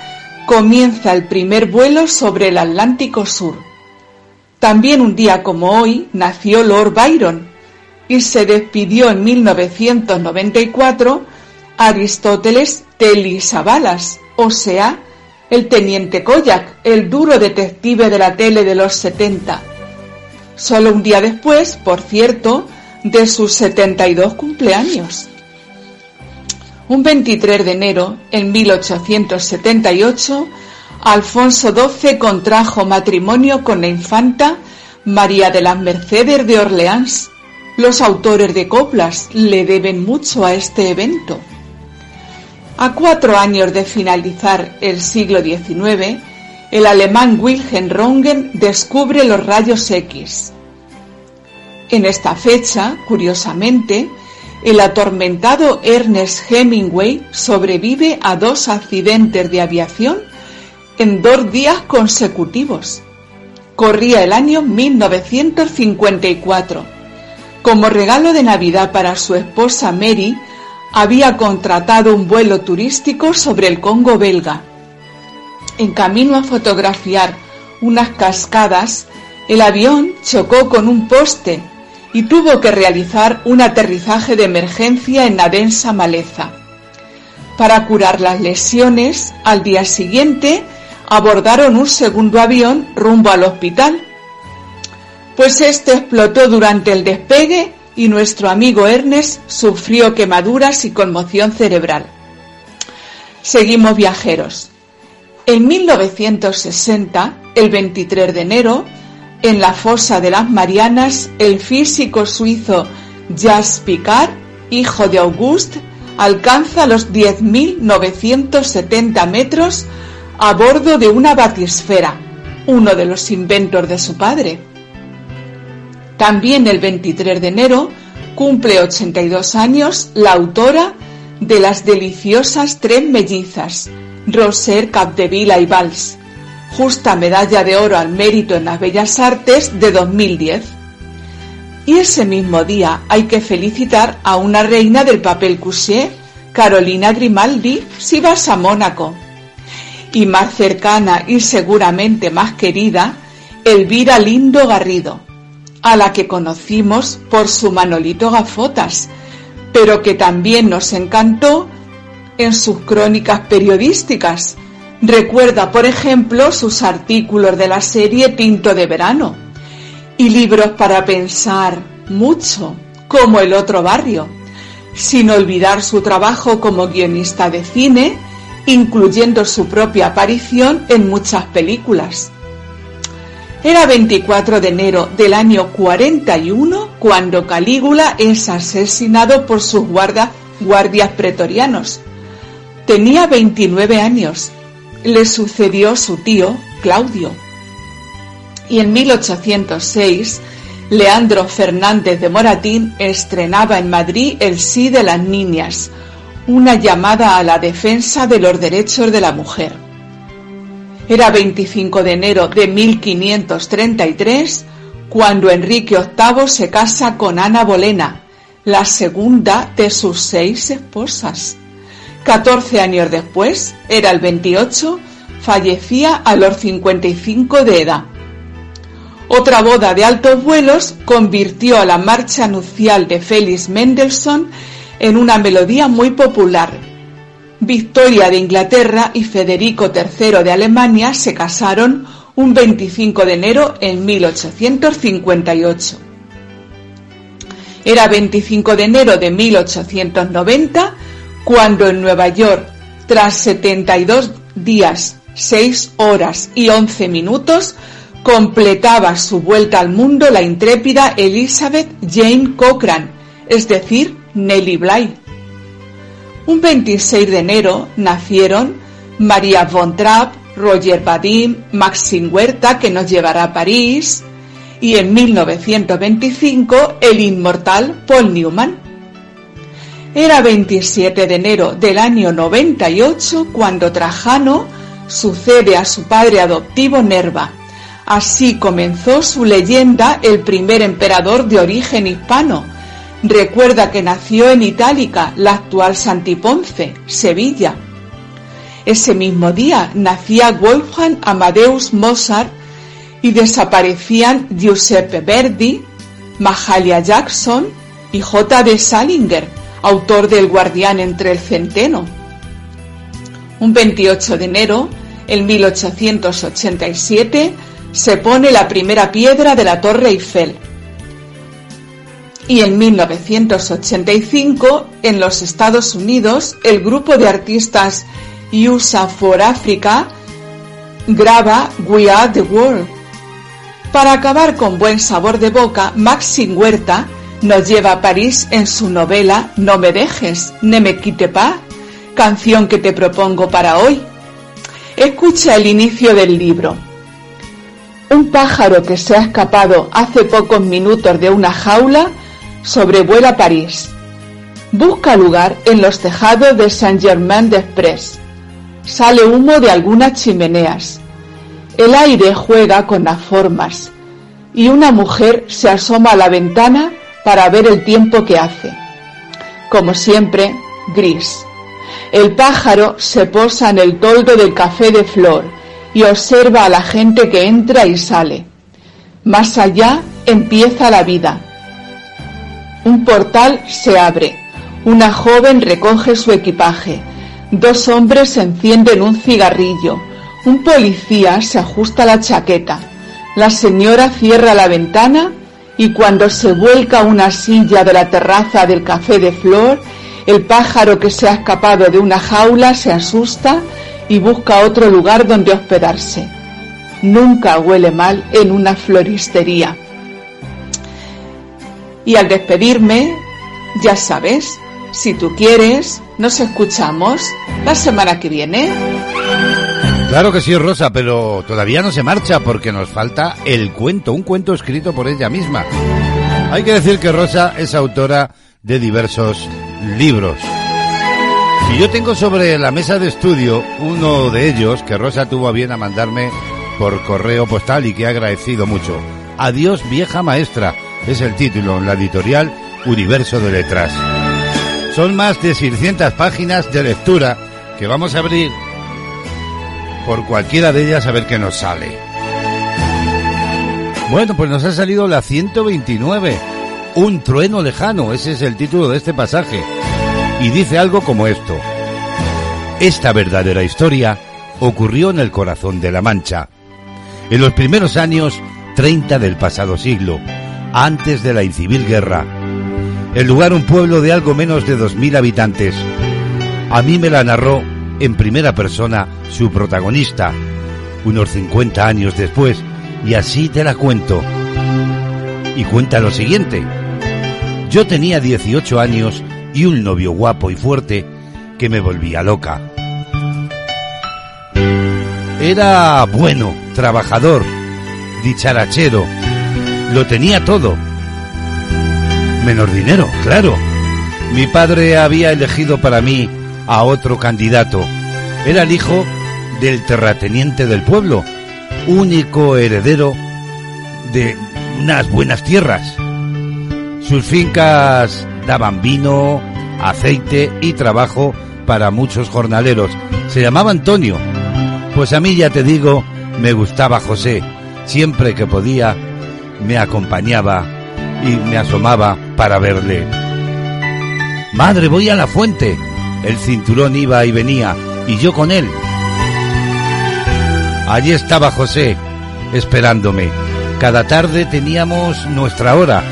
comienza 0.46 1.14
el 1.14 1.26
primer 1.26 1.70
vuelo 1.70 2.06
sobre 2.06 2.48
el 2.48 2.58
Atlántico 2.58 3.24
Sur. 3.24 3.56
También 4.58 5.00
un 5.00 5.16
día 5.16 5.42
como 5.42 5.80
hoy 5.80 6.08
nació 6.12 6.64
Lord 6.64 6.92
Byron 6.92 7.48
y 8.06 8.20
se 8.20 8.44
despidió 8.44 9.08
en 9.08 9.24
1994 9.24 11.22
Aristóteles 11.78 12.84
Telisabalas, 12.98 14.20
o 14.36 14.50
sea, 14.50 14.98
el 15.48 15.66
teniente 15.70 16.22
Koyak, 16.22 16.80
el 16.84 17.08
duro 17.08 17.38
detective 17.38 18.10
de 18.10 18.18
la 18.18 18.36
tele 18.36 18.64
de 18.64 18.74
los 18.74 18.92
70. 18.96 19.62
Solo 20.60 20.92
un 20.92 21.02
día 21.02 21.22
después, 21.22 21.78
por 21.82 22.02
cierto, 22.02 22.68
de 23.02 23.26
sus 23.26 23.54
72 23.54 24.34
cumpleaños. 24.34 25.30
Un 26.86 27.02
23 27.02 27.64
de 27.64 27.72
enero, 27.72 28.18
en 28.30 28.52
1878, 28.52 30.46
Alfonso 31.00 31.72
XII 31.74 32.18
contrajo 32.18 32.84
matrimonio 32.84 33.64
con 33.64 33.80
la 33.80 33.88
infanta 33.88 34.58
María 35.06 35.48
de 35.50 35.62
las 35.62 35.78
Mercedes 35.78 36.46
de 36.46 36.58
Orleans. 36.58 37.30
Los 37.78 38.02
autores 38.02 38.52
de 38.52 38.68
coplas 38.68 39.30
le 39.32 39.64
deben 39.64 40.04
mucho 40.04 40.44
a 40.44 40.52
este 40.52 40.90
evento. 40.90 41.40
A 42.76 42.92
cuatro 42.92 43.38
años 43.38 43.72
de 43.72 43.84
finalizar 43.84 44.76
el 44.82 45.00
siglo 45.00 45.40
XIX, 45.40 46.20
el 46.70 46.86
alemán 46.86 47.38
Wilhelm 47.40 47.88
Röntgen 47.88 48.52
descubre 48.54 49.24
los 49.24 49.44
rayos 49.44 49.90
X. 49.90 50.52
En 51.90 52.04
esta 52.04 52.36
fecha, 52.36 52.96
curiosamente, 53.08 54.08
el 54.62 54.78
atormentado 54.78 55.80
Ernest 55.82 56.48
Hemingway 56.50 57.26
sobrevive 57.32 58.20
a 58.22 58.36
dos 58.36 58.68
accidentes 58.68 59.50
de 59.50 59.60
aviación 59.60 60.18
en 60.98 61.20
dos 61.22 61.50
días 61.50 61.80
consecutivos. 61.88 63.02
Corría 63.74 64.22
el 64.22 64.32
año 64.32 64.62
1954. 64.62 66.84
Como 67.62 67.88
regalo 67.88 68.32
de 68.32 68.44
Navidad 68.44 68.92
para 68.92 69.16
su 69.16 69.34
esposa 69.34 69.90
Mary, 69.92 70.36
había 70.92 71.36
contratado 71.36 72.14
un 72.14 72.28
vuelo 72.28 72.60
turístico 72.60 73.34
sobre 73.34 73.66
el 73.66 73.80
Congo 73.80 74.16
belga. 74.18 74.62
En 75.80 75.92
camino 75.92 76.36
a 76.36 76.42
fotografiar 76.42 77.34
unas 77.80 78.10
cascadas, 78.10 79.06
el 79.48 79.62
avión 79.62 80.12
chocó 80.22 80.68
con 80.68 80.88
un 80.88 81.08
poste 81.08 81.62
y 82.12 82.24
tuvo 82.24 82.60
que 82.60 82.70
realizar 82.70 83.40
un 83.46 83.62
aterrizaje 83.62 84.36
de 84.36 84.44
emergencia 84.44 85.24
en 85.24 85.38
la 85.38 85.48
densa 85.48 85.94
maleza. 85.94 86.50
Para 87.56 87.86
curar 87.86 88.20
las 88.20 88.42
lesiones, 88.42 89.32
al 89.42 89.62
día 89.62 89.86
siguiente 89.86 90.64
abordaron 91.08 91.76
un 91.76 91.86
segundo 91.86 92.42
avión 92.42 92.86
rumbo 92.94 93.30
al 93.30 93.44
hospital. 93.44 94.02
Pues 95.34 95.62
este 95.62 95.94
explotó 95.94 96.46
durante 96.48 96.92
el 96.92 97.04
despegue 97.04 97.72
y 97.96 98.08
nuestro 98.08 98.50
amigo 98.50 98.86
Ernest 98.86 99.40
sufrió 99.46 100.14
quemaduras 100.14 100.84
y 100.84 100.90
conmoción 100.90 101.52
cerebral. 101.52 102.04
Seguimos 103.40 103.96
viajeros. 103.96 104.69
En 105.46 105.66
1960, 105.66 107.38
el 107.54 107.70
23 107.70 108.34
de 108.34 108.40
enero, 108.40 108.84
en 109.42 109.60
la 109.60 109.72
fosa 109.72 110.20
de 110.20 110.30
las 110.30 110.50
Marianas, 110.50 111.30
el 111.38 111.60
físico 111.60 112.26
suizo 112.26 112.86
Jacques 113.34 113.80
Picard, 113.84 114.30
hijo 114.70 115.08
de 115.08 115.18
Auguste, 115.18 115.80
alcanza 116.18 116.86
los 116.86 117.12
10.970 117.12 119.28
metros 119.28 119.86
a 120.38 120.54
bordo 120.54 120.98
de 120.98 121.08
una 121.08 121.34
batisfera, 121.34 122.14
uno 122.66 122.94
de 122.94 123.06
los 123.06 123.30
inventos 123.30 123.88
de 123.88 123.98
su 123.98 124.16
padre. 124.16 124.60
También 126.16 126.66
el 126.66 126.78
23 126.78 127.40
de 127.40 127.48
enero 127.48 127.90
cumple 128.34 128.80
82 128.80 129.54
años 129.54 130.10
la 130.14 130.32
autora 130.32 130.94
de 131.40 131.60
las 131.60 131.86
deliciosas 131.86 132.80
tres 132.80 133.02
mellizas, 133.02 133.90
Roser 134.26 134.90
Capdevila 134.90 135.58
y 135.58 135.66
Valls, 135.66 136.18
justa 136.76 137.16
medalla 137.16 137.64
de 137.64 137.76
oro 137.76 137.96
al 137.96 138.10
mérito 138.10 138.54
en 138.54 138.64
las 138.64 138.78
bellas 138.80 139.18
artes 139.18 139.80
de 139.80 139.92
2010. 139.92 140.62
Y 141.86 141.98
ese 141.98 142.24
mismo 142.24 142.64
día 142.64 143.00
hay 143.08 143.24
que 143.24 143.40
felicitar 143.40 144.18
a 144.22 144.36
una 144.36 144.62
reina 144.62 145.02
del 145.04 145.20
papel 145.20 145.58
couché, 145.58 146.10
Carolina 146.52 147.12
Grimaldi, 147.12 147.82
si 147.98 148.20
vas 148.20 148.48
a 148.48 148.56
Mónaco. 148.56 149.14
Y 150.12 150.26
más 150.26 150.54
cercana 150.54 151.24
y 151.26 151.40
seguramente 151.40 152.30
más 152.30 152.54
querida, 152.54 153.14
Elvira 153.64 154.18
Lindo 154.18 154.66
Garrido, 154.66 155.20
a 155.82 155.96
la 155.96 156.12
que 156.12 156.26
conocimos 156.26 157.18
por 157.30 157.48
su 157.48 157.72
Manolito 157.72 158.30
Gafotas, 158.30 159.08
pero 159.72 160.02
que 160.02 160.14
también 160.14 160.68
nos 160.68 160.92
encantó 160.92 161.68
en 162.44 162.54
sus 162.54 162.80
crónicas 162.80 163.40
periodísticas. 163.40 164.56
Recuerda, 165.02 165.70
por 165.70 165.86
ejemplo, 165.86 166.52
sus 166.52 166.82
artículos 166.82 167.56
de 167.56 167.68
la 167.68 167.80
serie 167.80 168.30
Tinto 168.30 168.74
de 168.74 168.86
Verano 168.86 169.34
y 170.16 170.28
libros 170.28 170.72
para 170.76 171.04
pensar 171.04 171.78
mucho, 172.08 172.74
como 173.08 173.40
El 173.40 173.54
otro 173.54 173.82
barrio, 173.82 174.28
sin 174.94 175.30
olvidar 175.30 175.82
su 175.82 176.02
trabajo 176.02 176.60
como 176.60 176.88
guionista 176.88 177.48
de 177.48 177.64
cine, 177.64 178.18
incluyendo 178.66 179.44
su 179.44 179.66
propia 179.66 180.08
aparición 180.08 180.84
en 180.88 181.08
muchas 181.08 181.44
películas. 181.46 182.30
Era 183.62 183.86
24 183.86 184.60
de 184.60 184.68
enero 184.68 185.08
del 185.16 185.34
año 185.34 185.72
41 185.72 186.88
cuando 186.98 187.46
Calígula 187.46 188.14
es 188.18 188.48
asesinado 188.48 189.44
por 189.46 189.60
sus 189.60 189.86
guardias 189.86 191.08
pretorianos. 191.16 192.00
Tenía 192.90 193.28
29 193.28 194.00
años. 194.00 194.50
Le 195.04 195.24
sucedió 195.24 195.94
su 195.94 196.16
tío, 196.16 196.56
Claudio. 196.82 197.30
Y 198.68 198.80
en 198.80 198.92
1806, 198.92 200.40
Leandro 200.90 201.46
Fernández 201.46 202.20
de 202.20 202.28
Moratín 202.28 202.92
estrenaba 202.98 203.78
en 203.78 203.90
Madrid 203.90 204.38
El 204.40 204.58
sí 204.58 204.88
de 204.88 205.04
las 205.04 205.20
niñas, 205.20 205.92
una 206.48 206.74
llamada 206.74 207.36
a 207.36 207.44
la 207.44 207.60
defensa 207.60 208.26
de 208.26 208.40
los 208.40 208.58
derechos 208.58 209.12
de 209.12 209.20
la 209.20 209.30
mujer. 209.30 209.72
Era 211.08 211.30
25 211.30 212.02
de 212.02 212.10
enero 212.10 212.48
de 212.48 212.66
1533 212.66 214.64
cuando 215.08 215.48
Enrique 215.48 215.96
VIII 215.96 216.48
se 216.48 216.70
casa 216.70 217.16
con 217.16 217.38
Ana 217.38 217.62
Bolena, 217.62 218.22
la 218.64 218.84
segunda 218.84 219.72
de 219.76 219.90
sus 219.90 220.20
seis 220.20 220.72
esposas. 220.72 221.56
14 222.24 222.80
años 222.80 223.10
después, 223.10 223.74
era 223.88 224.10
el 224.10 224.20
28, 224.20 225.00
fallecía 225.40 226.16
a 226.16 226.36
los 226.36 226.56
55 226.58 227.64
de 227.64 227.82
edad. 227.82 228.04
Otra 229.28 229.62
boda 229.62 229.94
de 229.94 230.04
altos 230.04 230.42
vuelos 230.42 230.96
convirtió 231.04 231.78
a 231.78 231.86
la 231.86 231.98
marcha 231.98 232.48
nupcial 232.48 233.06
de 233.06 233.20
Félix 233.20 233.68
Mendelssohn 233.68 234.50
en 234.98 235.16
una 235.16 235.38
melodía 235.38 235.88
muy 235.88 236.10
popular. 236.10 236.70
Victoria 237.60 238.28
de 238.28 238.38
Inglaterra 238.38 239.10
y 239.14 239.24
Federico 239.24 239.92
III 239.94 240.42
de 240.42 240.52
Alemania 240.52 241.14
se 241.14 241.34
casaron 241.34 242.06
un 242.34 242.54
25 242.54 243.24
de 243.24 243.34
enero 243.34 243.74
en 243.80 244.04
1858. 244.04 245.98
Era 247.84 248.08
25 248.08 248.76
de 248.76 248.84
enero 248.84 249.16
de 249.16 249.30
1890 249.30 250.94
cuando 251.44 251.88
en 251.88 252.00
Nueva 252.00 252.28
York, 252.28 252.66
tras 253.06 253.34
72 253.36 254.32
días, 254.54 255.16
6 255.34 255.92
horas 255.96 256.50
y 256.54 256.68
11 256.68 257.08
minutos, 257.08 257.74
completaba 258.22 259.16
su 259.16 259.40
vuelta 259.40 259.80
al 259.80 259.88
mundo 259.88 260.28
la 260.30 260.42
intrépida 260.42 261.14
Elizabeth 261.16 261.88
Jane 262.08 262.54
Cochrane, 262.56 263.08
es 263.48 263.66
decir, 263.68 264.16
Nellie 264.34 264.76
Bly. 264.76 265.14
Un 266.46 266.60
26 266.60 267.30
de 267.30 267.38
enero 267.38 267.88
nacieron 267.96 268.76
María 269.18 269.64
von 269.64 269.96
Trapp, 269.96 270.34
Roger 270.56 271.02
Vadim, 271.02 271.56
Maxine 271.72 272.28
Huerta, 272.28 272.78
que 272.78 272.90
nos 272.90 273.08
llevará 273.08 273.44
a 273.44 273.52
París, 273.52 274.24
y 274.80 274.96
en 274.96 275.12
1925 275.12 276.94
el 277.00 277.20
inmortal 277.20 278.04
Paul 278.06 278.32
Newman. 278.32 278.79
Era 280.14 280.40
27 280.40 281.28
de 281.28 281.34
enero 281.36 281.72
del 281.72 281.96
año 281.96 282.32
98 282.32 283.46
cuando 283.52 283.92
Trajano 283.92 284.66
sucede 285.06 285.76
a 285.76 285.84
su 285.84 286.02
padre 286.02 286.40
adoptivo 286.40 287.00
Nerva. 287.00 287.52
Así 288.06 288.56
comenzó 288.58 289.22
su 289.22 289.44
leyenda 289.44 290.18
el 290.20 290.40
primer 290.40 290.82
emperador 290.82 291.46
de 291.46 291.60
origen 291.60 292.08
hispano. 292.08 292.64
Recuerda 293.22 293.92
que 293.92 294.02
nació 294.02 294.50
en 294.50 294.62
Itálica, 294.62 295.32
la 295.36 295.52
actual 295.52 295.94
Santiponce, 295.94 296.94
Sevilla. 297.06 297.76
Ese 298.84 299.14
mismo 299.14 299.52
día 299.52 299.92
nacía 299.94 300.50
Wolfgang 300.50 301.18
Amadeus 301.22 301.92
Mozart 301.92 302.50
y 303.22 303.30
desaparecían 303.30 304.48
Giuseppe 304.58 305.20
Verdi, 305.20 305.82
Mahalia 306.40 306.98
Jackson 306.98 307.68
y 308.10 308.20
J. 308.20 308.64
D. 308.64 308.76
Salinger, 308.76 309.59
autor 309.82 310.28
del 310.28 310.48
Guardián 310.48 311.00
entre 311.00 311.32
el 311.32 311.38
Centeno. 311.38 312.04
Un 313.60 313.72
28 313.72 314.38
de 314.38 314.44
enero, 314.44 314.88
en 315.26 315.46
1887, 315.46 317.54
se 317.92 318.16
pone 318.16 318.50
la 318.50 318.68
primera 318.68 319.12
piedra 319.12 319.54
de 319.54 319.64
la 319.64 319.80
Torre 319.80 320.08
Eiffel. 320.08 320.56
Y 322.48 322.60
en 322.60 322.78
1985, 322.78 324.86
en 325.02 325.20
los 325.20 325.42
Estados 325.42 325.94
Unidos, 325.94 326.56
el 326.64 326.80
grupo 326.80 327.16
de 327.16 327.28
artistas 327.28 328.06
USA 328.52 329.06
for 329.06 329.40
Africa 329.40 330.08
graba 331.06 331.70
We 331.86 332.10
Are 332.10 332.32
the 332.32 332.42
World. 332.42 332.88
Para 333.92 334.12
acabar 334.12 334.56
con 334.56 334.78
buen 334.78 335.00
sabor 335.00 335.38
de 335.38 335.50
boca, 335.50 335.92
Maxine 335.96 336.54
Huerta 336.54 337.06
nos 337.42 337.66
lleva 337.68 337.92
a 337.92 338.00
París 338.00 338.48
en 338.50 338.66
su 338.66 338.90
novela 338.90 339.50
No 339.56 339.78
me 339.78 339.92
dejes, 339.92 340.52
ne 340.62 340.80
me 340.80 340.96
quite 340.96 341.28
pas, 341.28 341.54
canción 342.14 342.68
que 342.68 342.78
te 342.78 342.92
propongo 342.92 343.48
para 343.48 343.78
hoy. 343.78 344.00
Escucha 344.96 345.56
el 345.56 345.66
inicio 345.66 346.14
del 346.14 346.38
libro. 346.38 346.76
Un 348.10 348.30
pájaro 348.30 348.82
que 348.82 348.96
se 348.96 349.16
ha 349.16 349.22
escapado 349.22 349.88
hace 349.92 350.24
pocos 350.24 350.60
minutos 350.60 351.18
de 351.20 351.30
una 351.30 351.52
jaula 351.52 352.10
sobrevuela 352.62 353.36
París. 353.36 353.88
Busca 354.72 355.16
lugar 355.16 355.56
en 355.64 355.80
los 355.80 356.00
tejados 356.00 356.56
de 356.56 356.68
Saint-Germain-des-Prés. 356.68 358.18
Sale 358.84 359.24
humo 359.24 359.58
de 359.60 359.70
algunas 359.70 360.14
chimeneas. 360.14 361.00
El 361.76 361.94
aire 361.94 362.34
juega 362.34 362.86
con 362.86 363.04
las 363.04 363.20
formas 363.20 363.90
y 364.52 364.68
una 364.68 364.92
mujer 364.92 365.44
se 365.48 365.70
asoma 365.70 366.10
a 366.10 366.16
la 366.16 366.28
ventana 366.28 366.92
para 367.24 367.48
ver 367.48 367.66
el 367.66 367.84
tiempo 367.84 368.24
que 368.24 368.38
hace. 368.38 368.72
Como 369.68 369.94
siempre, 369.94 370.54
gris. 370.94 371.44
El 372.12 372.34
pájaro 372.34 372.96
se 372.98 373.26
posa 373.26 373.70
en 373.70 373.78
el 373.78 374.00
toldo 374.00 374.36
del 374.36 374.54
café 374.54 374.90
de 374.90 375.04
flor 375.04 375.44
y 375.94 376.02
observa 376.02 376.64
a 376.64 376.68
la 376.68 376.82
gente 376.82 377.28
que 377.28 377.46
entra 377.46 377.86
y 377.86 377.96
sale. 377.96 378.44
Más 379.24 379.58
allá 379.58 380.00
empieza 380.26 380.90
la 380.90 381.02
vida. 381.02 381.40
Un 382.84 383.04
portal 383.04 383.60
se 383.68 383.98
abre. 383.98 384.38
Una 384.84 385.12
joven 385.12 385.60
recoge 385.60 386.16
su 386.16 386.32
equipaje. 386.32 387.00
Dos 387.50 387.88
hombres 387.88 388.36
encienden 388.36 389.02
un 389.02 389.16
cigarrillo. 389.16 390.00
Un 390.46 390.64
policía 390.64 391.42
se 391.42 391.58
ajusta 391.58 392.06
la 392.06 392.18
chaqueta. 392.18 392.80
La 393.36 393.50
señora 393.50 394.08
cierra 394.08 394.54
la 394.54 394.66
ventana 394.68 395.32
y 395.80 395.94
cuando 395.94 396.28
se 396.28 396.52
vuelca 396.52 397.04
una 397.04 397.30
silla 397.30 397.84
de 397.84 397.94
la 397.94 398.10
terraza 398.10 398.66
del 398.66 398.84
café 398.84 399.18
de 399.18 399.32
flor, 399.32 399.80
el 400.26 400.42
pájaro 400.42 400.98
que 400.98 401.10
se 401.10 401.26
ha 401.26 401.32
escapado 401.32 401.88
de 401.88 401.98
una 401.98 402.18
jaula 402.18 402.74
se 402.74 402.92
asusta 402.92 403.62
y 404.06 404.18
busca 404.18 404.58
otro 404.58 404.90
lugar 404.90 405.26
donde 405.26 405.52
hospedarse. 405.52 406.28
Nunca 407.00 407.58
huele 407.60 407.90
mal 407.92 408.22
en 408.30 408.52
una 408.52 408.76
floristería. 408.76 409.74
Y 412.04 412.16
al 412.16 412.28
despedirme, 412.28 413.16
ya 413.82 413.96
sabes, 413.96 414.58
si 414.92 415.14
tú 415.14 415.34
quieres, 415.34 416.02
nos 416.18 416.40
escuchamos 416.40 417.22
la 417.64 417.74
semana 417.74 418.20
que 418.20 418.28
viene. 418.28 418.70
Claro 420.10 420.32
que 420.32 420.40
sí, 420.40 420.56
Rosa, 420.56 420.92
pero 420.92 421.44
todavía 421.46 421.82
no 421.82 421.92
se 421.92 422.02
marcha 422.02 422.40
porque 422.40 422.72
nos 422.72 422.88
falta 422.88 423.36
el 423.44 423.70
cuento, 423.70 424.12
un 424.12 424.24
cuento 424.24 424.52
escrito 424.52 424.92
por 424.92 425.06
ella 425.06 425.30
misma. 425.30 425.64
Hay 426.50 426.64
que 426.64 426.74
decir 426.74 426.98
que 426.98 427.12
Rosa 427.12 427.54
es 427.56 427.76
autora 427.76 428.34
de 428.60 428.80
diversos 428.80 429.48
libros. 429.98 430.36
Y 431.72 431.78
yo 431.78 431.88
tengo 431.90 432.16
sobre 432.16 432.58
la 432.58 432.72
mesa 432.72 432.98
de 432.98 433.06
estudio 433.06 433.62
uno 433.78 434.30
de 434.30 434.48
ellos 434.48 434.82
que 434.82 434.98
Rosa 434.98 435.28
tuvo 435.28 435.46
a 435.46 435.52
bien 435.52 435.70
a 435.70 435.76
mandarme 435.76 436.28
por 436.76 437.00
correo 437.04 437.46
postal 437.46 437.86
y 437.86 437.94
que 437.94 438.02
he 438.02 438.06
agradecido 438.08 438.66
mucho. 438.66 439.00
Adiós 439.38 439.88
vieja 439.88 440.24
maestra 440.24 440.74
es 441.06 441.20
el 441.20 441.36
título 441.36 441.78
en 441.78 441.86
la 441.86 441.92
editorial 441.92 442.52
Universo 442.84 443.38
de 443.38 443.52
Letras. 443.52 443.92
Son 444.96 445.14
más 445.14 445.40
de 445.40 445.54
600 445.54 446.14
páginas 446.14 446.72
de 446.72 446.82
lectura 446.82 447.38
que 447.78 447.86
vamos 447.86 448.16
a 448.16 448.18
abrir 448.18 448.50
por 450.10 450.26
cualquiera 450.26 450.72
de 450.72 450.88
ellas 450.88 451.06
a 451.06 451.12
ver 451.12 451.24
qué 451.28 451.38
nos 451.38 451.54
sale. 451.54 451.96
Bueno, 454.10 454.36
pues 454.36 454.50
nos 454.50 454.64
ha 454.64 454.72
salido 454.72 455.06
la 455.06 455.22
129. 455.22 456.36
Un 456.96 457.20
trueno 457.22 457.62
lejano, 457.62 458.12
ese 458.12 458.32
es 458.32 458.42
el 458.42 458.56
título 458.56 458.88
de 458.88 458.96
este 458.96 459.14
pasaje. 459.14 459.62
Y 460.40 460.48
dice 460.48 460.80
algo 460.80 461.02
como 461.02 461.28
esto. 461.28 461.56
Esta 462.80 463.12
verdadera 463.12 463.62
historia 463.62 464.18
ocurrió 464.58 465.10
en 465.10 465.20
el 465.20 465.30
corazón 465.30 465.80
de 465.80 465.92
La 465.92 466.02
Mancha, 466.02 466.48
en 467.30 467.40
los 467.40 467.52
primeros 467.52 467.96
años 467.96 468.42
30 468.74 469.20
del 469.20 469.36
pasado 469.36 469.78
siglo, 469.78 470.18
antes 470.72 471.22
de 471.22 471.34
la 471.34 471.44
incivil 471.44 471.86
guerra. 471.86 472.26
El 473.14 473.28
lugar 473.28 473.52
un 473.52 473.62
pueblo 473.62 474.00
de 474.00 474.12
algo 474.12 474.34
menos 474.34 474.66
de 474.66 474.76
2.000 474.76 475.16
habitantes. 475.16 475.76
A 476.68 476.82
mí 476.82 476.98
me 476.98 477.10
la 477.10 477.22
narró 477.22 477.62
en 478.00 478.14
primera 478.14 478.54
persona 478.54 479.06
su 479.30 479.52
protagonista, 479.52 480.32
unos 481.04 481.28
50 481.30 481.86
años 481.86 482.16
después, 482.16 482.58
y 483.06 483.14
así 483.14 483.48
te 483.50 483.62
la 483.62 483.74
cuento. 483.74 484.22
Y 485.54 485.64
cuenta 485.64 486.00
lo 486.00 486.10
siguiente. 486.10 486.64
Yo 487.70 487.86
tenía 487.86 488.18
18 488.18 488.80
años 488.80 489.22
y 489.52 489.66
un 489.66 489.84
novio 489.84 490.12
guapo 490.12 490.50
y 490.50 490.56
fuerte 490.56 491.06
que 491.58 491.68
me 491.68 491.80
volvía 491.80 492.22
loca. 492.22 492.60
Era 495.40 496.04
bueno, 496.06 496.54
trabajador, 496.74 497.42
dicharachero, 498.24 499.04
lo 499.92 500.06
tenía 500.06 500.42
todo. 500.44 500.74
Menos 502.46 502.72
dinero, 502.72 503.08
claro. 503.22 503.54
Mi 504.34 504.46
padre 504.46 504.96
había 504.96 505.32
elegido 505.32 505.78
para 505.78 506.00
mí 506.00 506.28
a 506.70 506.84
otro 506.84 507.18
candidato. 507.18 507.84
Era 508.46 508.62
el 508.62 508.70
hijo 508.70 509.04
del 509.60 509.84
terrateniente 509.86 510.66
del 510.66 510.82
pueblo, 510.82 511.24
único 511.88 512.56
heredero 512.56 513.12
de 514.12 514.36
unas 514.78 515.10
buenas 515.10 515.42
tierras. 515.42 515.96
Sus 517.02 517.24
fincas 517.24 518.24
daban 518.46 518.80
vino, 518.80 519.42
aceite 519.82 520.52
y 520.60 520.74
trabajo 520.74 521.34
para 521.66 521.90
muchos 521.90 522.28
jornaleros. 522.28 522.92
Se 523.26 523.42
llamaba 523.42 523.72
Antonio. 523.72 524.16
Pues 524.94 525.12
a 525.12 525.18
mí 525.18 525.34
ya 525.34 525.50
te 525.50 525.64
digo, 525.64 526.04
me 526.38 526.52
gustaba 526.52 527.00
José. 527.00 527.42
Siempre 527.84 528.36
que 528.36 528.46
podía, 528.46 528.96
me 529.66 529.76
acompañaba 529.76 530.64
y 531.24 531.34
me 531.48 531.58
asomaba 531.58 532.16
para 532.36 532.60
verle. 532.60 533.04
Madre, 534.52 534.86
voy 534.86 535.08
a 535.08 535.16
la 535.16 535.26
fuente. 535.26 535.76
El 536.24 536.36
cinturón 536.36 536.96
iba 536.96 537.24
y 537.24 537.32
venía, 537.32 537.74
y 538.06 538.18
yo 538.18 538.32
con 538.32 538.50
él. 538.50 538.68
Allí 540.88 541.12
estaba 541.12 541.50
José, 541.50 541.96
esperándome. 542.52 543.30
Cada 543.78 544.06
tarde 544.06 544.44
teníamos 544.44 545.26
nuestra 545.26 545.74
hora. 545.76 546.02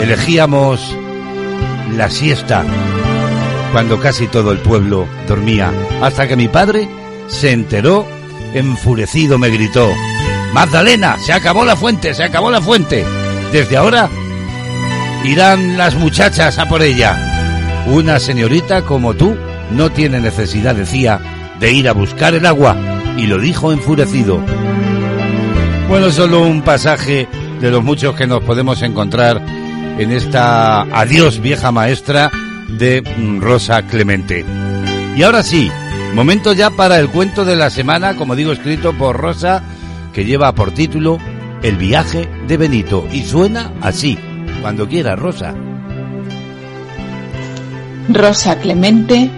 Elegíamos 0.00 0.96
la 1.96 2.10
siesta, 2.10 2.64
cuando 3.72 4.00
casi 4.00 4.26
todo 4.26 4.52
el 4.52 4.58
pueblo 4.58 5.06
dormía, 5.26 5.72
hasta 6.00 6.26
que 6.26 6.36
mi 6.36 6.48
padre 6.48 6.88
se 7.28 7.52
enteró, 7.52 8.06
enfurecido 8.54 9.38
me 9.38 9.50
gritó, 9.50 9.92
Magdalena, 10.52 11.16
se 11.18 11.32
acabó 11.32 11.64
la 11.64 11.76
fuente, 11.76 12.14
se 12.14 12.24
acabó 12.24 12.50
la 12.50 12.60
fuente. 12.60 13.04
Desde 13.52 13.76
ahora 13.76 14.08
irán 15.24 15.76
las 15.76 15.94
muchachas 15.94 16.58
a 16.58 16.66
por 16.68 16.82
ella. 16.82 17.27
Una 17.90 18.20
señorita 18.20 18.82
como 18.82 19.14
tú 19.14 19.34
no 19.70 19.90
tiene 19.90 20.20
necesidad, 20.20 20.74
decía, 20.74 21.20
de 21.58 21.72
ir 21.72 21.88
a 21.88 21.94
buscar 21.94 22.34
el 22.34 22.44
agua, 22.44 22.76
y 23.16 23.26
lo 23.26 23.38
dijo 23.38 23.72
enfurecido. 23.72 24.40
Bueno, 25.88 26.10
solo 26.10 26.42
un 26.42 26.60
pasaje 26.60 27.26
de 27.60 27.70
los 27.70 27.82
muchos 27.82 28.14
que 28.14 28.26
nos 28.26 28.42
podemos 28.44 28.82
encontrar 28.82 29.42
en 29.98 30.12
esta 30.12 30.82
Adiós 30.82 31.40
vieja 31.40 31.72
maestra 31.72 32.30
de 32.68 33.00
mm, 33.00 33.40
Rosa 33.40 33.80
Clemente. 33.82 34.44
Y 35.16 35.22
ahora 35.22 35.42
sí, 35.42 35.70
momento 36.14 36.52
ya 36.52 36.68
para 36.68 37.00
el 37.00 37.08
cuento 37.08 37.46
de 37.46 37.56
la 37.56 37.70
semana, 37.70 38.16
como 38.16 38.36
digo, 38.36 38.52
escrito 38.52 38.92
por 38.92 39.16
Rosa, 39.16 39.62
que 40.12 40.26
lleva 40.26 40.54
por 40.54 40.72
título 40.72 41.18
El 41.62 41.78
viaje 41.78 42.28
de 42.46 42.56
Benito. 42.58 43.08
Y 43.10 43.22
suena 43.22 43.72
así, 43.80 44.18
cuando 44.60 44.86
quiera, 44.86 45.16
Rosa. 45.16 45.54
Rosa 48.08 48.58
Clemente, 48.58 49.30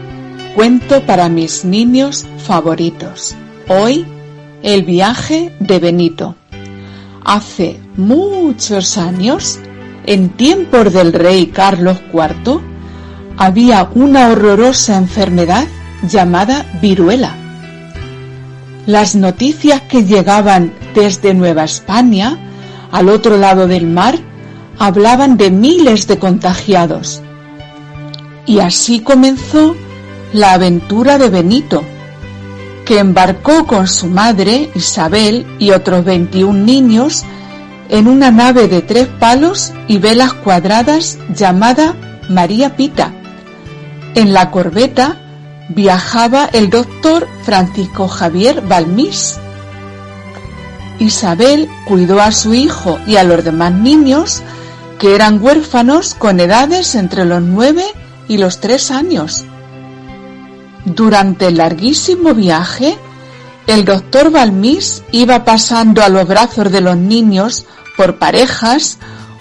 cuento 0.54 1.04
para 1.04 1.28
mis 1.28 1.64
niños 1.64 2.24
favoritos. 2.38 3.34
Hoy, 3.66 4.06
el 4.62 4.84
viaje 4.84 5.52
de 5.58 5.80
Benito. 5.80 6.36
Hace 7.24 7.80
muchos 7.96 8.96
años, 8.96 9.58
en 10.06 10.28
tiempos 10.28 10.92
del 10.92 11.12
rey 11.12 11.46
Carlos 11.46 11.98
IV, 12.12 12.60
había 13.36 13.90
una 13.96 14.28
horrorosa 14.28 14.96
enfermedad 14.96 15.66
llamada 16.08 16.64
viruela. 16.80 17.34
Las 18.86 19.16
noticias 19.16 19.80
que 19.82 20.04
llegaban 20.04 20.72
desde 20.94 21.34
Nueva 21.34 21.64
España, 21.64 22.38
al 22.92 23.08
otro 23.08 23.36
lado 23.36 23.66
del 23.66 23.88
mar, 23.88 24.16
hablaban 24.78 25.36
de 25.36 25.50
miles 25.50 26.06
de 26.06 26.20
contagiados. 26.20 27.20
Y 28.50 28.58
así 28.58 28.98
comenzó 28.98 29.76
la 30.32 30.54
aventura 30.54 31.18
de 31.18 31.30
Benito, 31.30 31.84
que 32.84 32.98
embarcó 32.98 33.64
con 33.64 33.86
su 33.86 34.08
madre 34.08 34.72
Isabel 34.74 35.46
y 35.60 35.70
otros 35.70 36.04
21 36.04 36.58
niños 36.58 37.22
en 37.90 38.08
una 38.08 38.32
nave 38.32 38.66
de 38.66 38.82
tres 38.82 39.06
palos 39.06 39.72
y 39.86 39.98
velas 39.98 40.32
cuadradas 40.32 41.16
llamada 41.32 41.94
María 42.28 42.74
Pita. 42.74 43.12
En 44.16 44.32
la 44.32 44.50
corbeta 44.50 45.16
viajaba 45.68 46.46
el 46.46 46.70
doctor 46.70 47.28
Francisco 47.44 48.08
Javier 48.08 48.62
Balmís. 48.62 49.38
Isabel 50.98 51.68
cuidó 51.84 52.20
a 52.20 52.32
su 52.32 52.52
hijo 52.52 52.98
y 53.06 53.14
a 53.14 53.22
los 53.22 53.44
demás 53.44 53.70
niños 53.70 54.42
que 54.98 55.14
eran 55.14 55.40
huérfanos 55.40 56.14
con 56.14 56.40
edades 56.40 56.96
entre 56.96 57.24
los 57.24 57.42
nueve 57.42 57.84
y 58.30 58.38
los 58.38 58.60
tres 58.60 58.92
años. 58.92 59.44
Durante 60.84 61.48
el 61.48 61.56
larguísimo 61.56 62.32
viaje, 62.32 62.96
el 63.66 63.84
doctor 63.84 64.30
Balmís 64.30 65.02
iba 65.10 65.44
pasando 65.44 66.00
a 66.00 66.08
los 66.08 66.28
brazos 66.28 66.70
de 66.70 66.80
los 66.80 66.96
niños 66.96 67.66
por 67.96 68.18
parejas 68.18 68.98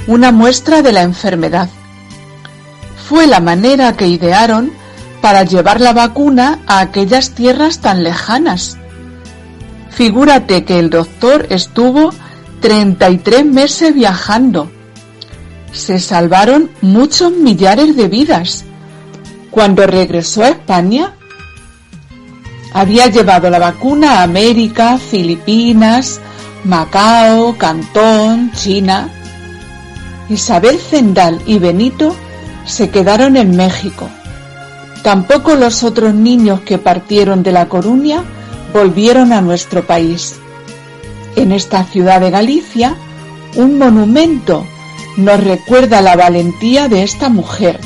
una 0.08 0.32
muestra 0.32 0.82
de 0.82 0.92
la 0.92 1.04
enfermedad. 1.04 1.70
Fue 3.08 3.28
la 3.28 3.40
manera 3.40 3.96
que 3.96 4.08
idearon 4.08 4.72
para 5.22 5.44
llevar 5.44 5.80
la 5.82 5.94
vacuna 5.94 6.60
a 6.66 6.80
aquellas 6.80 7.36
tierras 7.36 7.82
tan 7.82 8.04
lejanas. 8.04 8.78
Figúrate 9.92 10.66
que 10.66 10.80
el 10.80 10.90
doctor 10.90 11.46
estuvo 11.52 12.10
33 12.62 13.46
meses 13.46 13.94
viajando. 13.94 14.72
Se 15.74 16.00
salvaron 16.00 16.72
muchos 16.82 17.32
millares 17.32 17.96
de 17.96 18.08
vidas. 18.08 18.66
Cuando 19.52 19.88
regresó 19.88 20.44
a 20.44 20.50
España, 20.50 21.14
había 22.74 23.08
llevado 23.08 23.50
la 23.50 23.60
vacuna 23.60 24.20
a 24.20 24.24
América, 24.24 24.98
Filipinas, 24.98 26.22
Macao, 26.64 27.58
Cantón, 27.58 28.52
China. 28.54 29.10
Isabel 30.30 30.78
Zendal 30.78 31.42
y 31.48 31.58
Benito 31.58 32.16
se 32.66 32.90
quedaron 32.90 33.36
en 33.38 33.56
México. 33.56 34.08
Tampoco 35.04 35.56
los 35.56 35.84
otros 35.84 36.14
niños 36.14 36.62
que 36.62 36.78
partieron 36.78 37.42
de 37.42 37.52
La 37.52 37.68
Coruña 37.68 38.24
volvieron 38.74 39.34
a 39.34 39.42
nuestro 39.42 39.88
país. 39.88 40.36
En 41.36 41.52
esta 41.52 41.84
ciudad 41.86 42.22
de 42.22 42.30
Galicia, 42.30 42.96
un 43.56 43.80
monumento 43.80 44.66
nos 45.18 45.44
recuerda 45.44 46.02
la 46.02 46.16
valentía 46.16 46.88
de 46.88 47.04
esta 47.04 47.30
mujer, 47.30 47.80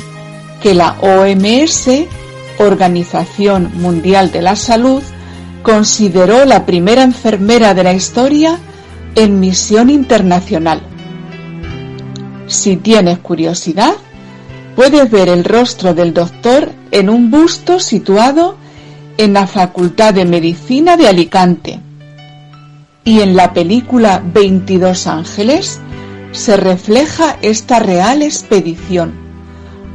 que 0.64 0.74
la 0.74 0.96
OMS, 1.02 1.90
Organización 2.56 3.70
Mundial 3.74 4.32
de 4.32 4.40
la 4.40 4.56
Salud, 4.56 5.02
consideró 5.62 6.46
la 6.46 6.64
primera 6.64 7.02
enfermera 7.02 7.74
de 7.74 7.84
la 7.84 7.92
historia 7.92 8.58
en 9.14 9.40
misión 9.40 9.90
internacional. 9.90 10.80
Si 12.46 12.78
tienes 12.78 13.18
curiosidad, 13.18 13.92
puedes 14.74 15.10
ver 15.10 15.28
el 15.28 15.44
rostro 15.44 15.92
del 15.92 16.14
doctor 16.14 16.72
en 16.92 17.10
un 17.10 17.30
busto 17.30 17.78
situado 17.78 18.56
en 19.18 19.34
la 19.34 19.46
Facultad 19.46 20.14
de 20.14 20.24
Medicina 20.24 20.96
de 20.96 21.08
Alicante. 21.08 21.80
Y 23.04 23.20
en 23.20 23.36
la 23.36 23.52
película 23.52 24.22
22 24.32 25.08
Ángeles 25.08 25.78
se 26.32 26.56
refleja 26.56 27.36
esta 27.42 27.80
real 27.80 28.22
expedición. 28.22 29.23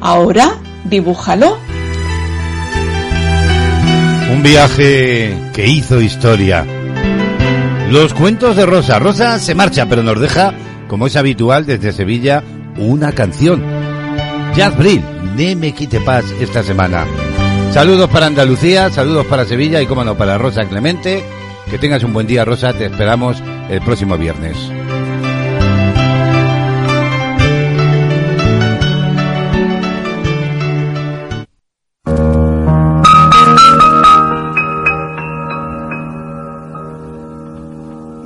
Ahora, 0.02 0.56
dibújalo. 0.86 1.58
Un 4.32 4.44
viaje 4.44 5.38
que 5.54 5.68
hizo 5.68 6.02
historia. 6.02 6.66
Los 7.90 8.14
cuentos 8.14 8.56
de 8.56 8.66
Rosa. 8.66 9.00
Rosa 9.00 9.40
se 9.40 9.56
marcha, 9.56 9.88
pero 9.88 10.04
nos 10.04 10.20
deja, 10.20 10.54
como 10.88 11.08
es 11.08 11.16
habitual 11.16 11.66
desde 11.66 11.92
Sevilla, 11.92 12.44
una 12.78 13.12
canción. 13.12 13.64
Jazz 14.56 14.78
Bril, 14.78 15.04
Ne 15.36 15.56
me 15.56 15.74
quite 15.74 16.00
paz 16.02 16.26
esta 16.40 16.64
semana. 16.64 17.06
Saludos 17.72 18.10
para 18.10 18.26
Andalucía, 18.26 18.90
saludos 18.90 19.26
para 19.26 19.46
Sevilla 19.46 19.82
y, 19.82 19.86
como 19.86 20.04
no, 20.04 20.18
para 20.18 20.38
Rosa 20.38 20.66
Clemente. 20.66 21.24
Que 21.70 21.78
tengas 21.78 22.04
un 22.04 22.14
buen 22.14 22.28
día, 22.28 22.46
Rosa. 22.46 22.74
Te 22.74 22.86
esperamos 22.86 23.42
el 23.70 23.82
próximo 23.82 24.18
viernes. 24.18 24.58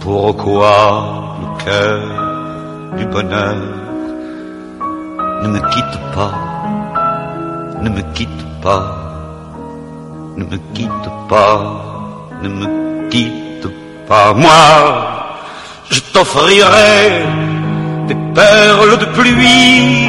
pourquoi 0.00 1.36
le 1.40 1.64
cœur 1.64 2.00
du 2.96 3.06
bonheur 3.06 3.56
ne 5.42 5.48
me 5.48 5.60
quitte 5.72 6.00
pas, 6.14 6.34
ne 7.82 7.88
me 7.88 8.02
quitte 8.14 8.44
pas, 8.62 8.86
ne 10.36 10.44
me 10.44 10.58
quitte 10.74 11.10
pas, 11.28 11.60
ne 12.42 12.48
me 12.48 13.08
quitte 13.10 13.68
pas. 14.08 14.32
Moi, 14.34 14.62
je 15.90 16.00
t'offrirai 16.12 17.24
des 18.08 18.16
perles 18.34 18.98
de 18.98 19.04
pluie 19.06 20.08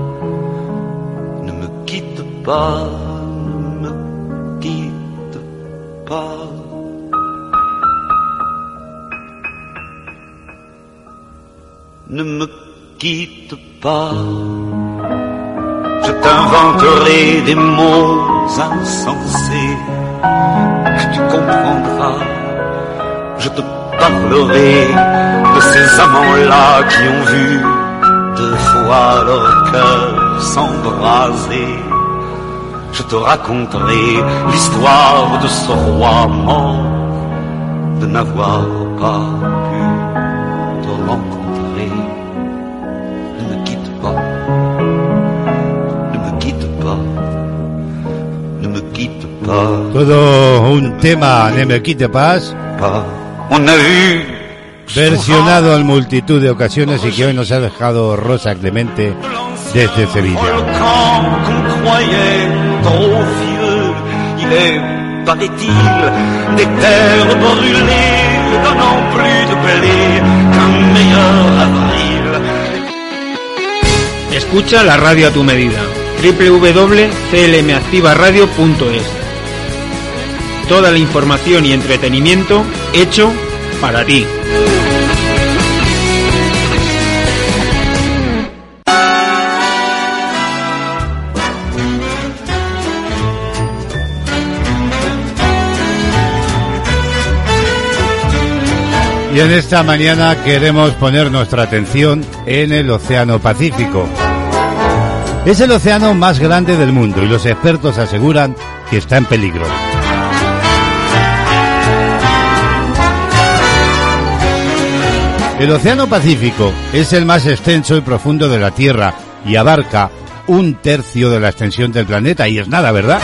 quitte 1.91 2.23
pas, 2.45 2.87
ne 3.83 3.89
me 3.89 4.59
quitte 4.61 5.39
pas. 6.09 6.37
Ne 12.07 12.23
me 12.23 12.47
quitte 12.97 13.55
pas, 13.81 14.13
je 16.05 16.11
t'inventerai 16.23 17.41
des 17.49 17.55
mots 17.55 18.21
insensés 18.69 19.75
que 20.97 21.05
tu 21.13 21.19
comprendras. 21.33 22.21
Je 23.37 23.49
te 23.49 23.61
parlerai 23.99 24.75
de 25.55 25.61
ces 25.71 25.87
amants-là 26.05 26.67
qui 26.91 27.01
ont 27.13 27.23
vu 27.33 27.47
deux 28.37 28.57
fois 28.69 29.23
leur 29.27 29.71
cœur 29.71 30.20
s'embraser. 30.41 31.75
Je 32.93 33.03
te 33.03 33.15
raconterai 33.15 34.07
l'histoire 34.51 35.39
de 35.41 35.47
ce 35.47 35.71
roi 35.71 36.27
mort, 36.27 36.85
de 38.01 38.05
n'avoir 38.07 38.65
pas 38.99 39.23
pu 39.67 39.81
te 40.83 40.91
rencontrer. 41.09 41.93
Ne 43.37 43.43
me 43.49 43.63
quitte 43.65 43.91
pas, 44.01 44.19
ne 46.13 46.17
me 46.25 46.39
quitte 46.39 46.67
pas, 46.83 46.99
ne 48.61 48.67
me 48.67 48.81
quitte 48.93 49.27
pas. 49.45 49.69
Todo 49.93 50.75
un 50.75 50.97
tema, 50.99 51.51
Ne 51.51 51.65
me 51.65 51.79
quite 51.81 52.07
paz. 52.07 52.55
On 53.49 53.67
a 53.67 53.75
vu 53.75 54.25
Versionado 54.93 55.73
en 55.75 55.85
multitud 55.85 56.41
de 56.41 56.49
ocasiones 56.49 57.05
y 57.05 57.11
que 57.11 57.25
hoy 57.27 57.33
nos 57.33 57.51
ha 57.51 57.59
dejado 57.59 58.17
Rosa 58.17 58.55
Clemente 58.55 59.13
desde 59.73 60.05
Sevilla. 60.11 60.39
quand 60.79 61.23
qu'on 61.45 61.61
croyait 61.81 62.47
trop 62.83 63.21
vieux, 63.41 63.83
il 64.39 64.49
est, 64.53 64.79
paraît-il, 65.25 65.85
des 66.57 66.67
terres 66.81 67.35
brûlées, 67.37 68.31
donnant 68.63 69.01
plus 69.13 69.43
de 69.49 69.55
blé 69.63 69.99
qu'un 70.53 70.73
meilleur 70.93 71.43
avril. 71.67 72.25
Escucha 74.33 74.79
la 74.83 74.95
radio 74.97 75.27
a 75.27 75.31
tu 75.31 75.43
medida. 75.43 75.81
www.clmactivaradio.es 76.21 79.05
Toda 80.69 80.91
la 80.91 80.99
información 80.99 81.65
y 81.65 81.73
entretenimiento 81.73 82.63
hecho 82.93 83.31
para 83.81 84.05
ti. 84.05 84.25
Y 99.33 99.39
en 99.39 99.51
esta 99.51 99.81
mañana 99.83 100.43
queremos 100.43 100.91
poner 100.95 101.31
nuestra 101.31 101.63
atención 101.63 102.25
en 102.45 102.73
el 102.73 102.89
Océano 102.91 103.39
Pacífico. 103.39 104.05
Es 105.45 105.61
el 105.61 105.71
océano 105.71 106.13
más 106.13 106.37
grande 106.39 106.75
del 106.75 106.91
mundo 106.91 107.23
y 107.23 107.27
los 107.27 107.45
expertos 107.45 107.97
aseguran 107.97 108.55
que 108.89 108.97
está 108.97 109.15
en 109.15 109.25
peligro. 109.25 109.65
El 115.59 115.71
Océano 115.71 116.07
Pacífico 116.07 116.73
es 116.91 117.13
el 117.13 117.25
más 117.25 117.45
extenso 117.45 117.95
y 117.95 118.01
profundo 118.01 118.49
de 118.49 118.59
la 118.59 118.71
Tierra 118.71 119.13
y 119.45 119.55
abarca 119.55 120.11
un 120.47 120.75
tercio 120.75 121.29
de 121.29 121.39
la 121.39 121.49
extensión 121.49 121.93
del 121.93 122.05
planeta 122.05 122.49
y 122.49 122.57
es 122.59 122.67
nada, 122.67 122.91
¿verdad? 122.91 123.21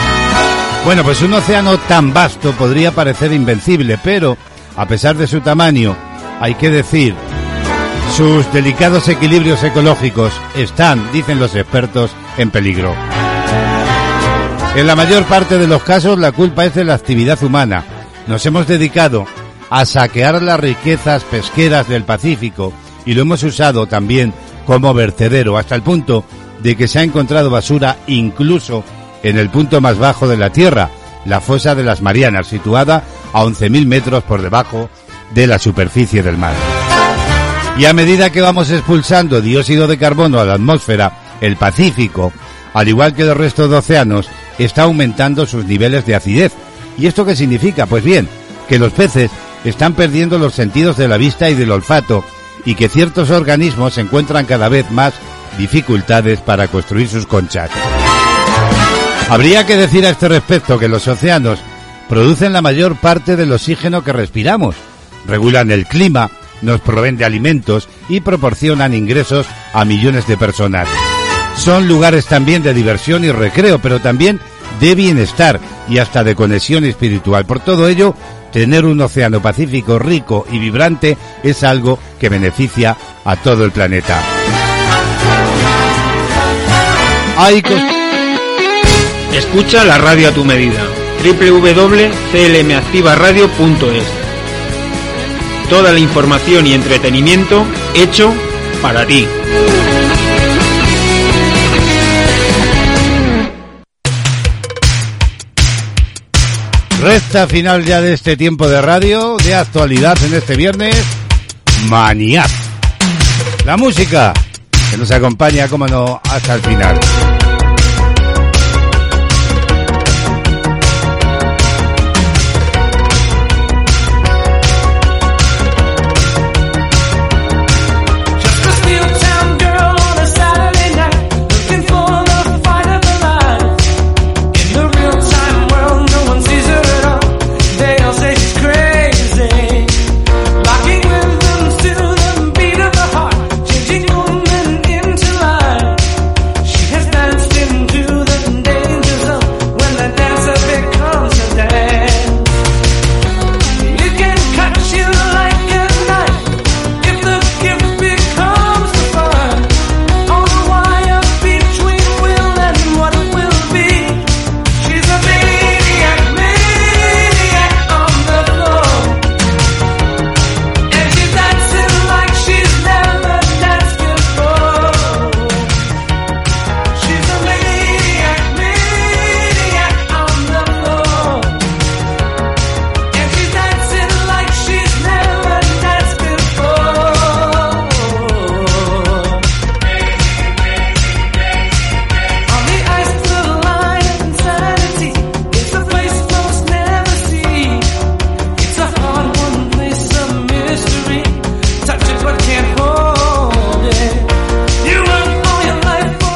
Bueno, 0.84 1.02
pues 1.04 1.20
un 1.20 1.34
océano 1.34 1.76
tan 1.76 2.14
vasto 2.14 2.52
podría 2.52 2.92
parecer 2.92 3.32
invencible, 3.32 3.98
pero 4.02 4.38
a 4.78 4.86
pesar 4.86 5.16
de 5.16 5.26
su 5.26 5.40
tamaño, 5.40 5.96
hay 6.40 6.54
que 6.54 6.70
decir, 6.70 7.12
sus 8.16 8.50
delicados 8.52 9.08
equilibrios 9.08 9.64
ecológicos 9.64 10.32
están, 10.56 11.10
dicen 11.12 11.40
los 11.40 11.56
expertos, 11.56 12.12
en 12.36 12.52
peligro. 12.52 12.94
En 14.76 14.86
la 14.86 14.94
mayor 14.94 15.24
parte 15.24 15.58
de 15.58 15.66
los 15.66 15.82
casos 15.82 16.16
la 16.16 16.30
culpa 16.30 16.64
es 16.64 16.76
de 16.76 16.84
la 16.84 16.94
actividad 16.94 17.42
humana. 17.42 17.84
Nos 18.28 18.46
hemos 18.46 18.68
dedicado 18.68 19.26
a 19.68 19.84
saquear 19.84 20.40
las 20.40 20.60
riquezas 20.60 21.24
pesqueras 21.24 21.88
del 21.88 22.04
Pacífico 22.04 22.72
y 23.04 23.14
lo 23.14 23.22
hemos 23.22 23.42
usado 23.42 23.88
también 23.88 24.32
como 24.64 24.94
vertedero 24.94 25.58
hasta 25.58 25.74
el 25.74 25.82
punto 25.82 26.24
de 26.62 26.76
que 26.76 26.86
se 26.86 27.00
ha 27.00 27.02
encontrado 27.02 27.50
basura 27.50 27.96
incluso 28.06 28.84
en 29.24 29.38
el 29.38 29.50
punto 29.50 29.80
más 29.80 29.98
bajo 29.98 30.28
de 30.28 30.36
la 30.36 30.50
Tierra, 30.50 30.88
la 31.24 31.40
fosa 31.40 31.74
de 31.74 31.84
las 31.84 32.02
Marianas, 32.02 32.46
situada 32.46 33.04
a 33.32 33.44
11.000 33.44 33.86
metros 33.86 34.24
por 34.24 34.42
debajo 34.42 34.88
de 35.34 35.46
la 35.46 35.58
superficie 35.58 36.22
del 36.22 36.38
mar. 36.38 36.54
Y 37.78 37.84
a 37.84 37.92
medida 37.92 38.30
que 38.30 38.40
vamos 38.40 38.70
expulsando 38.70 39.40
dióxido 39.40 39.86
de 39.86 39.98
carbono 39.98 40.40
a 40.40 40.44
la 40.44 40.54
atmósfera, 40.54 41.12
el 41.40 41.56
Pacífico, 41.56 42.32
al 42.74 42.88
igual 42.88 43.14
que 43.14 43.22
el 43.22 43.34
resto 43.34 43.68
de 43.68 43.76
océanos, 43.76 44.28
está 44.58 44.82
aumentando 44.82 45.46
sus 45.46 45.64
niveles 45.64 46.04
de 46.04 46.14
acidez. 46.14 46.52
¿Y 46.96 47.06
esto 47.06 47.24
qué 47.24 47.36
significa? 47.36 47.86
Pues 47.86 48.02
bien, 48.02 48.28
que 48.68 48.78
los 48.78 48.92
peces 48.92 49.30
están 49.64 49.94
perdiendo 49.94 50.38
los 50.38 50.54
sentidos 50.54 50.96
de 50.96 51.08
la 51.08 51.16
vista 51.16 51.48
y 51.48 51.54
del 51.54 51.70
olfato 51.70 52.24
y 52.64 52.74
que 52.74 52.88
ciertos 52.88 53.30
organismos 53.30 53.98
encuentran 53.98 54.46
cada 54.46 54.68
vez 54.68 54.90
más 54.90 55.14
dificultades 55.56 56.40
para 56.40 56.68
construir 56.68 57.08
sus 57.08 57.26
conchas. 57.26 57.70
Habría 59.28 59.66
que 59.66 59.76
decir 59.76 60.06
a 60.06 60.10
este 60.10 60.28
respecto 60.28 60.78
que 60.78 60.88
los 60.88 61.06
océanos 61.06 61.58
producen 62.08 62.54
la 62.54 62.62
mayor 62.62 62.96
parte 62.96 63.36
del 63.36 63.52
oxígeno 63.52 64.02
que 64.02 64.12
respiramos, 64.12 64.74
regulan 65.26 65.70
el 65.70 65.86
clima, 65.86 66.30
nos 66.62 66.80
proveen 66.80 67.18
de 67.18 67.26
alimentos 67.26 67.88
y 68.08 68.20
proporcionan 68.20 68.94
ingresos 68.94 69.46
a 69.74 69.84
millones 69.84 70.26
de 70.26 70.38
personas. 70.38 70.88
Son 71.56 71.86
lugares 71.86 72.24
también 72.26 72.62
de 72.62 72.72
diversión 72.72 73.22
y 73.22 73.30
recreo, 73.30 73.78
pero 73.80 74.00
también 74.00 74.40
de 74.80 74.94
bienestar 74.94 75.60
y 75.88 75.98
hasta 75.98 76.24
de 76.24 76.34
conexión 76.34 76.84
espiritual. 76.84 77.44
Por 77.44 77.60
todo 77.60 77.86
ello, 77.86 78.14
tener 78.50 78.86
un 78.86 79.00
océano 79.00 79.42
Pacífico 79.42 79.98
rico 79.98 80.46
y 80.50 80.58
vibrante 80.58 81.18
es 81.42 81.64
algo 81.64 81.98
que 82.18 82.30
beneficia 82.30 82.96
a 83.24 83.36
todo 83.36 83.64
el 83.64 83.72
planeta. 83.72 84.22
Escucha 89.38 89.84
la 89.84 89.98
radio 89.98 90.30
a 90.30 90.32
tu 90.32 90.44
medida. 90.44 90.84
www.clmactivaradio.es 91.22 94.04
Toda 95.70 95.92
la 95.92 96.00
información 96.00 96.66
y 96.66 96.74
entretenimiento 96.74 97.64
hecho 97.94 98.34
para 98.82 99.06
ti. 99.06 99.28
Recta 107.00 107.46
final 107.46 107.84
ya 107.84 108.00
de 108.00 108.14
este 108.14 108.36
tiempo 108.36 108.68
de 108.68 108.82
radio, 108.82 109.36
de 109.36 109.54
actualidad 109.54 110.18
en 110.24 110.34
este 110.34 110.56
viernes. 110.56 110.96
Maniac. 111.88 112.50
La 113.64 113.76
música 113.76 114.34
que 114.90 114.96
nos 114.96 115.12
acompaña, 115.12 115.68
como 115.68 115.86
no, 115.86 116.20
hasta 116.28 116.54
el 116.54 116.60
final. 116.60 116.98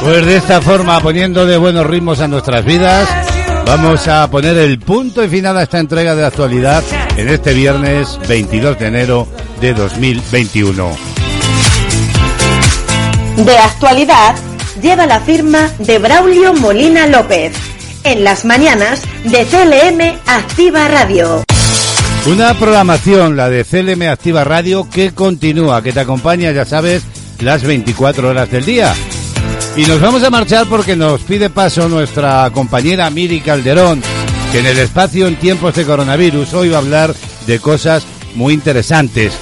Pues 0.03 0.25
de 0.25 0.35
esta 0.35 0.61
forma, 0.61 0.99
poniendo 0.99 1.45
de 1.45 1.55
buenos 1.55 1.87
ritmos 1.87 2.19
a 2.19 2.27
nuestras 2.27 2.65
vidas, 2.65 3.07
vamos 3.65 4.05
a 4.09 4.29
poner 4.29 4.57
el 4.57 4.77
punto 4.77 5.23
y 5.23 5.29
final 5.29 5.57
a 5.57 5.63
esta 5.63 5.79
entrega 5.79 6.13
de 6.13 6.25
actualidad 6.25 6.83
en 7.15 7.29
este 7.29 7.53
viernes 7.53 8.19
22 8.27 8.77
de 8.79 8.85
enero 8.87 9.27
de 9.61 9.73
2021. 9.73 10.89
De 13.37 13.57
actualidad 13.57 14.35
lleva 14.81 15.05
la 15.05 15.21
firma 15.21 15.71
de 15.79 15.99
Braulio 15.99 16.53
Molina 16.53 17.07
López. 17.07 17.53
En 18.03 18.25
las 18.25 18.43
mañanas 18.43 19.03
de 19.23 19.45
CLM 19.45 20.19
Activa 20.25 20.89
Radio. 20.89 21.45
Una 22.25 22.53
programación, 22.55 23.37
la 23.37 23.49
de 23.49 23.63
CLM 23.63 24.01
Activa 24.09 24.43
Radio, 24.43 24.85
que 24.89 25.13
continúa, 25.13 25.81
que 25.81 25.93
te 25.93 26.01
acompaña, 26.01 26.51
ya 26.51 26.65
sabes, 26.65 27.03
las 27.39 27.63
24 27.63 28.27
horas 28.27 28.51
del 28.51 28.65
día. 28.65 28.93
Y 29.75 29.85
nos 29.87 29.99
vamos 29.99 30.21
a 30.21 30.29
marchar 30.29 30.67
porque 30.67 30.95
nos 30.95 31.21
pide 31.21 31.49
paso 31.49 31.89
nuestra 31.89 32.47
compañera 32.53 33.09
Miri 33.09 33.41
Calderón, 33.41 34.03
que 34.51 34.59
en 34.59 34.67
el 34.67 34.77
espacio 34.77 35.27
en 35.27 35.35
tiempos 35.35 35.73
de 35.73 35.83
coronavirus 35.83 36.53
hoy 36.53 36.69
va 36.69 36.77
a 36.77 36.81
hablar 36.81 37.15
de 37.47 37.59
cosas 37.59 38.05
muy 38.35 38.53
interesantes. 38.53 39.33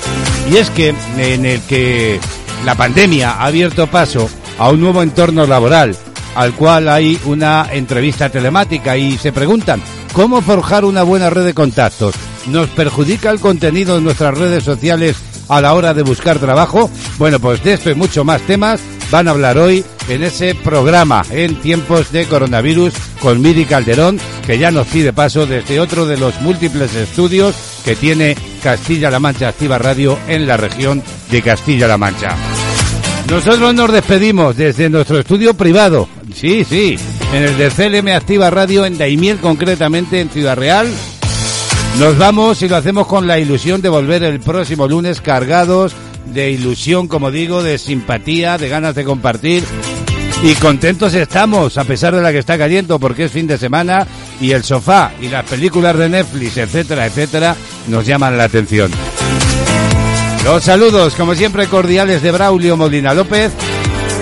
Y 0.50 0.56
es 0.56 0.70
que 0.70 0.96
en 1.18 1.46
el 1.46 1.60
que 1.62 2.18
la 2.64 2.76
pandemia 2.76 3.32
ha 3.32 3.48
abierto 3.48 3.88
paso 3.88 4.30
a 4.58 4.70
un 4.70 4.80
nuevo 4.80 5.04
entorno 5.04 5.46
laboral, 5.46 5.98
al 6.36 6.54
cual 6.54 6.88
hay 6.88 7.20
una 7.26 7.68
entrevista 7.70 8.30
telemática 8.30 8.96
y 8.96 9.18
se 9.18 9.34
preguntan, 9.34 9.82
cómo 10.14 10.42
forjar 10.42 10.86
una 10.86 11.04
buena 11.04 11.30
red 11.30 11.44
de 11.44 11.54
contactos. 11.54 12.16
¿Nos 12.48 12.70
perjudica 12.70 13.32
el 13.32 13.42
contenido 13.42 13.96
de 13.96 14.02
nuestras 14.02 14.38
redes 14.38 14.64
sociales 14.64 15.18
a 15.50 15.60
la 15.60 15.74
hora 15.74 15.94
de 15.94 16.04
buscar 16.04 16.40
trabajo? 16.40 16.90
Bueno, 17.20 17.38
pues 17.42 17.62
de 17.66 17.74
esto 17.74 17.92
y 17.92 17.96
mucho 17.96 18.24
más 18.24 18.42
temas 18.44 18.80
van 19.12 19.28
a 19.28 19.32
hablar 19.32 19.58
hoy 19.58 19.84
en 20.08 20.24
ese 20.24 20.56
programa 20.56 21.22
en 21.30 21.56
tiempos 21.58 22.12
de 22.12 22.26
coronavirus 22.26 22.94
con 23.20 23.42
Miri 23.42 23.66
Calderón, 23.66 24.18
que 24.48 24.58
ya 24.58 24.72
nos 24.72 24.88
pide 24.88 25.14
paso 25.14 25.46
desde 25.46 25.80
otro 25.80 26.06
de 26.06 26.18
los 26.18 26.40
múltiples 26.42 26.96
estudios 26.96 27.54
que 27.84 27.96
tiene 27.96 28.36
Castilla-La 28.64 29.20
Mancha 29.20 29.50
Activa 29.50 29.78
Radio 29.78 30.18
en 30.28 30.48
la 30.48 30.56
región 30.58 31.04
de 31.30 31.42
Castilla-La 31.42 31.98
Mancha. 31.98 32.36
Nosotros 33.30 33.74
nos 33.74 33.92
despedimos 33.92 34.56
desde 34.56 34.90
nuestro 34.90 35.20
estudio 35.20 35.54
privado, 35.54 36.08
sí, 36.34 36.64
sí, 36.64 36.98
en 37.34 37.44
el 37.44 37.58
de 37.58 37.70
CLM 37.70 38.08
Activa 38.16 38.50
Radio 38.50 38.86
en 38.86 38.98
Daimiel, 38.98 39.38
concretamente 39.38 40.22
en 40.22 40.30
Ciudad 40.30 40.58
Real. 40.58 40.90
Nos 42.00 42.18
vamos 42.18 42.62
y 42.62 42.70
lo 42.70 42.78
hacemos 42.78 43.08
con 43.08 43.28
la 43.28 43.40
ilusión 43.40 43.82
de 43.82 43.90
volver 43.90 44.24
el 44.24 44.40
próximo 44.40 44.88
lunes 44.88 45.22
cargados 45.22 45.94
de 46.26 46.52
ilusión, 46.52 47.08
como 47.08 47.32
digo, 47.32 47.64
de 47.64 47.78
simpatía, 47.78 48.58
de 48.58 48.70
ganas 48.70 48.96
de 48.96 49.04
compartir. 49.04 49.64
Y 50.44 50.56
contentos 50.56 51.14
estamos, 51.14 51.78
a 51.78 51.84
pesar 51.84 52.16
de 52.16 52.22
la 52.22 52.32
que 52.32 52.40
está 52.40 52.58
cayendo, 52.58 53.00
porque 53.00 53.26
es 53.26 53.32
fin 53.32 53.46
de 53.46 53.60
semana 53.60 54.08
y 54.40 54.52
el 54.52 54.64
sofá 54.64 55.12
y 55.22 55.28
las 55.28 55.46
películas 55.46 55.96
de 55.98 56.10
Netflix, 56.10 56.58
etcétera, 56.58 57.06
etcétera, 57.06 57.56
nos 57.88 58.06
llaman 58.06 58.38
la 58.38 58.46
atención. 58.46 58.92
Los 60.44 60.64
saludos, 60.64 61.14
como 61.14 61.36
siempre, 61.36 61.68
cordiales 61.68 62.24
de 62.24 62.32
Braulio 62.32 62.76
Molina 62.76 63.14
López, 63.14 63.52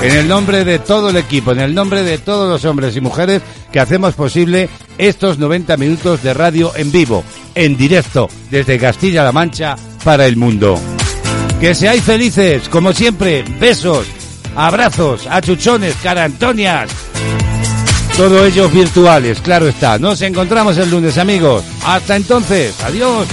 en 0.03 0.11
el 0.11 0.27
nombre 0.27 0.65
de 0.65 0.80
todo 0.80 1.09
el 1.09 1.17
equipo, 1.17 1.53
en 1.53 1.61
el 1.61 1.73
nombre 1.73 2.03
de 2.03 2.17
todos 2.17 2.49
los 2.49 2.65
hombres 2.69 2.97
y 2.97 3.01
mujeres 3.01 3.41
que 3.71 3.80
hacemos 3.80 4.15
posible 4.15 4.69
estos 4.97 5.39
90 5.39 5.77
minutos 5.77 6.21
de 6.21 6.34
radio 6.34 6.73
en 6.76 6.91
vivo, 6.91 7.23
en 7.55 7.77
directo, 7.77 8.27
desde 8.51 8.77
Castilla-La 8.77 9.31
Mancha 9.31 9.77
para 10.03 10.26
el 10.26 10.35
mundo. 10.35 10.77
Que 11.60 11.76
seáis 11.76 12.03
felices, 12.03 12.69
como 12.69 12.94
siempre, 12.94 13.44
besos, 13.60 14.07
abrazos, 14.56 15.27
achuchones, 15.27 15.94
carantonias. 16.02 16.90
Todo 18.15 18.45
ello 18.45 18.69
virtuales, 18.69 19.41
claro 19.41 19.68
está. 19.68 19.99
Nos 19.99 20.22
encontramos 20.22 20.77
el 20.77 20.90
lunes, 20.90 21.18
amigos. 21.18 21.64
Hasta 21.86 22.15
entonces, 22.15 22.76
adiós. 22.84 23.27